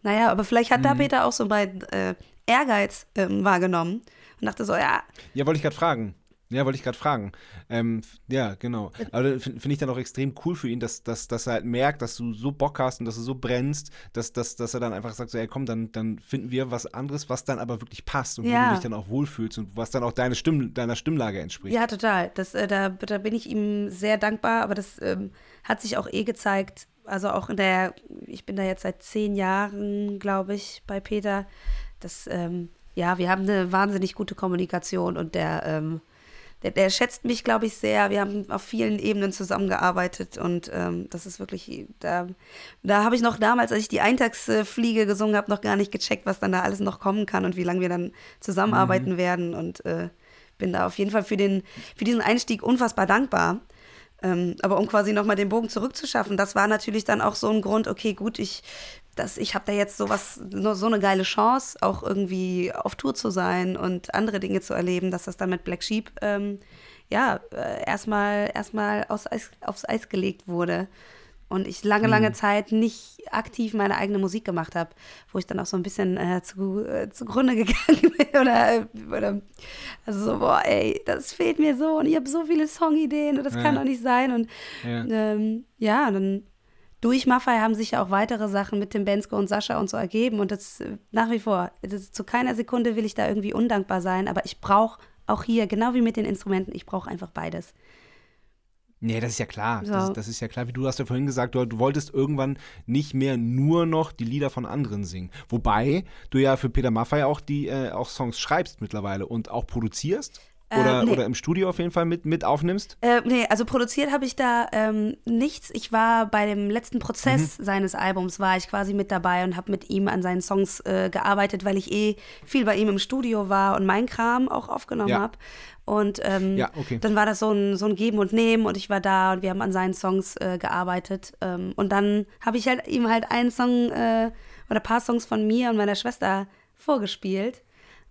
naja, 0.04 0.30
aber 0.30 0.44
vielleicht 0.44 0.72
hat 0.72 0.80
mhm. 0.80 0.84
da 0.84 0.94
Peter 0.96 1.26
auch 1.26 1.32
so 1.32 1.48
bei 1.48 1.72
äh, 1.92 2.16
Ehrgeiz 2.46 3.08
ähm, 3.16 3.44
wahrgenommen 3.44 4.02
und 4.40 4.46
dachte 4.46 4.66
so, 4.66 4.74
ja. 4.74 5.04
Ja, 5.34 5.46
wollte 5.46 5.58
ich 5.58 5.64
gerade 5.64 5.76
fragen. 5.76 6.16
Ja, 6.50 6.64
wollte 6.64 6.78
ich 6.78 6.84
gerade 6.84 6.98
fragen. 6.98 7.32
Ähm, 7.70 8.02
ja, 8.28 8.54
genau. 8.54 8.92
Aber 9.12 9.40
finde 9.40 9.60
find 9.60 9.66
ich 9.66 9.80
dann 9.80 9.90
auch 9.90 9.98
extrem 9.98 10.36
cool 10.46 10.56
für 10.56 10.70
ihn, 10.70 10.80
dass, 10.80 11.02
dass, 11.02 11.28
dass 11.28 11.48
er 11.48 11.54
halt 11.54 11.66
merkt, 11.66 12.04
dass 12.04 12.16
du 12.16 12.34
so 12.34 12.52
Bock 12.52 12.78
hast 12.80 13.00
und 13.00 13.08
dass 13.08 13.16
du 13.16 13.22
so 13.22 13.34
brennst, 13.34 13.92
dass, 14.14 14.32
dass, 14.32 14.56
dass 14.56 14.76
er 14.76 14.80
dann 14.80 14.94
einfach 14.94 15.12
sagt, 15.14 15.32
so, 15.32 15.40
ey, 15.40 15.48
komm, 15.48 15.66
dann, 15.66 15.92
dann 15.92 16.20
finden 16.20 16.52
wir 16.52 16.70
was 16.70 16.86
anderes, 16.86 17.30
was 17.30 17.46
dann 17.46 17.58
aber 17.58 17.82
wirklich 17.82 18.06
passt 18.06 18.38
und 18.38 18.46
ja. 18.46 18.66
wo 18.66 18.70
du 18.70 18.74
dich 18.76 18.84
dann 18.84 18.94
auch 18.94 19.10
wohlfühlst 19.10 19.58
und 19.58 19.76
was 19.76 19.90
dann 19.90 20.04
auch 20.04 20.12
deine 20.12 20.36
Stimm, 20.36 20.74
deiner 20.74 20.96
Stimmlage 20.96 21.40
entspricht. 21.40 21.76
Ja, 21.76 21.88
total. 21.88 22.32
Das, 22.36 22.54
äh, 22.54 22.68
da, 22.68 22.90
da 22.90 23.18
bin 23.18 23.34
ich 23.34 23.50
ihm 23.50 23.90
sehr 23.90 24.18
dankbar, 24.18 24.62
aber 24.62 24.76
das 24.76 25.02
ähm, 25.02 25.32
hat 25.64 25.82
sich 25.82 25.98
auch 25.98 26.08
eh 26.12 26.24
gezeigt, 26.24 26.88
also 27.06 27.30
auch 27.30 27.50
in 27.50 27.58
der, 27.58 27.96
ich 28.28 28.46
bin 28.46 28.56
da 28.56 28.64
jetzt 28.64 28.84
seit 28.84 29.02
zehn 29.02 29.36
Jahren, 29.36 30.20
glaube 30.20 30.54
ich, 30.54 30.84
bei 30.86 31.00
Peter, 31.00 31.46
das, 32.06 32.30
ähm, 32.32 32.70
ja, 32.94 33.18
wir 33.18 33.30
haben 33.30 33.42
eine 33.42 33.72
wahnsinnig 33.72 34.14
gute 34.14 34.36
Kommunikation 34.36 35.18
und 35.18 35.34
der, 35.34 35.64
ähm, 35.66 36.02
der, 36.62 36.70
der, 36.70 36.92
schätzt 36.92 37.26
mich, 37.26 37.44
glaube 37.44 37.66
ich, 37.66 37.76
sehr. 37.76 38.12
Wir 38.12 38.22
haben 38.22 38.50
auf 38.52 38.62
vielen 38.62 39.00
Ebenen 39.00 39.32
zusammengearbeitet 39.32 40.38
und 40.38 40.70
ähm, 40.72 41.10
das 41.10 41.26
ist 41.26 41.40
wirklich, 41.40 41.88
da, 42.00 42.28
da 42.84 43.04
habe 43.04 43.16
ich 43.16 43.22
noch 43.22 43.38
damals, 43.38 43.72
als 43.72 43.82
ich 43.82 43.88
die 43.88 44.02
Eintagsfliege 44.02 45.08
gesungen 45.08 45.36
habe, 45.36 45.50
noch 45.50 45.62
gar 45.62 45.76
nicht 45.76 45.92
gecheckt, 45.92 46.28
was 46.28 46.40
dann 46.40 46.52
da 46.52 46.62
alles 46.62 46.80
noch 46.80 47.00
kommen 47.00 47.26
kann 47.26 47.44
und 47.44 47.56
wie 47.56 47.64
lange 47.64 47.82
wir 47.82 47.90
dann 47.90 48.12
zusammenarbeiten 48.40 49.14
mhm. 49.14 49.18
werden 49.18 49.54
und 49.56 49.84
äh, 49.86 50.10
bin 50.60 50.74
da 50.74 50.86
auf 50.86 50.98
jeden 51.00 51.12
Fall 51.12 51.24
für, 51.24 51.38
den, 51.38 51.64
für 51.96 52.06
diesen 52.06 52.22
Einstieg 52.22 52.62
unfassbar 52.62 53.08
dankbar. 53.08 53.62
Ähm, 54.22 54.56
aber 54.62 54.80
um 54.80 54.88
quasi 54.88 55.12
nochmal 55.12 55.36
den 55.36 55.50
Bogen 55.50 55.70
zurückzuschaffen, 55.70 56.38
das 56.38 56.56
war 56.56 56.68
natürlich 56.68 57.04
dann 57.04 57.22
auch 57.22 57.36
so 57.36 57.50
ein 57.50 57.62
Grund, 57.62 57.88
okay, 57.88 58.14
gut, 58.14 58.40
ich, 58.40 58.64
dass 59.16 59.38
ich 59.38 59.56
habe 59.56 59.66
da 59.66 59.72
jetzt 59.72 59.98
sowas, 59.98 60.36
so 60.36 60.86
eine 60.86 61.00
geile 61.00 61.24
Chance, 61.24 61.78
auch 61.82 62.04
irgendwie 62.04 62.74
auf 62.74 62.96
Tour 62.96 63.16
zu 63.16 63.30
sein 63.30 63.78
und 63.78 64.14
andere 64.14 64.40
Dinge 64.40 64.62
zu 64.62 64.74
erleben, 64.74 65.12
dass 65.12 65.24
das 65.24 65.38
dann 65.38 65.50
mit 65.50 65.64
Black 65.64 65.84
Sheep 65.84 66.12
ähm, 66.22 66.60
ja 67.10 67.40
äh, 67.52 67.86
erstmal 67.86 68.52
erstmal 68.54 69.06
aufs 69.10 69.28
Eis, 69.32 69.52
aufs 69.62 69.88
Eis 69.88 70.10
gelegt 70.10 70.48
wurde 70.48 70.88
und 71.48 71.68
ich 71.68 71.84
lange, 71.84 72.08
lange 72.08 72.30
mhm. 72.30 72.34
Zeit 72.34 72.72
nicht 72.72 73.22
aktiv 73.32 73.74
meine 73.74 73.98
eigene 73.98 74.18
Musik 74.18 74.46
gemacht 74.46 74.76
habe, 74.76 74.90
wo 75.32 75.38
ich 75.38 75.46
dann 75.46 75.60
auch 75.60 75.66
so 75.66 75.78
ein 75.78 75.84
bisschen 75.84 76.18
äh, 76.18 76.42
zu, 76.42 76.84
äh, 76.86 77.10
zugrunde 77.10 77.56
gegangen 77.66 78.14
bin 78.18 78.42
oder, 78.42 78.88
oder 79.16 79.42
also 80.06 80.26
so, 80.26 80.40
boah, 80.40 80.62
ey, 80.66 81.02
das 81.06 81.34
fehlt 81.34 81.60
mir 81.60 81.78
so 81.78 82.00
und 82.00 82.08
ich 82.08 82.16
habe 82.16 82.28
so 82.28 82.46
viele 82.46 82.68
Songideen 82.68 83.38
und 83.38 83.44
das 83.44 83.56
ja. 83.56 83.62
kann 83.62 83.76
doch 83.76 83.84
nicht 83.84 84.02
sein 84.02 84.32
und 84.32 84.50
ja, 84.84 85.06
ähm, 85.06 85.66
ja 85.78 86.10
dann 86.12 86.44
durch 87.06 87.28
Maffei 87.28 87.60
haben 87.60 87.76
sich 87.76 87.92
ja 87.92 88.04
auch 88.04 88.10
weitere 88.10 88.50
Sachen 88.50 88.80
mit 88.80 88.90
Tim 88.90 89.06
Bensko 89.06 89.38
und 89.38 89.48
Sascha 89.48 89.80
und 89.80 89.92
so 89.92 89.96
ergeben. 89.96 90.40
Und 90.40 90.50
das 90.50 90.80
äh, 90.80 90.98
nach 91.12 91.30
wie 91.30 91.38
vor, 91.38 91.72
das, 91.84 92.12
zu 92.12 92.24
keiner 92.24 92.56
Sekunde 92.56 92.96
will 92.96 93.06
ich 93.06 93.14
da 93.14 93.28
irgendwie 93.28 93.54
undankbar 93.54 94.02
sein, 94.02 94.28
aber 94.28 94.44
ich 94.44 94.60
brauche 94.60 95.00
auch 95.28 95.44
hier, 95.44 95.68
genau 95.68 95.94
wie 95.94 96.02
mit 96.02 96.18
den 96.18 96.26
Instrumenten, 96.26 96.74
ich 96.74 96.88
brauche 96.88 97.08
einfach 97.08 97.30
beides. 97.30 97.76
Nee, 99.02 99.20
das 99.20 99.34
ist 99.34 99.38
ja 99.38 99.46
klar. 99.46 99.86
So. 99.86 99.92
Das, 99.92 100.14
das, 100.14 100.28
ist 100.28 100.40
ja 100.40 100.48
klar. 100.48 100.68
Wie 100.68 100.74
du 100.74 100.88
hast 100.88 100.98
ja 100.98 101.06
vorhin 101.06 101.28
gesagt, 101.28 101.54
du, 101.54 101.64
du, 101.66 101.78
wolltest 101.78 102.12
irgendwann 102.12 102.58
nicht 102.88 103.14
mehr 103.14 103.38
nur 103.38 103.86
noch 103.86 104.12
die 104.12 104.26
Lieder 104.26 104.50
von 104.50 104.66
anderen 104.66 105.06
singen. 105.06 105.30
Wobei 105.48 106.06
du 106.32 106.40
ja 106.40 106.58
für 106.58 106.72
Peter 106.72 106.90
Maffay 106.90 107.22
auch 107.22 107.40
die 107.40 107.68
äh, 107.68 107.92
auch 107.92 108.10
Songs 108.10 108.40
schreibst 108.40 108.82
mittlerweile 108.82 109.28
und 109.28 109.52
auch 109.52 109.68
produzierst. 109.68 110.42
Oder, 110.72 111.02
äh, 111.02 111.06
nee. 111.06 111.12
oder 111.12 111.26
im 111.26 111.36
Studio 111.36 111.70
auf 111.70 111.78
jeden 111.78 111.92
Fall 111.92 112.06
mit, 112.06 112.26
mit 112.26 112.44
aufnimmst? 112.44 112.98
Äh, 113.02 113.22
nee, 113.24 113.46
also 113.50 113.66
produziert 113.66 114.12
habe 114.12 114.26
ich 114.26 114.36
da 114.36 114.68
ähm, 114.72 115.16
nichts. 115.26 115.70
Ich 115.74 115.92
war 115.92 116.26
bei 116.26 116.48
dem 116.48 116.70
letzten 116.70 117.00
Prozess 117.00 117.60
mhm. 117.60 117.64
seines 117.64 117.96
Albums, 117.96 118.40
war 118.40 118.58
ich 118.58 118.68
quasi 118.68 118.94
mit 118.94 119.12
dabei 119.12 119.44
und 119.44 119.56
habe 119.56 119.72
mit 119.72 119.90
ihm 119.90 120.08
an 120.08 120.22
seinen 120.24 120.42
Songs 120.42 120.80
äh, 120.82 121.10
gearbeitet, 121.12 121.66
weil 121.66 121.78
ich 121.78 121.92
eh 121.92 122.16
viel 122.46 122.66
bei 122.66 122.76
ihm 122.76 122.90
im 122.90 123.00
Studio 123.00 123.48
war 123.48 123.76
und 123.76 123.86
meinen 123.86 124.08
Kram 124.08 124.50
auch 124.50 124.68
aufgenommen 124.70 125.10
Ja. 125.10 125.20
habe. 125.20 125.38
Und 125.86 126.20
ähm, 126.24 126.58
Ja, 126.58 126.72
okay. 126.76 126.98
dann 127.00 127.16
war 127.16 127.28
das 127.28 127.40
so 127.40 127.52
ein, 127.52 127.78
so 127.78 127.86
ein 127.86 127.96
Geben 127.96 128.18
und 128.18 128.34
Nehmen 128.34 128.66
und 128.66 128.76
ich 128.76 128.90
war 128.90 129.00
da 129.00 129.34
und 129.34 129.44
wir 129.44 129.52
haben 129.52 129.62
an 129.62 129.72
seinen 129.72 129.94
Songs 129.94 130.36
äh, 130.38 130.58
gearbeitet. 130.58 131.34
Ähm, 131.42 131.74
und 131.76 131.92
dann 131.92 132.26
habe 132.44 132.58
ich 132.58 132.68
halt 132.68 132.88
ihm 132.88 133.08
halt 133.08 133.30
einen 133.30 133.52
Song 133.52 133.92
äh, 133.92 134.32
oder 134.68 134.80
ein 134.80 134.84
paar 134.84 135.00
Songs 135.00 135.28
von 135.28 135.46
mir 135.46 135.70
und 135.70 135.78
meiner 135.78 135.94
Schwester 135.94 136.48
vorgespielt. 136.74 137.62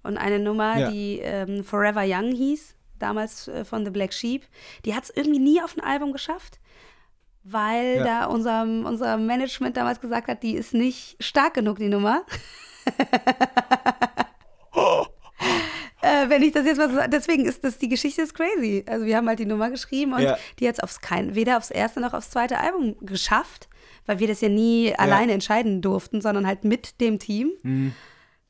Und 0.04 0.16
eine 0.18 0.38
Nummer, 0.38 0.78
Ja. 0.78 0.90
die 0.90 1.18
ähm, 1.22 1.64
Forever 1.64 2.04
Young 2.06 2.32
hieß, 2.32 2.74
damals 2.98 3.48
äh, 3.48 3.64
von 3.64 3.84
The 3.84 3.90
Black 3.90 4.12
Sheep, 4.12 4.42
die 4.84 4.94
hat 4.94 5.04
es 5.04 5.10
irgendwie 5.10 5.40
nie 5.40 5.60
auf 5.60 5.76
ein 5.76 5.80
Album 5.82 6.12
geschafft, 6.12 6.60
weil 7.42 7.96
Ja. 7.96 8.04
da 8.04 8.24
unser, 8.26 8.62
unser 8.62 9.16
Management 9.16 9.76
damals 9.76 10.00
gesagt 10.00 10.28
hat, 10.28 10.42
die 10.42 10.54
ist 10.54 10.72
nicht 10.74 11.16
stark 11.20 11.54
genug, 11.54 11.78
die 11.78 11.88
Nummer. 11.88 12.24
Äh, 16.02 16.28
wenn 16.28 16.42
ich 16.42 16.52
das 16.52 16.66
jetzt 16.66 16.76
mal 16.76 16.90
so 16.90 16.98
deswegen 17.08 17.46
ist 17.46 17.64
das, 17.64 17.78
die 17.78 17.88
Geschichte 17.88 18.20
ist 18.20 18.34
crazy. 18.34 18.84
Also 18.86 19.06
wir 19.06 19.16
haben 19.16 19.26
halt 19.26 19.38
die 19.38 19.46
Nummer 19.46 19.70
geschrieben 19.70 20.12
und 20.12 20.20
Ja. 20.20 20.36
die 20.60 20.68
hat 20.68 20.74
es 20.74 20.80
aufs 20.80 21.00
kein, 21.00 21.34
weder 21.34 21.56
aufs 21.56 21.70
erste 21.70 21.98
noch 22.00 22.12
aufs 22.12 22.28
zweite 22.28 22.58
Album 22.58 22.94
geschafft, 23.00 23.68
weil 24.04 24.18
wir 24.18 24.28
das 24.28 24.42
ja 24.42 24.50
nie 24.50 24.94
alleine 24.94 25.32
entscheiden 25.32 25.80
durften, 25.80 26.20
sondern 26.20 26.46
halt 26.46 26.64
mit 26.64 27.00
dem 27.00 27.18
Team. 27.18 27.52
Mhm. 27.62 27.94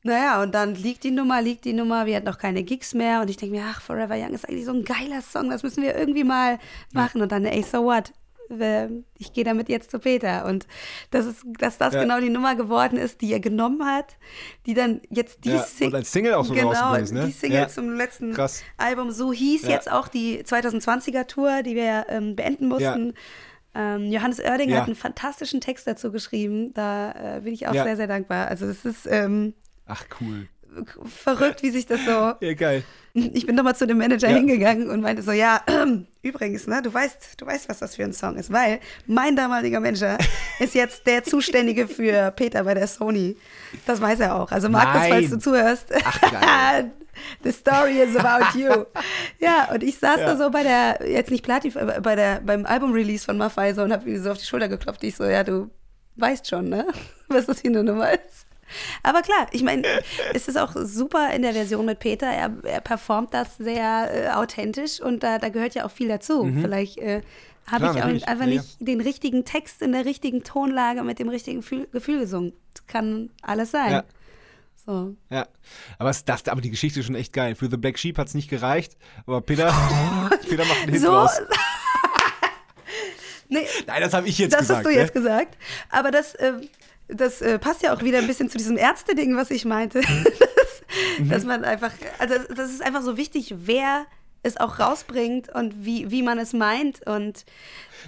Naja, 0.05 0.43
und 0.43 0.53
dann 0.53 0.75
liegt 0.75 1.03
die 1.03 1.09
Nummer, 1.09 1.41
liegt 1.41 1.65
die 1.65 1.73
Nummer, 1.73 2.05
wir 2.05 2.15
hatten 2.17 2.27
noch 2.27 2.37
keine 2.37 2.61
Gigs 2.61 2.93
mehr 2.93 3.21
und 3.21 3.29
ich 3.31 3.37
denke 3.37 3.55
mir, 3.55 3.63
ach, 3.67 3.81
Forever 3.81 4.15
Young 4.15 4.33
ist 4.35 4.47
eigentlich 4.47 4.65
so 4.65 4.71
ein 4.71 4.83
geiler 4.85 5.21
Song, 5.23 5.49
das 5.49 5.63
müssen 5.63 5.81
wir 5.81 5.95
irgendwie 5.97 6.23
mal 6.23 6.59
machen. 6.93 7.23
Und 7.23 7.31
dann, 7.31 7.43
ey, 7.45 7.63
so 7.63 7.83
what? 7.85 8.13
Äh, 8.51 8.89
Ich 9.17 9.33
gehe 9.33 9.43
damit 9.43 9.67
jetzt 9.67 9.89
zu 9.89 9.97
Peter. 9.97 10.45
Und 10.45 10.67
das 11.09 11.25
ist, 11.25 11.43
dass 11.57 11.79
das 11.79 11.95
Ja. 11.95 12.01
genau 12.03 12.19
die 12.19 12.29
Nummer 12.29 12.53
geworden 12.53 12.99
ist, 12.99 13.21
die 13.21 13.33
er 13.33 13.39
genommen 13.39 13.83
hat, 13.83 14.15
die 14.67 14.75
dann 14.75 15.01
jetzt 15.09 15.43
die 15.43 15.49
Ja, 15.49 15.63
Sing- 15.63 15.87
und 15.87 15.95
als 15.95 16.11
Single 16.11 16.35
auch 16.35 16.45
so 16.45 16.53
genau, 16.53 16.93
ist, 16.93 17.11
ne? 17.11 17.25
die 17.25 17.31
Single 17.31 17.61
Ja. 17.61 17.67
zum 17.67 17.89
letzten 17.95 18.31
Krass. 18.33 18.61
Album. 18.77 19.09
So 19.09 19.33
hieß 19.33 19.63
Ja. 19.63 19.69
jetzt 19.69 19.91
auch 19.91 20.07
die 20.07 20.43
2020er 20.43 21.25
Tour, 21.25 21.63
die 21.63 21.73
wir 21.75 22.05
ähm, 22.09 22.35
beenden 22.35 22.67
mussten. 22.67 23.15
Ähm, 23.73 24.11
Johannes 24.11 24.39
Oerding 24.39 24.69
Ja. 24.69 24.77
hat 24.81 24.85
einen 24.85 24.95
fantastischen 24.95 25.61
Text 25.61 25.87
dazu 25.87 26.11
geschrieben. 26.11 26.71
Da 26.75 27.37
äh, 27.37 27.41
bin 27.41 27.53
ich 27.55 27.67
auch 27.67 27.73
Ja. 27.73 27.83
sehr, 27.85 27.95
sehr 27.95 28.07
dankbar. 28.07 28.47
Also 28.49 28.67
es 28.67 28.85
ist 28.85 29.07
ähm, 29.09 29.55
Ach, 29.87 30.03
cool. 30.21 30.47
verrückt, 31.05 31.63
wie 31.63 31.69
sich 31.69 31.85
das 31.85 32.01
so. 32.03 32.33
Ja, 32.41 32.53
geil. 32.53 32.83
Ich 33.13 33.45
bin 33.45 33.55
nochmal 33.55 33.75
zu 33.77 33.87
dem 33.87 33.97
Manager 33.97 34.29
Ja. 34.29 34.35
hingegangen 34.35 34.89
und 34.89 34.99
meinte 34.99 35.21
so, 35.21 35.31
ja, 35.31 35.61
übrigens, 36.21 36.67
ne, 36.67 36.81
du 36.81 36.93
weißt, 36.93 37.39
du 37.39 37.45
weißt, 37.45 37.69
was 37.69 37.79
das 37.79 37.95
für 37.95 38.03
ein 38.03 38.11
Song 38.11 38.35
ist, 38.35 38.51
weil 38.51 38.79
mein 39.07 39.37
damaliger 39.37 39.79
Manager 39.79 40.17
ist 40.59 40.75
jetzt 40.75 41.07
der 41.07 41.23
Zuständige 41.23 41.87
für 41.87 42.31
Peter 42.31 42.63
bei 42.65 42.73
der 42.73 42.87
Sony. 42.87 43.37
Das 43.85 44.01
weiß 44.01 44.19
er 44.19 44.35
auch. 44.35 44.51
Also 44.51 44.67
Markus, 44.69 45.01
Nein. 45.01 45.11
falls 45.11 45.29
du 45.29 45.39
zuhörst. 45.39 45.87
Ach, 46.03 46.21
geil. 46.21 46.91
The 47.43 47.53
story 47.53 48.01
is 48.01 48.13
about 48.17 48.59
you. 48.59 48.83
ja, 49.39 49.69
und 49.73 49.81
ich 49.83 49.97
saß 49.99 50.19
Ja. 50.19 50.25
da 50.25 50.35
so 50.37 50.49
bei 50.51 50.63
der, 50.63 50.99
jetzt 51.09 51.31
nicht 51.31 51.45
Plativ, 51.45 51.77
aber 51.77 52.01
bei 52.01 52.15
der, 52.17 52.41
beim 52.41 52.65
Album-Release 52.65 53.23
von 53.23 53.37
Maffei 53.37 53.73
so 53.73 53.83
und 53.83 53.93
hab 53.93 54.05
ihm 54.05 54.21
so 54.21 54.31
auf 54.31 54.37
die 54.37 54.45
Schulter 54.45 54.67
geklopft. 54.67 55.01
Ich 55.05 55.15
so, 55.15 55.23
ja, 55.23 55.45
du 55.45 55.69
weißt 56.17 56.49
schon, 56.49 56.67
ne? 56.67 56.85
Was 57.29 57.45
das 57.45 57.61
für 57.61 57.67
eine 57.69 57.85
Nummer 57.85 58.11
ist. 58.11 58.44
Aber 59.03 59.21
klar, 59.21 59.47
ich 59.51 59.63
meine, 59.63 59.83
es 60.33 60.47
ist 60.47 60.57
auch 60.57 60.73
super 60.75 61.31
in 61.33 61.41
der 61.43 61.53
Version 61.53 61.85
mit 61.85 61.99
Peter. 61.99 62.27
Er, 62.27 62.51
er 62.63 62.81
performt 62.81 63.33
das 63.33 63.57
sehr 63.57 64.09
äh, 64.11 64.29
authentisch 64.29 64.99
und 64.99 65.23
da, 65.23 65.37
da 65.37 65.49
gehört 65.49 65.75
ja 65.75 65.85
auch 65.85 65.91
viel 65.91 66.07
dazu. 66.07 66.49
Vielleicht 66.61 66.97
äh, 66.97 67.21
habe 67.67 67.85
ich 67.85 68.03
auch 68.03 68.27
einfach 68.27 68.45
Ja, 68.45 68.51
nicht 68.51 68.77
den 68.79 69.01
richtigen 69.01 69.45
Text 69.45 69.81
in 69.81 69.91
der 69.91 70.05
richtigen 70.05 70.43
Tonlage 70.43 71.03
mit 71.03 71.19
dem 71.19 71.29
richtigen 71.29 71.61
Gefühl, 71.61 71.87
Gefühl 71.91 72.19
gesungen. 72.19 72.53
Das 72.73 72.85
kann 72.87 73.29
alles 73.41 73.71
sein. 73.71 73.91
Ja. 73.91 74.03
So. 74.85 75.15
Ja, 75.31 75.47
aber, 75.97 76.11
es, 76.11 76.25
das, 76.25 76.47
aber 76.47 76.61
die 76.61 76.69
Geschichte 76.69 76.99
ist 76.99 77.07
schon 77.07 77.15
echt 77.15 77.33
geil. 77.33 77.55
Für 77.55 77.69
The 77.69 77.77
Black 77.77 77.97
Sheep 77.97 78.19
hat 78.19 78.27
es 78.27 78.35
nicht 78.35 78.49
gereicht, 78.51 78.95
aber 79.25 79.41
Peter, 79.41 79.73
Peter 80.47 80.63
macht 80.65 80.83
einen 80.83 80.91
Hit 80.93 81.01
So. 81.01 81.11
raus. 81.11 81.41
nee, 83.49 83.65
Nein, 83.87 84.01
das 84.01 84.13
habe 84.13 84.27
ich 84.27 84.37
jetzt 84.37 84.53
das 84.53 84.61
gesagt. 84.61 84.77
hast 84.77 84.85
du 84.85 84.89
ne? 84.91 84.95
jetzt 84.95 85.13
gesagt. 85.13 85.57
Aber 85.89 86.11
das, 86.11 86.35
äh, 86.35 86.53
das 87.07 87.41
äh, 87.41 87.59
passt 87.59 87.83
ja 87.83 87.93
auch 87.95 88.01
wieder 88.03 88.19
ein 88.19 88.27
bisschen 88.27 88.49
zu 88.49 88.57
diesem 88.57 88.77
Ärzte-Ding, 88.77 89.35
was 89.35 89.51
ich 89.51 89.65
meinte. 89.65 90.01
dass, 90.55 90.75
Mhm. 91.19 91.29
dass 91.29 91.43
man 91.43 91.63
einfach, 91.65 91.91
also 92.19 92.35
das 92.53 92.69
ist 92.71 92.81
einfach 92.81 93.01
so 93.01 93.17
wichtig, 93.17 93.53
wer 93.57 94.05
es 94.43 94.57
auch 94.57 94.79
rausbringt 94.79 95.49
und 95.49 95.85
wie, 95.85 96.11
wie 96.11 96.21
man 96.21 96.37
es 96.37 96.53
meint. 96.53 97.05
Und 97.07 97.45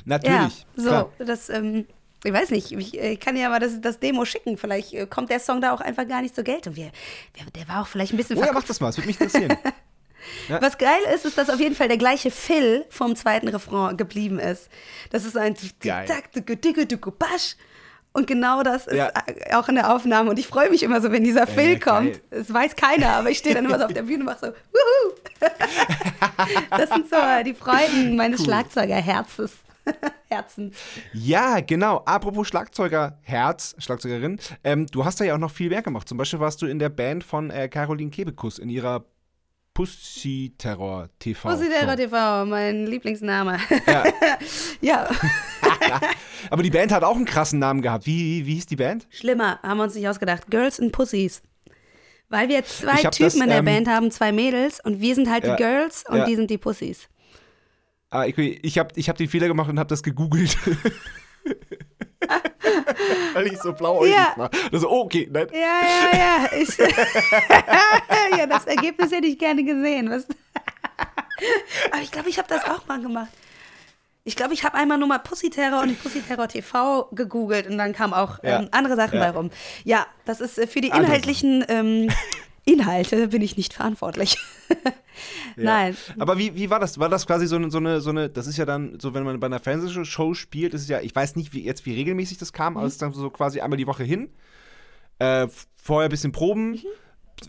Natürlich. 0.06 0.36
ja, 0.38 0.52
so, 0.76 0.90
klar. 0.90 1.12
das, 1.18 1.50
ähm, 1.50 1.88
ich 2.24 2.32
weiß 2.32 2.52
nicht, 2.52 2.72
ich 2.72 3.00
äh, 3.02 3.16
kann 3.16 3.36
ja 3.36 3.50
mal 3.50 3.60
das, 3.60 3.82
das 3.82 4.00
Demo 4.00 4.26
schicken. 4.26 4.58
Vielleicht 4.58 4.94
äh, 4.94 5.08
kommt 5.08 5.30
der 5.30 5.40
Song 5.40 5.62
da 5.62 5.74
auch 5.74 5.82
einfach 5.82 6.08
gar 6.08 6.22
nicht 6.22 6.36
zur 6.36 6.44
Geltung. 6.44 6.76
Wir, 6.76 6.92
der 7.56 7.68
war 7.68 7.82
auch 7.82 7.88
vielleicht 7.88 8.14
ein 8.14 8.18
bisschen 8.18 8.38
Oh 8.38 8.44
ja, 8.44 8.54
mach 8.54 8.64
das 8.64 8.80
mal, 8.80 8.90
es 8.90 8.98
würde 8.98 9.08
mich 9.08 9.20
interessieren. 9.20 9.58
Was 10.50 10.78
geil 10.78 11.00
ist, 11.16 11.26
ist, 11.26 11.38
dass 11.38 11.50
auf 11.50 11.60
jeden 11.60 11.74
Fall 11.76 11.88
der 11.88 11.98
gleiche 11.98 12.32
Phil 12.32 12.86
vom 12.90 13.16
zweiten 13.16 13.48
Refrain 13.48 13.96
geblieben 13.96 14.40
ist. 14.40 14.70
Das 15.10 15.26
ist 15.26 15.38
ein 15.38 15.56
Geil. 15.80 16.06
Und 18.18 18.26
genau 18.26 18.64
das 18.64 18.88
ist 18.88 18.96
Ja. 18.96 19.12
auch 19.54 19.70
in 19.70 19.76
der 19.76 19.94
Aufnahme. 19.94 20.32
Und 20.32 20.40
ich 20.40 20.48
freue 20.48 20.72
mich 20.72 20.82
immer 20.82 21.02
so, 21.02 21.12
wenn 21.12 21.24
dieser 21.24 21.46
Phil 21.46 21.78
geil. 21.78 21.80
kommt. 21.80 22.22
Es 22.32 22.52
weiß 22.52 22.76
keiner, 22.76 23.10
aber 23.12 23.30
ich 23.30 23.38
stehe 23.38 23.54
dann 23.54 23.66
immer 23.66 23.78
so 23.78 23.86
auf 23.86 23.94
der 23.94 24.02
Bühne 24.02 24.20
und 24.22 24.26
mache 24.26 24.40
so, 24.40 24.48
wuhu. 24.48 25.14
das 26.72 26.90
sind 26.90 27.08
so 27.10 27.16
die 27.46 27.54
Freuden 27.54 28.16
meines 28.16 28.44
Schlagzeugerherzes. 28.44 29.52
Herzens. 30.30 30.76
ja, 31.14 31.60
genau. 31.62 32.02
Apropos 32.06 32.48
Schlagzeuger, 32.48 33.18
Herz, 33.22 33.76
Schlagzeugerin, 33.78 34.38
ähm, 34.64 34.86
du 34.88 35.06
hast 35.06 35.22
da 35.22 35.24
ja 35.24 35.36
auch 35.36 35.40
noch 35.40 35.52
viel 35.52 35.70
mehr 35.70 35.82
gemacht. 35.82 36.10
Zum 36.10 36.18
Beispiel 36.18 36.40
warst 36.42 36.62
du 36.62 36.66
in 36.66 36.80
der 36.80 36.90
Band 36.90 37.24
von 37.24 37.52
äh, 37.52 37.70
Caroline 37.70 38.10
Kebekus 38.12 38.60
in 38.60 38.68
ihrer 38.70 39.06
Pussy 39.78 40.56
Terror 40.58 41.08
TV. 41.20 41.50
Pusidera 41.50 41.96
TV, 41.96 42.46
mein 42.48 42.88
Lieblingsname. 42.88 43.60
Ja. 43.86 44.06
ja, 44.82 45.10
Aber 46.50 46.64
die 46.64 46.72
Band 46.72 46.92
hat 46.92 47.04
auch 47.04 47.16
einen 47.16 47.26
krassen 47.26 47.60
Namen 47.60 47.84
gehabt. 47.84 48.08
Wie, 48.08 48.42
wie, 48.42 48.48
wie 48.48 48.54
hieß 48.56 48.66
die 48.66 48.76
Band? 48.76 49.06
schlimmer 49.12 49.60
haben 49.62 49.78
wir 49.78 49.84
uns 49.84 49.94
nicht 49.94 50.10
ausgedacht. 50.10 50.50
Girls 50.50 50.80
and 50.80 50.92
Pussies. 50.92 51.44
Weil 52.28 52.50
wir 52.50 52.66
zwei 52.66 53.04
Typen 53.04 53.26
das, 53.26 53.36
in 53.36 53.50
der 53.50 53.60
ähm, 53.60 53.66
Band 53.66 53.88
haben, 53.88 54.10
zwei 54.10 54.32
Mädels 54.32 54.84
und 54.84 55.00
wir 55.00 55.14
sind 55.14 55.30
halt 55.30 55.46
Ja, 55.46 55.56
die 55.56 55.62
Girls 55.62 56.04
und 56.10 56.18
ja. 56.18 56.26
die 56.26 56.36
sind 56.36 56.50
die 56.50 56.58
Pussies. 56.58 57.08
Ah, 58.10 58.26
ich 58.26 58.36
ich 58.36 58.80
habe 58.80 58.90
ich 58.96 59.10
hab 59.10 59.18
den 59.18 59.30
Fehler 59.30 59.48
gemacht 59.48 59.70
und 59.70 59.78
habe 59.78 59.90
das 59.90 60.02
gegoogelt. 60.02 60.58
Weil 63.34 63.48
ich 63.48 63.60
so 63.62 63.74
blauäugig 63.74 64.14
Ja. 64.16 64.34
war. 64.36 64.50
Also, 64.72 64.90
oh, 64.90 65.02
okay, 65.06 65.28
nein. 65.32 65.48
Ja, 65.54 65.60
ja, 65.60 66.18
ja. 66.18 66.50
Ich, 66.60 66.78
ja, 68.38 68.46
das 68.48 68.66
Ergebnis 68.66 69.12
hätte 69.12 69.28
ich 69.28 69.38
gerne 69.38 69.64
gesehen. 69.64 70.10
Was? 70.10 70.26
Aber 71.92 72.02
ich 72.02 72.12
glaube, 72.12 72.30
ich 72.30 72.38
habe 72.38 72.48
das 72.48 72.66
auch 72.66 72.86
mal 72.88 73.00
gemacht. 73.02 73.30
Ich 74.24 74.36
glaube, 74.36 74.54
ich 74.54 74.64
habe 74.66 74.76
einmal 74.76 74.98
nur 74.98 75.08
mal 75.08 75.20
Pussy 75.20 75.50
Terror 75.50 75.82
und 75.84 76.02
Pussy 76.04 76.22
Terror 76.22 76.48
TV 76.50 77.06
gegoogelt 77.14 77.68
und 77.68 77.78
dann 77.78 77.94
kamen 77.94 78.14
auch 78.14 78.44
Ja. 78.44 78.60
ähm, 78.60 78.68
andere 78.72 78.96
Sachen 78.98 79.20
Ja. 79.20 79.26
bei 79.32 79.38
rum. 79.38 79.52
Ja, 79.86 80.06
das 80.26 80.42
ist 80.42 80.58
äh, 80.58 80.68
für 80.68 80.82
die 80.82 80.90
inhaltlichen 80.90 81.64
ähm, 81.70 82.10
Inhalte 82.68 83.30
bin 83.30 83.42
ich 83.42 83.58
nicht 83.58 83.74
verantwortlich. 83.74 84.38
Nein. 85.56 85.96
Aber 86.20 86.38
wie, 86.38 86.56
wie 86.56 86.70
war 86.70 86.80
das? 86.80 87.00
War 87.00 87.10
das 87.10 87.26
quasi 87.26 87.48
so 87.48 87.56
eine, 87.56 87.72
so, 87.72 87.78
eine, 87.78 88.02
so 88.02 88.12
eine, 88.12 88.30
das 88.30 88.46
ist 88.46 88.58
ja 88.58 88.66
dann 88.66 89.00
so, 89.00 89.14
wenn 89.14 89.24
man 89.24 89.40
bei 89.40 89.48
einer 89.48 89.60
Fernsehshow 89.60 90.34
spielt, 90.34 90.74
ist 90.74 90.90
ja, 90.90 91.00
ich 91.00 91.16
weiß 91.16 91.36
nicht 91.36 91.54
wie, 91.54 91.64
jetzt, 91.64 91.86
wie 91.86 91.94
regelmäßig 91.94 92.38
das 92.38 92.54
kam, 92.54 92.78
aber 92.78 92.86
es 92.86 92.94
ist 92.94 93.02
dann 93.02 93.14
so 93.14 93.30
quasi 93.30 93.62
einmal 93.62 93.78
die 93.78 93.88
Woche 93.88 94.04
hin, 94.04 94.30
äh, 95.20 95.48
vorher 95.76 96.10
ein 96.10 96.12
bisschen 96.12 96.32
proben, 96.32 96.80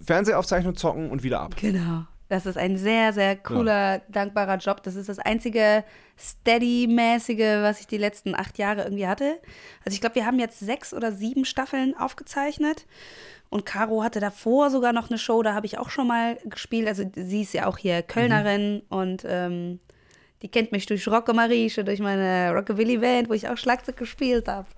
Fernsehaufzeichnung 0.07 0.77
zocken 0.77 1.11
und 1.11 1.23
wieder 1.23 1.41
ab. 1.41 1.57
Genau. 1.61 2.05
Das 2.29 2.45
ist 2.45 2.59
ein 2.59 2.77
sehr, 2.77 3.15
sehr 3.15 3.37
cooler, 3.37 4.01
dankbarer 4.11 4.59
Job. 4.59 4.83
Das 4.83 4.97
ist 4.97 5.09
das 5.09 5.19
einzige 5.19 5.83
Steady-mäßige, 6.19 7.63
was 7.63 7.81
ich 7.81 7.87
die 7.87 7.97
letzten 7.97 8.35
acht 8.35 8.59
Jahre 8.59 8.83
irgendwie 8.83 9.07
hatte. 9.07 9.41
Also 9.83 9.95
ich 9.95 10.03
glaube, 10.03 10.17
wir 10.17 10.27
haben 10.27 10.39
jetzt 10.39 10.61
sechs 10.61 10.93
oder 10.93 11.11
sieben 11.11 11.47
Staffeln 11.47 11.97
aufgezeichnet. 11.97 12.85
Und 13.51 13.65
Caro 13.65 14.03
hatte 14.03 14.21
davor 14.21 14.71
sogar 14.71 14.93
noch 14.93 15.09
eine 15.09 15.19
Show, 15.19 15.43
da 15.43 15.55
habe 15.55 15.67
ich 15.67 15.79
auch 15.79 15.91
schon 15.91 16.07
mal 16.07 16.39
gespielt. 16.45 16.87
Also 16.87 17.05
sie 17.15 17.43
ist 17.43 17.55
ja 17.55 17.67
auch 17.67 17.79
hier 17.79 18.03
Kölnerin 18.03 18.83
und 18.89 19.25
ähm, 19.27 19.81
die 20.43 20.49
kennt 20.49 20.71
mich 20.71 20.87
durch 20.87 21.09
Rocco 21.09 21.33
Marische, 21.33 21.83
durch 21.83 22.01
meine 22.01 22.53
Rockabilly 22.55 22.99
Band, 22.99 23.29
wo 23.29 23.33
ich 23.33 23.49
auch 23.49 23.57
Schlagzeug 23.57 23.97
gespielt 23.97 24.49
habe. 24.49 24.69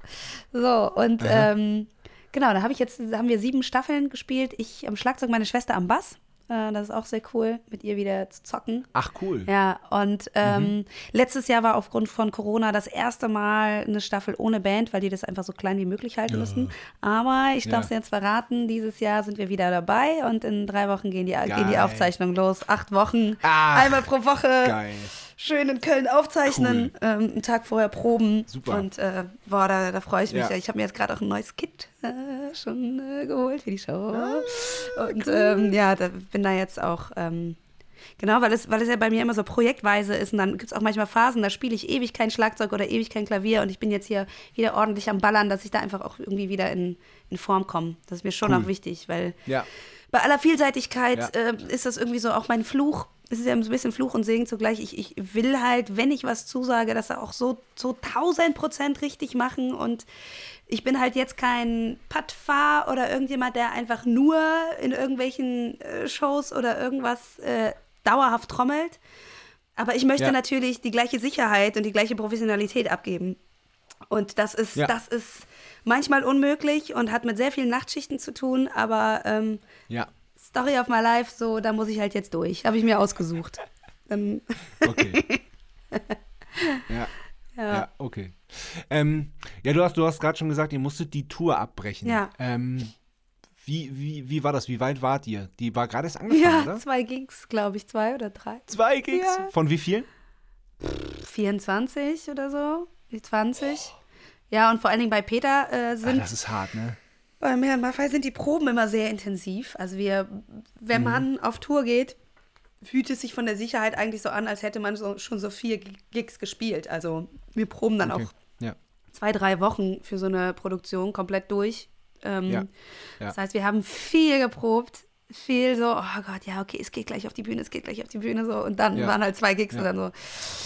So, 0.53 0.91
und 0.95 1.23
ähm, 1.27 1.89
genau, 2.33 2.53
da 2.53 2.62
habe 2.62 2.73
ich 2.73 2.79
jetzt, 2.79 3.01
haben 3.12 3.29
wir 3.29 3.39
sieben 3.39 3.62
Staffeln 3.62 4.09
gespielt. 4.09 4.55
Ich 4.57 4.87
am 4.89 4.97
Schlagzeug, 4.97 5.31
meine 5.31 5.47
Schwester 5.47 5.75
am 5.75 5.87
Bass. 5.87 6.18
Äh, 6.51 6.72
das 6.72 6.88
ist 6.88 6.90
auch 6.90 7.07
sehr 7.07 7.22
cool, 7.32 7.61
mit 7.70 7.84
ihr 7.84 7.96
wieder 7.96 8.28
zu 8.28 8.42
zocken. 8.42 8.84
Ach, 8.92 9.12
cool. 9.22 9.44
Ja, 9.48 9.78
und 9.90 10.30
ähm, 10.34 10.84
letztes 11.12 11.46
Jahr 11.48 11.62
war 11.62 11.76
aufgrund 11.76 12.09
von 12.09 12.32
Corona 12.32 12.72
das 12.72 12.86
erste 12.88 13.28
Mal 13.28 13.84
eine 13.86 14.01
Staffel 14.01 14.34
ohne 14.36 14.59
Band, 14.61 14.92
weil 14.92 15.01
die 15.01 15.09
das 15.09 15.22
einfach 15.24 15.44
so 15.44 15.53
klein 15.53 15.78
wie 15.78 15.86
möglich 15.86 16.18
halten 16.18 16.38
müssen. 16.38 16.70
Aber 17.01 17.53
ich 17.57 17.68
darf 17.68 17.84
es 17.84 17.90
Ja. 17.90 17.96
jetzt 17.98 18.09
verraten, 18.09 18.66
dieses 18.68 18.98
Jahr 19.01 19.22
sind 19.22 19.38
wir 19.38 19.48
wieder 19.48 19.70
dabei 19.70 20.24
und 20.28 20.44
in 20.44 20.66
drei 20.66 20.88
Wochen 20.88 21.11
gehen 21.11 21.26
die, 21.26 21.32
gehen 21.32 21.68
die. 21.70 21.78
Aufzeichnungen 21.78 22.34
los. 22.34 22.68
Acht 22.68 22.90
Wochen, 22.92 23.36
Ach, 23.42 23.82
einmal 23.84 24.03
pro 24.03 24.24
Woche. 24.24 24.48
Geil. 24.66 24.92
Schön 25.43 25.70
in 25.70 25.80
Köln 25.80 26.07
aufzeichnen, 26.07 26.93
ähm, 27.01 27.18
einen 27.30 27.41
Tag 27.43 27.66
vorher 27.66 27.88
proben. 27.88 28.45
Super. 28.47 28.78
Und 28.78 28.99
äh, 28.99 29.24
boah, 29.47 29.68
da, 29.68 29.91
da 29.91 30.03
freue 30.03 30.24
ich 30.24 30.34
mich. 30.34 30.43
Ja. 30.51 30.55
Ich 30.55 30.68
habe 30.68 30.76
mir 30.76 30.82
jetzt 30.82 30.95
gerade 30.95 31.14
auch 31.14 31.22
ein 31.22 31.28
neues 31.28 31.57
Kit 31.57 31.88
äh, 32.03 32.55
schon 32.55 33.01
äh, 33.01 33.24
geholt 33.24 33.62
für 33.62 33.70
die 33.70 33.78
Show. 33.78 33.91
Ah, 34.14 34.43
und 35.09 35.24
ähm, 35.28 35.72
ja, 35.72 35.95
da 35.97 36.09
bin 36.30 36.43
da 36.43 36.53
jetzt 36.53 36.80
auch. 36.82 37.11
Ähm, 37.16 37.57
Genau, 38.16 38.41
weil 38.41 38.51
es, 38.53 38.70
weil 38.70 38.80
es 38.80 38.88
ja 38.88 38.97
bei 38.97 39.11
mir 39.11 39.20
immer 39.20 39.34
so 39.34 39.43
projektweise 39.45 40.14
ist 40.14 40.32
und 40.32 40.38
dann 40.38 40.53
gibt 40.53 40.64
es 40.64 40.72
auch 40.72 40.80
manchmal 40.80 41.07
Phasen, 41.07 41.43
da 41.43 41.51
spiele 41.51 41.74
ich 41.74 41.91
ewig 41.91 42.14
kein 42.14 42.30
Schlagzeug 42.30 42.72
oder 42.72 42.88
ewig 42.88 43.11
kein 43.11 43.26
Klavier 43.26 43.61
und 43.61 43.70
ich 43.70 43.78
bin 43.78 43.91
jetzt 43.91 44.07
hier 44.07 44.26
wieder 44.55 44.74
ordentlich 44.74 45.11
am 45.11 45.18
Ballern, 45.18 45.51
dass 45.51 45.66
ich 45.66 45.70
da 45.70 45.80
einfach 45.80 46.01
auch 46.01 46.18
irgendwie 46.18 46.49
wieder 46.49 46.70
in, 46.70 46.97
in 47.28 47.36
Form 47.36 47.66
komme. 47.66 47.97
Das 48.09 48.18
ist 48.20 48.24
mir 48.24 48.32
schon 48.32 48.53
Cool. 48.55 48.62
auch 48.62 48.66
wichtig, 48.66 49.07
weil 49.11 49.34
Ja. 49.45 49.66
bei 50.11 50.20
aller 50.20 50.38
Vielseitigkeit 50.38 51.18
Ja. 51.34 51.51
äh, 51.51 51.55
ist 51.68 51.84
das 51.84 51.99
irgendwie 51.99 52.18
so 52.20 52.30
auch 52.32 52.49
mein 52.49 52.64
Fluch. 52.64 53.07
Es 53.33 53.39
ist 53.39 53.47
ja 53.47 53.55
so 53.55 53.68
ein 53.68 53.72
bisschen 53.72 53.93
Fluch 53.93 54.14
und 54.14 54.24
Segen 54.24 54.45
zugleich. 54.47 54.81
Ich, 54.81 54.99
ich 54.99 55.14
will 55.35 55.61
halt, 55.61 55.97
wenn 55.97 56.11
ich 56.11 56.24
was 56.24 56.47
zusage, 56.47 56.95
das 56.95 57.11
auch 57.12 57.33
so, 57.33 57.59
so 57.76 57.97
1000 58.03 58.55
Prozent 58.55 59.03
richtig 59.03 59.35
machen. 59.37 59.72
Und 59.72 60.05
ich 60.66 60.83
bin 60.83 61.01
halt 61.01 61.14
jetzt 61.14 61.37
kein 61.37 61.99
Patfar 62.09 62.91
oder 62.91 63.09
irgendjemand, 63.11 63.55
der 63.55 63.70
einfach 63.72 64.05
nur 64.05 64.37
in 64.83 64.91
irgendwelchen 64.93 65.81
äh, 65.81 66.09
Shows 66.09 66.53
oder 66.53 66.81
irgendwas 66.81 67.39
äh, 67.39 67.72
dauerhaft 68.03 68.49
trommelt. 68.51 68.99
Aber 69.76 69.95
ich 69.95 70.05
möchte 70.05 70.24
Ja. 70.24 70.33
natürlich 70.33 70.81
die 70.81 70.91
gleiche 70.91 71.20
Sicherheit 71.20 71.76
und 71.76 71.85
die 71.85 71.93
gleiche 71.93 72.16
Professionalität 72.16 72.91
abgeben. 72.91 73.37
Und 74.09 74.39
das 74.39 74.55
ist, 74.55 74.74
Ja. 74.74 74.89
das 74.89 75.07
ist 75.07 75.47
manchmal 75.85 76.24
unmöglich 76.24 76.95
und 76.95 77.12
hat 77.12 77.24
mit 77.24 77.37
sehr 77.37 77.53
vielen 77.53 77.68
Nachtschichten 77.68 78.18
zu 78.18 78.35
tun, 78.35 78.68
aber 78.74 79.22
ähm, 79.24 79.61
Ja. 79.89 80.09
Story 80.51 80.78
of 80.78 80.88
my 80.88 81.01
life, 81.01 81.32
so, 81.34 81.61
da 81.61 81.72
muss 81.72 81.88
ich 81.88 81.98
halt 82.01 82.14
jetzt 82.14 82.34
durch. 82.34 82.64
Habe 82.64 82.76
ich 82.78 82.84
mir 82.84 82.98
ausgesucht. 82.98 83.59
Ähm, 84.09 84.40
Okay. 84.86 85.40
ja. 86.88 87.07
ja. 87.57 87.74
Ja, 87.74 87.88
okay. 87.98 88.32
Ähm, 88.88 89.32
ja, 89.64 89.72
du 89.72 89.82
hast, 89.84 89.96
du 89.96 90.05
hast 90.07 90.20
gerade 90.20 90.36
schon 90.38 90.48
gesagt, 90.48 90.72
ihr 90.72 90.78
musstet 90.78 91.14
die 91.14 91.28
Tour 91.28 91.59
abbrechen. 91.59 92.09
Ja. 92.09 92.30
Ähm, 92.38 92.92
wie, 93.64 93.90
wie, 93.96 94.28
wie 94.28 94.42
war 94.42 94.53
das? 94.53 94.68
Wie 94.68 94.80
weit 94.80 95.03
wart 95.03 95.26
ihr? 95.26 95.48
Die 95.61 95.74
war 95.76 95.86
gerade 95.86 96.07
erst 96.07 96.18
angefangen, 96.20 96.42
Ja, 96.42 96.62
oder? 96.62 96.78
zwei 96.78 97.03
Gigs, 97.03 97.48
glaube 97.48 97.76
ich, 97.76 97.86
zwei 97.86 98.14
oder 98.14 98.30
drei. 98.30 98.61
Zwei 98.66 99.01
Gigs. 99.01 99.26
Ja. 99.38 99.48
Von 99.53 99.70
wie 99.70 99.78
vielen? 99.78 100.05
24 101.24 102.28
oder 102.30 102.51
so, 102.51 102.88
20. 103.22 103.92
Ja, 104.51 104.70
und 104.70 104.80
vor 104.80 104.90
allen 104.90 104.98
Dingen 105.01 105.11
bei 105.11 105.22
Peter 105.22 105.68
äh, 105.70 105.92
Ah, 105.92 105.96
sind 105.96 106.18
das 106.18 106.32
ist 106.32 106.48
hart, 106.48 106.74
ne? 106.74 106.96
Bei 107.41 107.57
Herrn 107.59 107.80
Maffei 107.80 108.09
sind 108.09 108.24
die 108.24 108.30
Proben 108.30 108.68
immer 108.68 108.86
sehr 108.86 109.11
intensiv. 109.11 109.74
Also 109.78 109.97
wir, 109.97 110.28
wenn 110.78 111.03
man 111.03 111.41
auf 111.41 111.59
Tour 111.59 111.84
geht, 111.84 112.16
fühlt 112.82 113.09
es 113.11 113.22
sich 113.22 113.32
von 113.34 113.47
der 113.47 113.57
Sicherheit 113.57 113.97
eigentlich 113.97 114.22
so 114.22 114.28
an, 114.28 114.47
als 114.47 114.62
hätte 114.62 114.78
man 114.78 114.95
so, 114.97 115.18
schon 115.18 115.38
so 115.38 115.51
vier 115.51 115.80
Gigs 116.12 116.38
gespielt. 116.38 116.88
Also 116.88 117.28
wir 117.55 117.66
proben 117.66 117.99
dann 117.99 118.12
Okay. 118.12 118.24
auch 118.24 118.32
Ja. 118.61 118.76
zwei, 119.12 119.32
drei 119.32 119.59
Wochen 119.61 120.03
für 120.03 120.18
so 120.18 120.26
eine 120.26 120.53
Produktion 120.53 121.12
komplett 121.14 121.51
durch. 121.51 121.88
Ähm, 122.22 122.45
Ja. 122.51 122.61
Ja. 122.61 122.66
Das 123.20 123.38
heißt, 123.38 123.55
wir 123.55 123.64
haben 123.64 123.82
viel 123.82 124.38
geprobt, 124.38 125.05
viel 125.32 125.76
so, 125.76 125.93
oh 125.97 126.22
Gott, 126.26 126.45
ja, 126.45 126.61
okay, 126.61 126.78
es 126.80 126.91
geht 126.91 127.07
gleich 127.07 127.26
auf 127.26 127.32
die 127.32 127.43
Bühne, 127.43 127.62
es 127.62 127.70
geht 127.70 127.84
gleich 127.84 128.03
auf 128.03 128.09
die 128.09 128.18
Bühne 128.18 128.45
so. 128.45 128.62
Und 128.64 128.80
dann 128.80 128.99
waren 129.07 129.22
halt 129.22 129.36
zwei 129.36 129.55
Gigs 129.55 129.76
und 129.76 129.84
dann 129.84 129.97
so. 129.97 130.11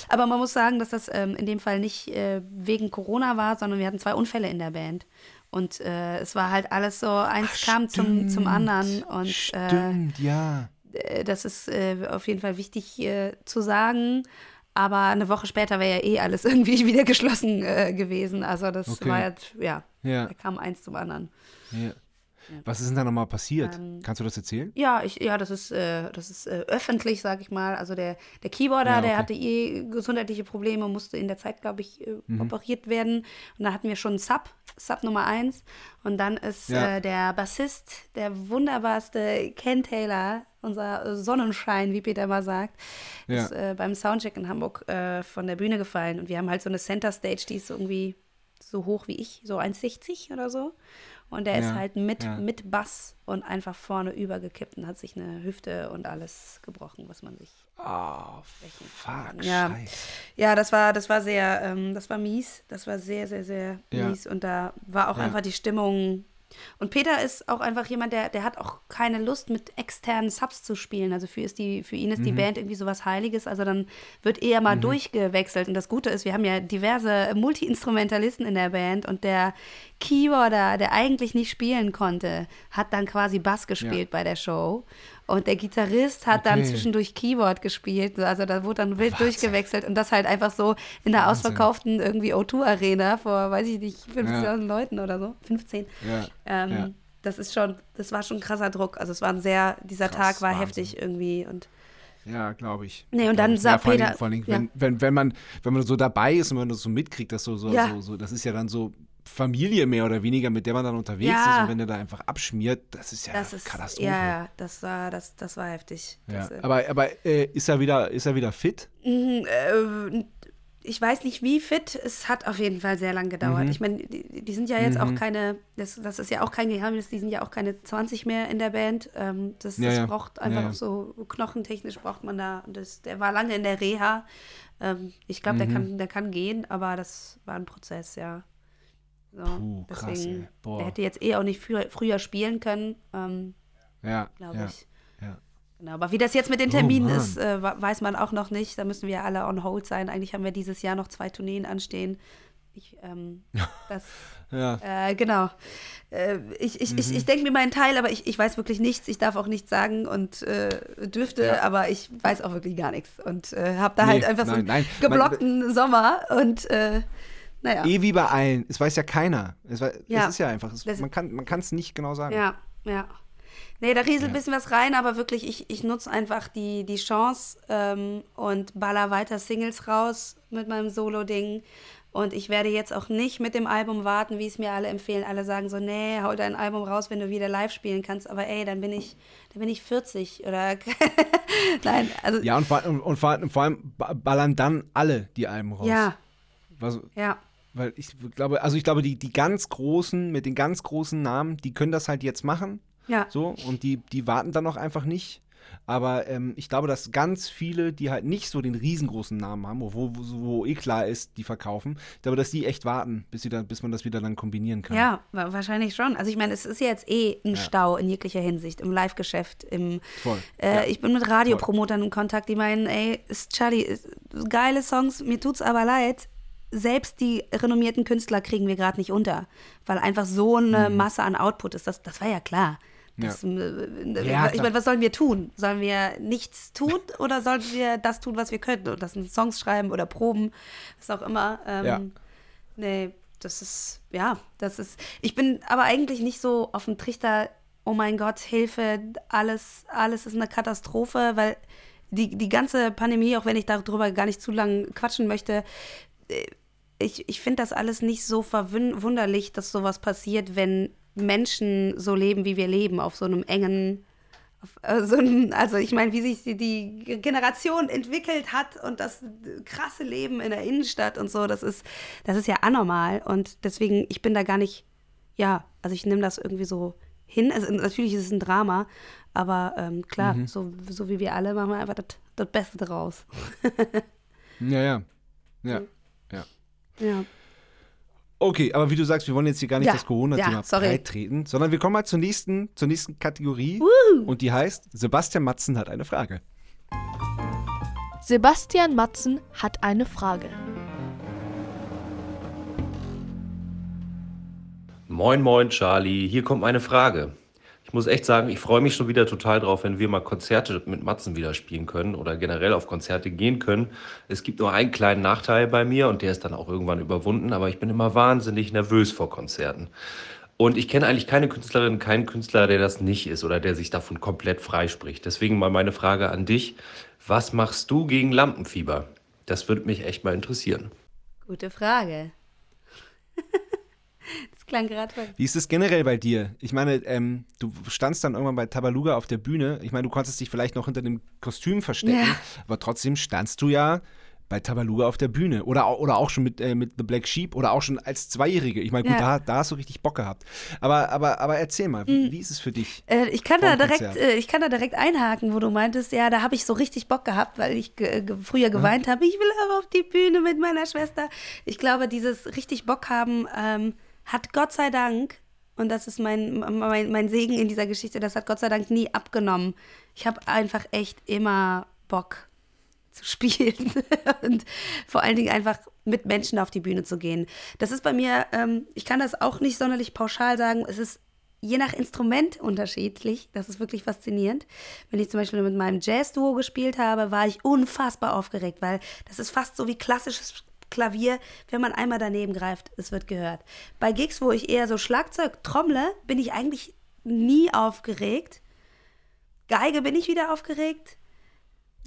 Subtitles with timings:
[0.09, 3.59] Aber man muss sagen, dass das ähm, in dem Fall nicht äh, wegen Corona war,
[3.59, 5.07] sondern wir hatten zwei Unfälle in der Band.
[5.55, 9.05] Und äh, es war halt alles so, eins kam zum, zum anderen.
[9.05, 10.69] Und äh, Stimmt, ja.
[10.93, 14.25] äh, das ist äh, auf jeden Fall wichtig äh, zu sagen.
[14.75, 18.43] Aber eine Woche später wäre ja eh alles irgendwie wieder geschlossen äh, gewesen.
[18.43, 19.09] Also das Okay.
[19.09, 20.27] war jetzt, ja, Ja.
[20.27, 21.29] da kam eins zum anderen.
[21.71, 21.93] ja.
[22.65, 23.75] Was ist denn da nochmal passiert?
[23.77, 24.71] Ähm, Kannst du das erzählen?
[24.75, 27.75] Ja, ich, ja, das ist, äh, das ist äh, öffentlich, sag ich mal.
[27.77, 29.19] Also der, der Keyboarder, Ja, der okay.
[29.19, 32.41] hatte eh gesundheitliche Probleme, musste in der Zeit, glaube ich, äh, Mhm.
[32.41, 33.25] operiert werden.
[33.59, 35.65] Und da hatten wir schon einen Sub, Sub Nummer eins.
[36.03, 36.97] Und dann ist Ja.
[36.97, 42.81] äh, der Bassist, der wunderbarste Ken Taylor, unser Sonnenschein, wie Peter mal sagt,
[43.29, 43.45] Ja.
[43.45, 46.19] ist äh, beim Soundcheck in Hamburg äh, von der Bühne gefallen.
[46.21, 48.15] Und wir haben halt so eine Center Stage, die ist irgendwie
[48.61, 50.73] so hoch wie ich, so 1,60 oder so.
[51.35, 52.37] Und der ist Ja, halt mit, ja.
[52.37, 57.23] mit Bass und einfach vorne übergekippt und hat sich eine Hüfte und alles gebrochen, was
[57.23, 57.53] man sich.
[57.79, 59.69] Oh, fuck, Ja.
[59.71, 59.97] scheiße.
[60.37, 62.63] Ja, das war, das war sehr, ähm, das war mies.
[62.69, 64.27] Das war sehr, sehr, sehr mies.
[64.27, 66.25] Und da war auch einfach die Stimmung.
[66.79, 70.63] Und Peter ist auch einfach jemand, der, der hat auch keine Lust, mit externen Subs
[70.63, 71.13] zu spielen.
[71.13, 72.37] Also für, ist die, für ihn ist die Mhm.
[72.37, 73.47] Band irgendwie sowas Heiliges.
[73.47, 73.87] Also dann
[74.23, 75.69] wird eher mal durchgewechselt.
[75.69, 79.55] Und das Gute ist, wir haben ja diverse Multi-Instrumentalisten in der Band und der
[80.01, 84.85] Keyboarder, der eigentlich nicht spielen konnte, hat dann quasi Bass gespielt bei der Show.
[85.27, 86.69] Und der Gitarrist hat dann Okay.
[86.69, 88.19] zwischendurch Keyboard gespielt.
[88.19, 89.27] Also da wurde dann wild Wahnsinn.
[89.29, 91.31] durchgewechselt und das halt einfach so in der Wahnsinn.
[91.51, 95.35] ausverkauften irgendwie O2-Arena vor, weiß ich nicht, 15.000 Leuten oder so.
[95.47, 95.87] 15.
[96.07, 96.27] Ja.
[96.45, 96.91] Ähm, ja.
[97.23, 98.99] Das ist schon, das war schon ein krasser Druck.
[98.99, 100.67] Also es war ein sehr, dieser Krass, Tag war Wahnsinn.
[100.67, 101.69] heftig irgendwie und
[102.27, 103.07] Ja, glaube ich.
[103.11, 104.55] Nee, und dann sah ja, vor allen Peter- Dingen, vor allen Dingen ja.
[104.59, 107.45] wenn, wenn, wenn, man, wenn man so dabei ist und man das so mitkriegt, dass
[107.45, 107.89] so, so, Ja.
[107.89, 108.93] so, so, das ist ja dann so
[109.25, 111.53] Familie mehr oder weniger, mit der man dann unterwegs Ja.
[111.57, 114.07] ist und wenn der da einfach abschmiert, das ist ja das ist, Katastrophe.
[114.09, 116.19] ja, das war, das, das war heftig.
[116.27, 116.35] Ja.
[116.35, 118.89] Das, äh, Aber, aber äh, ist, er wieder, ist er wieder fit?
[119.05, 120.25] Mhm, äh,
[120.87, 121.95] ich weiß nicht, wie fit.
[122.05, 123.65] Es hat auf jeden Fall sehr lang gedauert.
[123.65, 123.71] Mhm.
[123.71, 126.69] Ich meine, die, die sind ja jetzt auch keine, das, das ist ja auch kein
[126.69, 129.09] Geheimnis, die sind ja auch keine 20 mehr in der Band.
[129.15, 130.07] Ähm, das, Ja, das ja.
[130.07, 132.63] braucht einfach Ja, so knochentechnisch braucht man da.
[132.67, 134.27] und Das, der war lange in der Reha.
[134.79, 135.73] Ähm, ich glaube, der, Mhm.
[135.73, 138.43] kann, der kann gehen, aber das war ein Prozess, ja.
[139.37, 140.47] So, Puh, krass, ey.
[140.63, 140.79] Boah.
[140.79, 143.55] der hätte jetzt eh auch nicht früher, früher spielen können, ähm,
[144.03, 144.87] Ja, glaube ja, ich.
[145.21, 145.39] ja.
[145.81, 147.17] Genau, aber wie das jetzt mit den Oh, Terminen Mann.
[147.17, 148.79] ist, äh, weiß man auch noch nicht.
[148.79, 150.09] Da müssen wir alle on hold sein.
[150.09, 152.19] Eigentlich haben wir dieses Jahr noch zwei Tourneen anstehen.
[152.77, 153.43] Ich, ähm,
[153.89, 154.05] das,
[154.53, 155.51] Ja, äh, genau.
[156.11, 156.99] äh, ich, ich, mhm.
[156.99, 159.09] ich, ich denke mir meinen Teil, aber ich, ich weiß wirklich nichts.
[159.09, 161.63] Ich darf auch nichts sagen und äh, dürfte, ja.
[161.63, 163.11] aber ich weiß auch wirklich gar nichts.
[163.25, 164.87] Und äh, habe da nee, halt einfach nein, so einen nein.
[165.01, 167.03] geblockten mein, Sommer und äh,
[167.65, 167.87] naja.
[167.87, 168.67] Eh wie bei allen.
[168.69, 169.57] Es weiß ja keiner.
[169.67, 170.27] Es, es ja.
[170.27, 170.71] ist ja einfach.
[170.71, 172.35] Es, man kann es nicht genau sagen.
[172.35, 173.09] Ja, ja.
[173.81, 176.97] Nee, da rieselt ein bisschen was rein, aber wirklich, ich, ich nutze einfach die, die
[176.97, 181.63] Chance ähm, und baller weiter Singles raus mit meinem Solo-Ding.
[182.13, 185.25] Und ich werde jetzt auch nicht mit dem Album warten, wie es mir alle empfehlen.
[185.25, 188.29] Alle sagen so, nee, hau dein Album raus, wenn du wieder live spielen kannst.
[188.29, 189.17] Aber ey, dann bin ich,
[189.53, 190.77] dann bin ich 40 oder
[191.83, 195.73] nein, also ja und vor, und, vor, und vor allem ballern dann alle die Alben
[195.73, 195.89] raus.
[195.89, 196.17] Ja.
[196.79, 197.39] Was, ja.
[197.75, 201.57] Weil ich glaube, also ich glaube, die, die ganz großen, mit den ganz großen Namen,
[201.59, 202.81] die können das halt jetzt machen.
[203.09, 203.27] Ja.
[203.29, 205.43] So, und die, die warten dann noch einfach nicht.
[205.87, 209.81] Aber ähm, ich glaube, dass ganz viele, die halt nicht so den riesengroßen Namen haben,
[209.81, 213.43] wo, wo, wo eh klar ist, die verkaufen, ich glaube, dass die echt warten, bis,
[213.43, 214.97] dann, bis man das wieder dann kombinieren kann.
[214.97, 216.17] Ja, wahrscheinlich schon.
[216.17, 217.57] Also ich meine, es ist ja jetzt eh ein ja.
[217.57, 220.39] Stau in jeglicher Hinsicht, im Live-Geschäft, im Voll.
[220.59, 220.85] Äh, ja.
[220.85, 224.09] Ich bin mit Radiopromotern in Kontakt, die meinen, ey, ist Charlie, ist,
[224.49, 226.29] geile Songs, mir tut's aber leid.
[226.71, 229.47] Selbst die renommierten Künstler kriegen wir gerade nicht unter,
[229.87, 230.97] weil einfach so eine mhm.
[230.97, 231.87] Masse an Output ist.
[231.87, 232.79] Das, das war ja klar.
[233.17, 233.49] Das, ja.
[233.49, 235.53] Äh, ja, ich meine, was sollen wir tun?
[235.57, 238.89] Sollen wir nichts tun oder sollen wir das tun, was wir können?
[238.89, 240.53] Und das sind Songs schreiben oder Proben,
[240.99, 241.61] was auch immer.
[241.67, 242.01] Ähm, ja.
[242.77, 244.99] Nee, das ist, ja, das ist.
[245.21, 247.51] Ich bin aber eigentlich nicht so auf dem Trichter,
[247.85, 251.57] oh mein Gott, Hilfe, alles, alles ist eine Katastrophe, weil
[252.11, 255.63] die, die ganze Pandemie, auch wenn ich darüber gar nicht zu lang quatschen möchte, äh,
[256.99, 262.45] ich, ich finde das alles nicht so verwunderlich, dass sowas passiert, wenn Menschen so leben,
[262.45, 264.05] wie wir leben, auf so einem engen,
[265.03, 269.25] so einem, also ich meine, wie sich die Generation entwickelt hat und das
[269.65, 271.85] krasse Leben in der Innenstadt und so, das ist,
[272.25, 274.85] das ist ja anormal und deswegen, ich bin da gar nicht,
[275.37, 276.95] ja, also ich nehme das irgendwie so
[277.27, 277.53] hin.
[277.53, 278.87] Also natürlich ist es ein Drama,
[279.35, 280.47] aber ähm, klar, mhm.
[280.47, 282.07] so, so wie wir alle machen wir einfach das,
[282.37, 283.27] das Beste draus.
[284.61, 285.03] ja, ja.
[285.63, 285.81] Ja.
[285.81, 285.81] Ja.
[286.99, 287.25] Ja.
[288.39, 290.79] Okay, aber wie du sagst, wir wollen jetzt hier gar nicht ja, das Corona-Thema ja,
[290.79, 293.81] breit treten, sondern wir kommen mal zur nächsten, zur nächsten Kategorie.
[293.81, 294.25] Uh.
[294.27, 296.41] Und die heißt: Sebastian Matzen hat eine Frage.
[298.21, 300.51] Sebastian Matzen hat eine Frage.
[305.09, 306.29] Moin, moin, Charlie.
[306.29, 307.37] Hier kommt meine Frage
[307.93, 311.03] muss echt sagen, ich freue mich schon wieder total drauf, wenn wir mal Konzerte mit
[311.03, 313.89] Matzen wieder spielen können oder generell auf Konzerte gehen können.
[314.29, 317.53] Es gibt nur einen kleinen Nachteil bei mir und der ist dann auch irgendwann überwunden,
[317.53, 319.89] aber ich bin immer wahnsinnig nervös vor Konzerten.
[320.57, 323.91] Und ich kenne eigentlich keine Künstlerin, keinen Künstler, der das nicht ist oder der sich
[323.91, 325.27] davon komplett freispricht.
[325.27, 326.77] Deswegen mal meine Frage an dich.
[327.27, 329.09] Was machst du gegen Lampenfieber?
[329.47, 330.91] Das würde mich echt mal interessieren.
[331.47, 332.31] Gute Frage.
[334.67, 335.15] Klang gerade.
[335.37, 336.55] Wie ist es generell bei dir?
[336.61, 339.79] Ich meine, ähm, du standst dann irgendwann bei Tabaluga auf der Bühne.
[339.83, 342.37] Ich meine, du konntest dich vielleicht noch hinter dem Kostüm verstecken, ja.
[342.67, 344.01] aber trotzdem standst du ja
[344.49, 347.57] bei Tabaluga auf der Bühne oder, oder auch schon mit, äh, mit The Black Sheep
[347.57, 348.81] oder auch schon als Zweijährige.
[348.81, 349.39] Ich meine, gut, ja.
[349.39, 350.45] da, da hast du richtig Bock gehabt.
[350.81, 352.31] Aber, aber, aber erzähl mal, wie, mhm.
[352.31, 353.03] wie ist es für dich?
[353.07, 356.29] Äh, ich, kann da direkt, äh, ich kann da direkt einhaken, wo du meintest, ja,
[356.29, 359.13] da habe ich so richtig Bock gehabt, weil ich ge ge früher geweint ja.
[359.13, 359.25] habe.
[359.25, 361.29] Ich will aber auf die Bühne mit meiner Schwester.
[361.65, 363.95] Ich glaube, dieses richtig Bock haben, ähm,
[364.25, 365.41] hat Gott sei Dank,
[365.77, 368.91] und das ist mein, mein, mein Segen in dieser Geschichte, das hat Gott sei Dank
[368.91, 369.75] nie abgenommen.
[370.15, 372.49] Ich habe einfach echt immer Bock
[373.11, 373.93] zu spielen
[374.43, 374.65] und
[375.07, 377.47] vor allen Dingen einfach mit Menschen auf die Bühne zu gehen.
[377.79, 381.21] Das ist bei mir, ähm, ich kann das auch nicht sonderlich pauschal sagen, es ist
[381.65, 383.49] je nach Instrument unterschiedlich.
[383.53, 384.67] Das ist wirklich faszinierend.
[385.11, 389.39] Wenn ich zum Beispiel mit meinem Jazz-Duo gespielt habe, war ich unfassbar aufgeregt, weil das
[389.39, 391.39] ist fast so wie klassisches Klavier,
[391.71, 393.61] wenn man einmal daneben greift, es wird gehört.
[393.99, 398.61] Bei Gigs, wo ich eher so Schlagzeug trommle, bin ich eigentlich nie aufgeregt.
[399.69, 401.17] Geige bin ich wieder aufgeregt.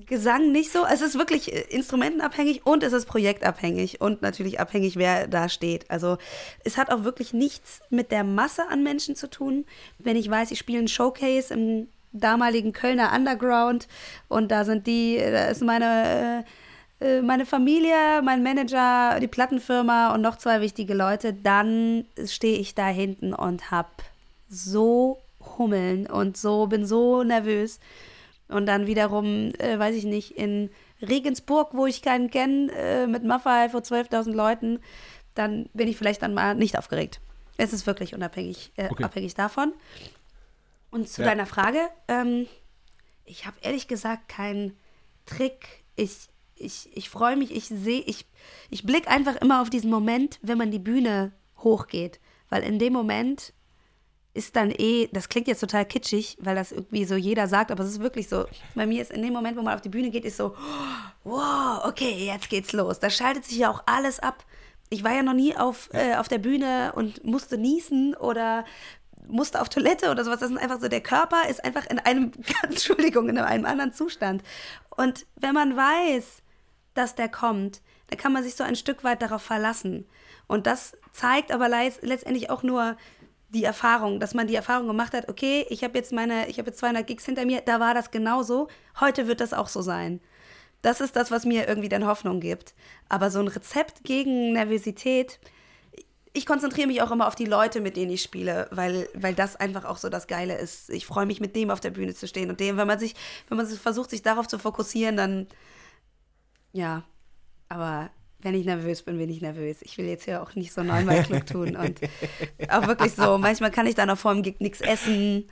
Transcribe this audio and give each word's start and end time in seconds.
Gesang 0.06 0.52
nicht 0.52 0.72
so. 0.72 0.86
Es 0.86 1.02
ist 1.02 1.18
wirklich 1.18 1.52
äh, 1.52 1.62
instrumentenabhängig 1.70 2.66
und 2.66 2.84
es 2.84 2.94
ist 2.94 3.08
projektabhängig 3.08 4.00
und 4.00 4.22
natürlich 4.22 4.60
abhängig, 4.60 4.96
wer 4.96 5.28
da 5.28 5.50
steht. 5.50 5.90
Also 5.90 6.18
es 6.64 6.78
hat 6.78 6.92
auch 6.92 7.04
wirklich 7.04 7.34
nichts 7.34 7.82
mit 7.90 8.12
der 8.12 8.24
Masse 8.24 8.68
an 8.70 8.84
Menschen 8.84 9.16
zu 9.16 9.28
tun. 9.28 9.66
Wenn 9.98 10.16
ich 10.16 10.30
weiß, 10.30 10.52
ich 10.52 10.60
spiele 10.60 10.80
einen 10.80 10.88
Showcase 10.88 11.52
im 11.52 11.88
damaligen 12.14 12.74
Kölner 12.74 13.12
Underground 13.14 13.88
und 14.28 14.52
da 14.52 14.66
sind 14.66 14.86
die, 14.86 15.18
da 15.18 15.48
ist 15.48 15.64
meine 15.64 15.86
äh, 15.86 16.40
äh, 16.40 16.44
meine 17.00 17.46
Familie, 17.46 18.22
mein 18.24 18.42
Manager, 18.42 19.20
die 19.20 19.28
Plattenfirma 19.28 20.14
und 20.16 20.22
noch 20.22 20.38
zwei 20.38 20.62
wichtige 20.62 20.96
Leute, 20.96 21.32
dann 21.32 22.06
stehe 22.26 22.58
ich 22.58 22.74
da 22.74 22.88
hinten 22.88 23.34
und 23.34 23.70
habe 23.70 23.90
so 24.50 25.20
Hummeln 25.58 26.08
und 26.08 26.38
so 26.38 26.68
bin 26.68 26.86
so 26.86 27.24
nervös. 27.24 27.80
Und 28.48 28.66
dann 28.66 28.88
wiederum, 28.88 29.52
äh, 29.58 29.78
weiß 29.78 29.96
ich 29.96 30.06
nicht, 30.06 30.32
in 30.32 30.70
Regensburg, 31.02 31.70
wo 31.74 31.86
ich 31.86 32.02
keinen 32.02 32.32
kenne, 32.32 32.72
äh, 32.72 33.08
mit 33.08 33.24
Maffei 33.24 33.70
vor 33.70 33.82
12.000 33.82 34.34
Leuten, 34.34 34.80
dann 35.36 35.70
bin 35.74 35.88
ich 35.88 35.98
vielleicht 35.98 36.22
dann 36.22 36.34
mal 36.34 36.56
nicht 36.56 36.78
aufgeregt. 36.78 37.20
Es 37.58 37.74
ist 37.74 37.86
wirklich 37.86 38.14
unabhängig 38.16 38.72
äh, 38.78 38.90
okay. 38.90 39.04
abhängig 39.04 39.36
davon. 39.36 39.74
Und 40.92 41.10
zu 41.10 41.22
ja. 41.22 41.28
deiner 41.28 41.46
Frage, 41.46 41.80
ähm, 42.08 42.48
ich 43.26 43.46
habe 43.46 43.58
ehrlich 43.62 43.88
gesagt 43.88 44.30
keinen 44.30 44.78
Trick. 45.26 45.84
Ich 45.96 46.30
ich, 46.60 46.90
ich 46.94 47.10
freue 47.10 47.36
mich, 47.36 47.56
ich 47.56 47.66
sehe, 47.66 48.02
ich, 48.02 48.26
ich 48.70 48.84
blicke 48.84 49.10
einfach 49.10 49.36
immer 49.38 49.62
auf 49.62 49.70
diesen 49.70 49.90
Moment, 49.90 50.40
wenn 50.42 50.58
man 50.58 50.72
die 50.72 50.80
Bühne 50.80 51.32
hochgeht. 51.58 52.20
Weil 52.50 52.64
in 52.64 52.80
dem 52.80 52.94
Moment 52.94 53.54
ist 54.34 54.56
dann 54.56 54.72
eh, 54.72 55.10
das 55.12 55.30
klingt 55.30 55.48
jetzt 55.48 55.60
total 55.60 55.86
kitschig, 55.86 56.38
weil 56.40 56.56
das 56.56 56.72
irgendwie 56.72 57.06
so 57.06 57.16
jeder 57.16 57.48
sagt, 57.48 57.72
aber 57.72 57.84
es 57.84 57.90
ist 57.90 58.00
wirklich 58.00 58.30
so. 58.30 58.46
Bei 58.76 58.86
mir 58.86 59.02
ist 59.02 59.12
in 59.12 59.22
dem 59.24 59.34
Moment, 59.34 59.58
wo 59.58 59.64
man 59.64 59.74
auf 59.74 59.82
die 59.82 59.90
Bühne 59.90 60.12
geht, 60.12 60.26
ist 60.26 60.38
so, 60.38 60.56
wow, 61.24 61.84
okay, 61.86 62.28
jetzt 62.28 62.50
geht's 62.50 62.72
los. 62.72 63.00
Da 63.00 63.10
schaltet 63.10 63.46
sich 63.46 63.58
ja 63.58 63.72
auch 63.72 63.84
alles 63.88 64.20
ab. 64.20 64.46
Ich 64.90 65.04
war 65.04 65.14
ja 65.14 65.24
noch 65.24 65.34
nie 65.34 65.56
auf, 65.58 65.90
äh, 65.92 66.16
auf 66.16 66.28
der 66.28 66.38
Bühne 66.38 66.94
und 66.96 67.26
musste 67.26 67.58
niesen 67.58 68.16
oder 68.16 68.64
musste 69.28 69.60
auf 69.60 69.70
Toilette 69.70 70.12
oder 70.12 70.24
sowas. 70.24 70.40
Das 70.40 70.52
ist 70.52 70.58
einfach 70.58 70.80
so, 70.80 70.88
der 70.88 71.02
Körper 71.02 71.50
ist 71.50 71.66
einfach 71.66 71.86
in 71.88 72.00
einem, 72.00 72.32
Entschuldigung, 72.64 73.28
in 73.30 73.38
einem 73.40 73.66
anderen 73.66 73.92
Zustand. 73.92 74.44
Und 74.96 75.26
wenn 75.36 75.54
man 75.54 75.76
weiß, 75.76 76.44
dass 76.98 77.16
der 77.16 77.30
kommt, 77.30 77.82
dann 78.08 78.18
kann 78.18 78.34
man 78.34 78.44
sich 78.44 78.56
so 78.56 78.64
ein 78.64 78.76
Stück 78.76 79.04
weit 79.04 79.22
darauf 79.22 79.42
verlassen. 79.42 80.06
Und 80.48 80.66
das 80.68 80.98
zeigt 81.14 81.52
aber 81.52 81.68
letztendlich 81.70 82.50
auch 82.50 82.64
nur 82.64 82.98
die 83.50 83.64
Erfahrung, 83.64 84.20
dass 84.20 84.34
man 84.34 84.48
die 84.48 84.56
Erfahrung 84.56 84.88
gemacht 84.88 85.14
hat, 85.14 85.30
okay, 85.30 85.66
ich 85.70 85.84
habe 85.84 85.98
jetzt 85.98 86.12
meine, 86.12 86.48
ich 86.48 86.60
habe 86.60 86.70
jetzt 86.70 86.80
200 86.80 87.06
Gigs 87.08 87.26
hinter 87.26 87.46
mir, 87.46 87.62
da 87.62 87.80
war 87.80 87.94
das 87.94 88.12
genauso, 88.12 88.68
heute 89.00 89.28
wird 89.28 89.40
das 89.40 89.54
auch 89.54 89.68
so 89.68 89.82
sein. 89.82 90.20
Das 90.82 91.02
ist 91.02 91.16
das, 91.16 91.32
was 91.32 91.46
mir 91.46 91.68
irgendwie 91.68 91.90
dann 91.90 92.06
Hoffnung 92.06 92.40
gibt. 92.40 92.76
Aber 93.10 93.32
so 93.32 93.40
ein 93.40 93.48
Rezept 93.48 94.04
gegen 94.04 94.54
Nervosität, 94.54 95.40
ich 96.34 96.46
konzentriere 96.46 96.88
mich 96.88 97.02
auch 97.02 97.10
immer 97.10 97.28
auf 97.28 97.36
die 97.36 97.46
Leute, 97.46 97.82
mit 97.82 97.98
denen 97.98 98.12
ich 98.12 98.22
spiele, 98.22 98.68
weil, 98.70 99.10
weil 99.16 99.34
das 99.34 99.56
einfach 99.56 99.86
auch 99.86 99.98
so 99.98 100.08
das 100.08 100.28
Geile 100.28 100.56
ist. 100.58 100.90
Ich 100.92 101.08
freue 101.08 101.26
mich, 101.26 101.40
mit 101.40 101.56
dem 101.56 101.72
auf 101.72 101.80
der 101.80 101.90
Bühne 101.90 102.14
zu 102.14 102.28
stehen 102.28 102.50
und 102.50 102.60
dem, 102.60 102.78
wenn 102.78 102.86
man 102.86 103.00
sich, 103.00 103.16
wenn 103.48 103.58
man 103.58 103.66
versucht, 103.66 104.12
sich 104.12 104.22
darauf 104.22 104.48
zu 104.48 104.60
fokussieren, 104.60 105.18
dann 105.18 105.48
ja, 106.78 107.04
aber 107.70 108.12
wenn 108.40 108.54
ich 108.54 108.66
nervös 108.66 109.02
bin, 109.02 109.18
bin 109.18 109.30
ich 109.30 109.42
nervös. 109.42 109.78
Ich 109.82 109.98
will 109.98 110.06
jetzt 110.06 110.26
hier 110.26 110.44
auch 110.44 110.54
nicht 110.54 110.72
so 110.72 110.84
neunmal 110.84 111.24
klug 111.24 111.46
tun. 111.48 111.76
Und 111.76 112.00
auch 112.70 112.88
wirklich 112.88 113.14
so, 113.14 113.38
manchmal 113.40 113.72
kann 113.72 113.88
ich 113.88 113.96
dann 113.96 114.10
auch 114.12 114.18
vor 114.18 114.34
dem 114.34 114.44
Gig 114.44 114.60
nichts 114.60 114.80
essen. 114.82 115.50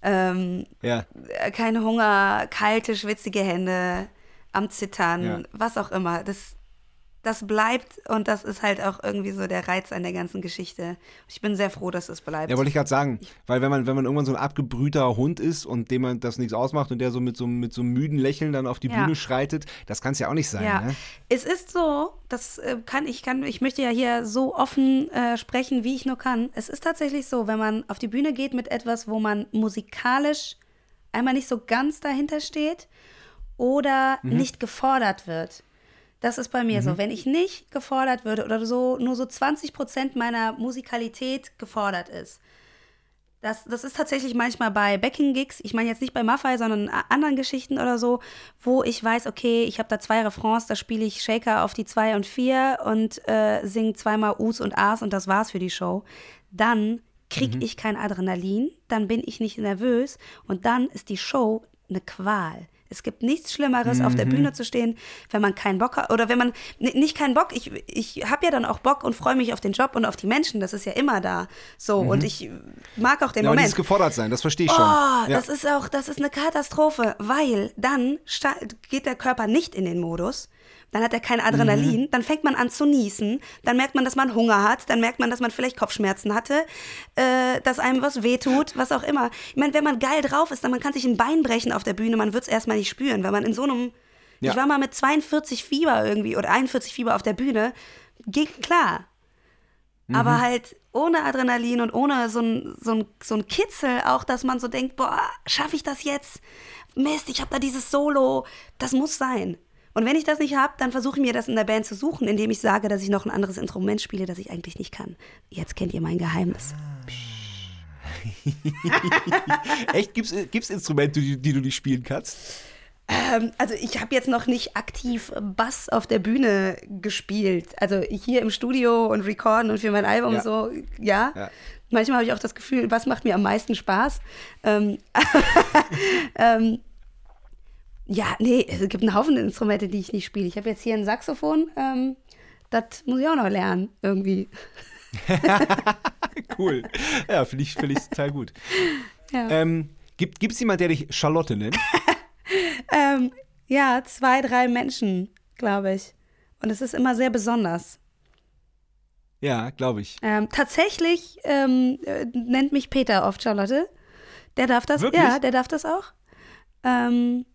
Ähm, 0.00 0.66
ja. 0.80 1.04
Kein 1.52 1.82
Hunger, 1.82 2.46
kalte, 2.48 2.94
schwitzige 2.94 3.40
Hände, 3.40 4.08
am 4.52 4.70
Zittern, 4.70 5.24
ja. 5.24 5.42
was 5.52 5.76
auch 5.76 5.90
immer. 5.90 6.22
Das, 6.22 6.56
das 7.22 7.46
bleibt 7.46 8.00
und 8.08 8.28
das 8.28 8.44
ist 8.44 8.62
halt 8.62 8.80
auch 8.80 9.02
irgendwie 9.02 9.32
so 9.32 9.46
der 9.46 9.68
Reiz 9.68 9.92
an 9.92 10.02
der 10.02 10.12
ganzen 10.12 10.40
Geschichte. 10.40 10.96
Ich 11.28 11.42
bin 11.42 11.54
sehr 11.54 11.68
froh, 11.68 11.90
dass 11.90 12.08
es 12.08 12.22
bleibt. 12.22 12.50
Ja, 12.50 12.56
wollte 12.56 12.68
ich 12.68 12.74
gerade 12.74 12.88
sagen, 12.88 13.20
weil 13.46 13.60
wenn 13.60 13.70
man, 13.70 13.86
wenn 13.86 13.94
man 13.94 14.06
irgendwann 14.06 14.24
so 14.24 14.32
ein 14.32 14.40
abgebrühter 14.40 15.16
Hund 15.16 15.38
ist 15.38 15.66
und 15.66 15.90
dem 15.90 16.02
man 16.02 16.20
das 16.20 16.38
nichts 16.38 16.54
ausmacht 16.54 16.90
und 16.92 16.98
der 16.98 17.10
so 17.10 17.20
mit 17.20 17.36
so, 17.36 17.46
mit 17.46 17.74
so 17.74 17.82
einem 17.82 17.92
müden 17.92 18.18
Lächeln 18.18 18.52
dann 18.52 18.66
auf 18.66 18.78
die 18.78 18.88
ja. 18.88 19.00
Bühne 19.00 19.14
schreitet, 19.14 19.66
das 19.86 20.00
kann 20.00 20.12
es 20.12 20.18
ja 20.18 20.28
auch 20.28 20.34
nicht 20.34 20.48
sein. 20.48 20.64
Ja. 20.64 20.80
Ne? 20.80 20.96
Es 21.28 21.44
ist 21.44 21.70
so, 21.72 22.14
das 22.30 22.56
äh, 22.58 22.78
kann 22.86 23.06
ich 23.06 23.22
kann, 23.22 23.42
ich 23.42 23.60
möchte 23.60 23.82
ja 23.82 23.90
hier 23.90 24.24
so 24.24 24.54
offen 24.54 25.10
äh, 25.10 25.36
sprechen, 25.36 25.84
wie 25.84 25.94
ich 25.94 26.06
nur 26.06 26.16
kann. 26.16 26.48
Es 26.54 26.70
ist 26.70 26.82
tatsächlich 26.82 27.26
so, 27.26 27.46
wenn 27.46 27.58
man 27.58 27.84
auf 27.88 27.98
die 27.98 28.08
Bühne 28.08 28.32
geht 28.32 28.54
mit 28.54 28.70
etwas, 28.70 29.08
wo 29.08 29.20
man 29.20 29.46
musikalisch 29.52 30.56
einmal 31.12 31.34
nicht 31.34 31.48
so 31.48 31.60
ganz 31.66 32.00
dahinter 32.00 32.40
steht 32.40 32.88
oder 33.58 34.18
mhm. 34.22 34.38
nicht 34.38 34.58
gefordert 34.58 35.26
wird 35.26 35.64
das 36.20 36.38
ist 36.38 36.48
bei 36.48 36.64
mir 36.64 36.80
mhm. 36.80 36.84
so. 36.84 36.98
Wenn 36.98 37.10
ich 37.10 37.26
nicht 37.26 37.70
gefordert 37.70 38.24
würde 38.24 38.44
oder 38.44 38.64
so 38.64 38.98
nur 38.98 39.16
so 39.16 39.26
20 39.26 39.72
Prozent 39.72 40.16
meiner 40.16 40.52
Musikalität 40.52 41.58
gefordert 41.58 42.08
ist, 42.08 42.40
das, 43.40 43.64
das 43.64 43.84
ist 43.84 43.96
tatsächlich 43.96 44.34
manchmal 44.34 44.70
bei 44.70 44.98
Backing-Gigs, 44.98 45.60
ich 45.62 45.72
meine 45.72 45.88
jetzt 45.88 46.02
nicht 46.02 46.12
bei 46.12 46.22
Maffei, 46.22 46.58
sondern 46.58 46.90
anderen 47.08 47.36
Geschichten 47.36 47.78
oder 47.78 47.96
so, 47.96 48.20
wo 48.62 48.82
ich 48.82 49.02
weiß, 49.02 49.26
okay, 49.26 49.64
ich 49.64 49.78
habe 49.78 49.88
da 49.88 49.98
zwei 49.98 50.20
Refrains, 50.22 50.66
da 50.66 50.76
spiele 50.76 51.04
ich 51.04 51.22
Shaker 51.22 51.64
auf 51.64 51.72
die 51.72 51.86
zwei 51.86 52.16
und 52.16 52.26
vier 52.26 52.80
und 52.84 53.26
äh, 53.28 53.64
singe 53.66 53.94
zweimal 53.94 54.34
Us 54.38 54.60
und 54.60 54.76
As 54.76 55.00
und 55.00 55.14
das 55.14 55.26
war's 55.26 55.52
für 55.52 55.58
die 55.58 55.70
Show. 55.70 56.04
Dann 56.50 57.00
kriege 57.30 57.56
mhm. 57.56 57.62
ich 57.62 57.78
kein 57.78 57.96
Adrenalin, 57.96 58.70
dann 58.88 59.08
bin 59.08 59.22
ich 59.24 59.40
nicht 59.40 59.56
nervös 59.56 60.18
und 60.46 60.66
dann 60.66 60.88
ist 60.88 61.08
die 61.08 61.16
Show 61.16 61.62
eine 61.88 62.02
Qual. 62.02 62.68
Es 62.90 63.02
gibt 63.02 63.22
nichts 63.22 63.52
Schlimmeres, 63.52 63.98
mhm. 63.98 64.04
auf 64.04 64.14
der 64.16 64.26
mhm. 64.26 64.30
Bühne 64.30 64.52
zu 64.52 64.64
stehen, 64.64 64.98
wenn 65.30 65.40
man 65.40 65.54
keinen 65.54 65.78
Bock 65.78 65.96
hat. 65.96 66.12
Oder 66.12 66.28
wenn 66.28 66.38
man 66.38 66.52
nicht 66.78 67.16
keinen 67.16 67.34
Bock, 67.34 67.48
ich, 67.52 67.70
ich 67.86 68.28
habe 68.28 68.44
ja 68.44 68.50
dann 68.50 68.64
auch 68.64 68.80
Bock 68.80 69.04
und 69.04 69.14
freue 69.14 69.36
mich 69.36 69.52
auf 69.52 69.60
den 69.60 69.72
Job 69.72 69.94
und 69.94 70.04
auf 70.04 70.16
die 70.16 70.26
Menschen. 70.26 70.60
Das 70.60 70.72
ist 70.72 70.84
ja 70.84 70.92
immer 70.92 71.20
da. 71.20 71.46
So. 71.78 72.02
Mhm. 72.02 72.10
Und 72.10 72.24
ich 72.24 72.50
mag 72.96 73.22
auch 73.22 73.32
den 73.32 73.44
ja, 73.44 73.50
Moment. 73.50 73.68
Aber 73.68 73.76
gefordert 73.76 74.12
sein, 74.12 74.30
das 74.30 74.42
verstehe 74.42 74.66
ich 74.66 74.72
schon. 74.72 74.84
Oh, 74.84 74.84
ja. 74.84 75.28
das 75.28 75.48
ist 75.48 75.66
auch, 75.66 75.88
das 75.88 76.08
ist 76.08 76.18
eine 76.18 76.30
Katastrophe, 76.30 77.14
weil 77.18 77.72
dann 77.76 78.18
geht 78.88 79.06
der 79.06 79.14
Körper 79.14 79.46
nicht 79.46 79.74
in 79.74 79.84
den 79.84 80.00
Modus 80.00 80.48
dann 80.90 81.02
hat 81.02 81.12
er 81.12 81.20
kein 81.20 81.40
Adrenalin, 81.40 82.02
mhm. 82.02 82.10
dann 82.10 82.22
fängt 82.22 82.44
man 82.44 82.54
an 82.54 82.70
zu 82.70 82.84
niesen, 82.84 83.40
dann 83.64 83.76
merkt 83.76 83.94
man, 83.94 84.04
dass 84.04 84.16
man 84.16 84.34
Hunger 84.34 84.62
hat, 84.62 84.88
dann 84.90 85.00
merkt 85.00 85.18
man, 85.18 85.30
dass 85.30 85.40
man 85.40 85.50
vielleicht 85.50 85.76
Kopfschmerzen 85.76 86.34
hatte, 86.34 86.64
äh, 87.16 87.60
dass 87.62 87.78
einem 87.78 88.02
was 88.02 88.22
wehtut, 88.22 88.76
was 88.76 88.92
auch 88.92 89.02
immer. 89.02 89.30
Ich 89.50 89.56
meine, 89.56 89.74
wenn 89.74 89.84
man 89.84 89.98
geil 89.98 90.22
drauf 90.22 90.50
ist, 90.50 90.64
dann 90.64 90.70
man 90.70 90.80
kann 90.80 90.92
sich 90.92 91.04
ein 91.04 91.16
Bein 91.16 91.42
brechen 91.42 91.72
auf 91.72 91.84
der 91.84 91.94
Bühne, 91.94 92.16
man 92.16 92.32
wird 92.32 92.44
es 92.44 92.48
erstmal 92.48 92.76
nicht 92.76 92.88
spüren, 92.88 93.22
weil 93.22 93.32
man 93.32 93.44
in 93.44 93.52
so 93.52 93.62
einem. 93.62 93.92
Ja. 94.40 94.52
Ich 94.52 94.56
war 94.56 94.66
mal 94.66 94.78
mit 94.78 94.94
42 94.94 95.64
Fieber 95.64 96.06
irgendwie 96.06 96.34
oder 96.34 96.50
41 96.50 96.94
Fieber 96.94 97.14
auf 97.14 97.22
der 97.22 97.34
Bühne, 97.34 97.74
ging 98.26 98.48
klar. 98.62 99.04
Mhm. 100.06 100.16
Aber 100.16 100.40
halt 100.40 100.76
ohne 100.92 101.24
Adrenalin 101.24 101.80
und 101.80 101.92
ohne 101.92 102.28
so 102.28 102.40
ein, 102.40 102.74
so, 102.80 102.94
ein, 102.94 103.06
so 103.22 103.36
ein 103.36 103.46
Kitzel, 103.46 104.00
auch 104.06 104.24
dass 104.24 104.44
man 104.44 104.58
so 104.58 104.66
denkt, 104.66 104.96
boah, 104.96 105.20
schaffe 105.46 105.76
ich 105.76 105.82
das 105.82 106.04
jetzt? 106.04 106.40
Mist, 106.96 107.28
ich 107.28 107.40
habe 107.40 107.50
da 107.50 107.58
dieses 107.58 107.90
Solo. 107.90 108.46
Das 108.78 108.92
muss 108.92 109.16
sein. 109.16 109.56
Und 109.92 110.04
wenn 110.04 110.16
ich 110.16 110.24
das 110.24 110.38
nicht 110.38 110.54
habe, 110.54 110.74
dann 110.78 110.92
versuche 110.92 111.18
ich 111.18 111.26
mir 111.26 111.32
das 111.32 111.48
in 111.48 111.56
der 111.56 111.64
Band 111.64 111.84
zu 111.84 111.94
suchen, 111.94 112.28
indem 112.28 112.50
ich 112.50 112.60
sage, 112.60 112.88
dass 112.88 113.02
ich 113.02 113.08
noch 113.08 113.26
ein 113.26 113.30
anderes 113.30 113.58
Instrument 113.58 114.00
spiele, 114.00 114.26
das 114.26 114.38
ich 114.38 114.50
eigentlich 114.50 114.78
nicht 114.78 114.92
kann. 114.92 115.16
Jetzt 115.48 115.74
kennt 115.74 115.92
ihr 115.92 116.00
mein 116.00 116.18
Geheimnis. 116.18 116.74
Echt? 119.92 120.14
Gibt 120.14 120.30
es 120.30 120.70
Instrumente, 120.70 121.20
die, 121.20 121.36
die, 121.36 121.52
du 121.52 121.60
nicht 121.60 121.74
spielen 121.74 122.02
kannst? 122.02 122.38
Ähm, 123.08 123.50
also 123.58 123.74
ich 123.74 124.00
habe 124.00 124.14
jetzt 124.14 124.28
noch 124.28 124.46
nicht 124.46 124.76
aktiv 124.76 125.32
Bass 125.40 125.88
auf 125.88 126.06
der 126.06 126.20
Bühne 126.20 126.76
gespielt. 126.88 127.68
Also 127.78 128.00
hier 128.02 128.42
im 128.42 128.50
Studio 128.50 129.06
und 129.06 129.22
recorden 129.22 129.70
und 129.70 129.78
für 129.78 129.90
mein 129.90 130.04
Album 130.04 130.34
ja. 130.34 130.42
so, 130.42 130.70
ja. 130.98 131.32
ja. 131.34 131.50
Manchmal 131.90 132.18
habe 132.18 132.26
ich 132.26 132.32
auch 132.32 132.38
das 132.38 132.54
Gefühl, 132.54 132.90
was 132.90 133.06
macht 133.06 133.24
mir 133.24 133.34
am 133.34 133.42
meisten 133.42 133.74
Spaß. 133.74 134.20
Ähm, 134.62 134.98
ähm, 136.36 136.80
ja, 138.12 138.34
nee, 138.40 138.66
es 138.68 138.80
gibt 138.88 139.02
einen 139.02 139.14
Haufen 139.14 139.36
Instrumente, 139.36 139.86
die 139.86 140.00
ich 140.00 140.12
nicht 140.12 140.24
spiele. 140.24 140.46
Ich 140.46 140.56
habe 140.56 140.68
jetzt 140.68 140.82
hier 140.82 140.94
ein 140.94 141.04
Saxophon, 141.04 141.70
ähm, 141.76 142.16
das 142.68 143.04
muss 143.06 143.20
ich 143.20 143.28
auch 143.28 143.36
noch 143.36 143.48
lernen, 143.48 143.90
irgendwie. 144.02 144.48
cool. 146.58 146.82
Ja, 147.28 147.44
finde 147.44 147.62
ich, 147.62 147.74
find 147.74 147.92
ich 147.92 147.98
total 148.08 148.32
gut. 148.32 148.52
Ja. 149.30 149.48
Ähm, 149.50 149.90
gibt 150.16 150.42
es 150.42 150.58
jemanden, 150.58 150.78
der 150.78 150.88
dich 150.88 151.06
Charlotte 151.10 151.56
nennt? 151.56 151.76
ähm, 152.92 153.30
ja, 153.68 154.02
zwei, 154.04 154.42
drei 154.42 154.66
Menschen, 154.66 155.30
glaube 155.56 155.94
ich. 155.94 156.14
Und 156.60 156.70
es 156.70 156.80
ist 156.80 156.94
immer 156.94 157.14
sehr 157.14 157.30
besonders. 157.30 158.00
Ja, 159.40 159.70
glaube 159.70 160.00
ich. 160.00 160.16
Ähm, 160.22 160.48
tatsächlich 160.50 161.38
ähm, 161.44 162.00
äh, 162.04 162.26
nennt 162.32 162.72
mich 162.72 162.90
Peter 162.90 163.24
oft 163.26 163.40
Charlotte. 163.40 163.88
Der 164.56 164.66
darf 164.66 164.84
das. 164.84 165.00
Wirklich? 165.00 165.22
Ja, 165.22 165.38
der 165.38 165.52
darf 165.52 165.68
das 165.68 165.84
auch. 165.84 166.12
Ähm, 166.82 167.46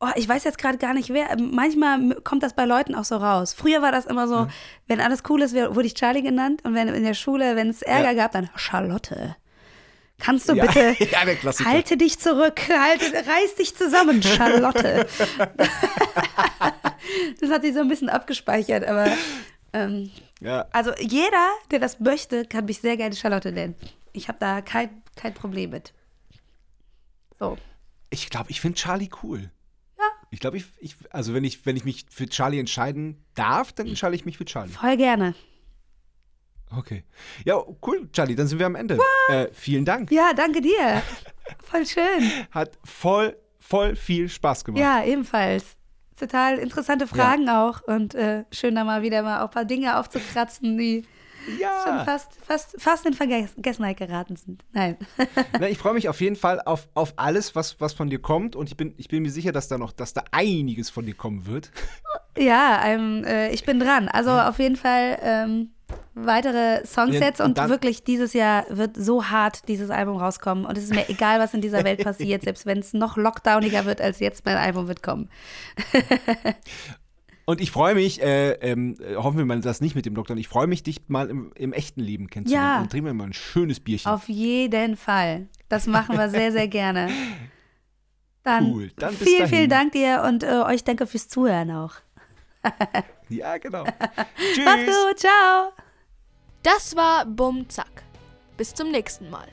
Oh, 0.00 0.10
ich 0.14 0.28
weiß 0.28 0.44
jetzt 0.44 0.58
gerade 0.58 0.78
gar 0.78 0.94
nicht, 0.94 1.10
wer. 1.10 1.26
Manchmal 1.40 2.14
kommt 2.22 2.44
das 2.44 2.54
bei 2.54 2.64
Leuten 2.64 2.94
auch 2.94 3.04
so 3.04 3.16
raus. 3.16 3.52
Früher 3.52 3.82
war 3.82 3.90
das 3.90 4.06
immer 4.06 4.28
so, 4.28 4.34
ja. 4.34 4.48
wenn 4.86 5.00
alles 5.00 5.24
cool 5.28 5.42
ist, 5.42 5.54
wurde 5.54 5.86
ich 5.86 5.94
Charlie 5.94 6.22
genannt. 6.22 6.64
Und 6.64 6.74
wenn 6.74 6.86
in 6.88 7.02
der 7.02 7.14
Schule, 7.14 7.56
wenn 7.56 7.68
es 7.68 7.82
Ärger 7.82 8.12
ja. 8.12 8.22
gab, 8.22 8.32
dann 8.32 8.48
Charlotte. 8.54 9.34
Kannst 10.18 10.48
du 10.48 10.54
ja. 10.54 10.66
bitte 10.66 10.94
halte 11.64 11.96
dich 11.96 12.18
zurück, 12.18 12.60
halte, 12.68 13.12
reiß 13.12 13.54
dich 13.56 13.76
zusammen, 13.76 14.22
Charlotte. 14.22 15.06
das 17.40 17.50
hat 17.50 17.62
sich 17.62 17.74
so 17.74 17.80
ein 17.80 17.88
bisschen 17.88 18.08
abgespeichert, 18.08 18.84
aber 18.84 19.08
ähm, 19.72 20.10
also 20.72 20.92
jeder, 20.98 21.50
der 21.70 21.78
das 21.78 22.00
möchte, 22.00 22.46
kann 22.46 22.64
mich 22.64 22.80
sehr 22.80 22.96
gerne 22.96 23.14
Charlotte 23.14 23.52
nennen. 23.52 23.76
Ich 24.12 24.28
habe 24.28 24.38
da 24.40 24.60
kein, 24.60 25.02
kein 25.14 25.34
Problem 25.34 25.70
mit. 25.70 25.92
So. 27.38 27.56
Ich 28.10 28.30
glaube, 28.30 28.50
ich 28.50 28.60
finde 28.60 28.76
Charlie 28.76 29.10
cool. 29.22 29.50
Ich 30.30 30.40
glaube, 30.40 30.56
ich, 30.58 30.66
ich, 30.78 30.96
also 31.10 31.34
wenn 31.34 31.44
ich, 31.44 31.64
wenn 31.64 31.76
ich 31.76 31.84
mich 31.84 32.06
für 32.10 32.28
Charlie 32.28 32.58
entscheiden 32.58 33.24
darf, 33.34 33.72
dann 33.72 33.86
entscheide 33.86 34.14
ich 34.14 34.24
mich 34.24 34.36
für 34.36 34.44
Charlie. 34.44 34.72
Voll 34.72 34.96
gerne. 34.96 35.34
Okay. 36.76 37.04
Ja, 37.44 37.62
cool, 37.86 38.08
Charlie, 38.12 38.34
dann 38.34 38.46
sind 38.46 38.58
wir 38.58 38.66
am 38.66 38.74
Ende. 38.74 38.98
Äh, 39.28 39.48
vielen 39.52 39.84
Dank. 39.84 40.10
Ja, 40.10 40.32
danke 40.34 40.60
dir. 40.60 41.02
Voll 41.64 41.86
schön. 41.86 42.30
Hat 42.50 42.78
voll, 42.84 43.34
voll 43.58 43.96
viel 43.96 44.28
Spaß 44.28 44.64
gemacht. 44.64 44.80
Ja, 44.80 45.02
ebenfalls. 45.02 45.76
Total 46.18 46.58
interessante 46.58 47.06
Fragen 47.06 47.46
ja. 47.46 47.66
auch 47.66 47.80
und 47.82 48.14
äh, 48.14 48.44
schön 48.52 48.74
da 48.74 48.84
mal 48.84 49.02
wieder 49.02 49.22
mal 49.22 49.40
auch 49.40 49.48
ein 49.48 49.50
paar 49.50 49.64
Dinge 49.64 49.98
aufzukratzen, 49.98 50.76
die 50.76 51.06
ja. 51.58 51.82
schon 51.84 52.04
fast, 52.04 52.32
fast, 52.44 52.76
fast 52.78 53.06
in 53.06 53.14
Vergessenheit 53.14 53.96
geraten 53.96 54.36
sind. 54.36 54.64
Nein. 54.72 54.96
Na, 55.58 55.68
ich 55.68 55.78
freue 55.78 55.94
mich 55.94 56.08
auf 56.08 56.20
jeden 56.20 56.36
Fall 56.36 56.60
auf, 56.60 56.88
auf 56.94 57.14
alles, 57.16 57.54
was, 57.54 57.80
was 57.80 57.92
von 57.92 58.10
dir 58.10 58.20
kommt. 58.20 58.56
Und 58.56 58.68
ich 58.68 58.76
bin, 58.76 58.94
ich 58.96 59.08
bin 59.08 59.22
mir 59.22 59.30
sicher, 59.30 59.52
dass 59.52 59.68
da 59.68 59.78
noch, 59.78 59.92
dass 59.92 60.12
da 60.12 60.24
einiges 60.30 60.90
von 60.90 61.06
dir 61.06 61.14
kommen 61.14 61.46
wird. 61.46 61.70
Ja, 62.40 62.82
ähm, 62.84 63.24
äh, 63.24 63.50
ich 63.50 63.64
bin 63.64 63.80
dran. 63.80 64.06
Also 64.06 64.30
ja. 64.30 64.48
auf 64.48 64.60
jeden 64.60 64.76
Fall, 64.76 65.18
ähm, 65.22 65.70
weitere 66.26 66.84
Songs 66.86 67.18
Ja, 67.18 67.44
und 67.44 67.58
und 67.58 67.68
wirklich 67.68 68.04
dieses 68.04 68.32
Jahr 68.32 68.64
wird 68.68 68.96
so 68.96 69.26
hart 69.26 69.68
dieses 69.68 69.90
Album 69.90 70.16
rauskommen 70.16 70.64
und 70.64 70.76
es 70.76 70.84
ist 70.84 70.94
mir 70.94 71.08
egal, 71.08 71.38
was 71.40 71.54
in 71.54 71.60
dieser 71.60 71.84
Welt 71.84 72.02
passiert, 72.04 72.42
selbst 72.42 72.66
wenn 72.66 72.78
es 72.78 72.92
noch 72.92 73.16
lockdowniger 73.16 73.84
wird 73.84 74.00
als 74.00 74.20
jetzt, 74.20 74.44
mein 74.44 74.56
Album 74.56 74.88
wird 74.88 75.02
kommen. 75.02 75.28
Und 77.48 77.62
ich 77.62 77.70
freue 77.70 77.94
mich, 77.94 78.20
äh, 78.20 78.50
ähm, 78.60 78.96
äh, 79.00 79.14
hoffen 79.16 79.38
wir 79.38 79.46
mal 79.46 79.58
das 79.62 79.80
nicht 79.80 79.94
mit 79.94 80.04
dem 80.04 80.14
Lockdown, 80.14 80.36
ich 80.36 80.48
freue 80.48 80.66
mich, 80.66 80.82
dich 80.82 81.08
mal 81.08 81.30
im, 81.30 81.50
im 81.54 81.72
echten 81.72 82.02
Leben 82.02 82.26
kennenzulernen. 82.28 82.66
Ja. 82.68 82.78
Dann 82.80 82.90
trinken 82.90 83.06
wir 83.06 83.14
mal 83.14 83.24
ein 83.24 83.32
schönes 83.32 83.80
Bierchen. 83.80 84.12
Auf 84.12 84.28
jeden 84.28 84.98
Fall. 84.98 85.48
Das 85.70 85.86
machen 85.86 86.18
wir 86.18 86.28
sehr, 86.28 86.52
sehr 86.52 86.68
gerne. 86.68 87.08
Dann, 88.42 88.70
Cool. 88.70 88.90
Dann 88.96 89.14
bis 89.14 89.26
vielen, 89.26 89.38
dahin. 89.38 89.54
vielen 89.56 89.70
Dank 89.70 89.92
dir 89.92 90.24
und 90.28 90.42
äh, 90.42 90.60
euch 90.66 90.84
danke 90.84 91.06
fürs 91.06 91.28
Zuhören 91.28 91.70
auch. 91.70 91.94
Ja, 93.30 93.56
genau. 93.56 93.84
Mach's 93.84 94.26
Tschüss. 94.54 95.06
gut, 95.08 95.18
ciao. 95.18 95.72
Das 96.62 96.94
war 96.96 97.24
Bum 97.24 97.66
Zack. 97.70 98.02
Bis 98.58 98.74
zum 98.74 98.90
nächsten 98.90 99.30
Mal. 99.30 99.48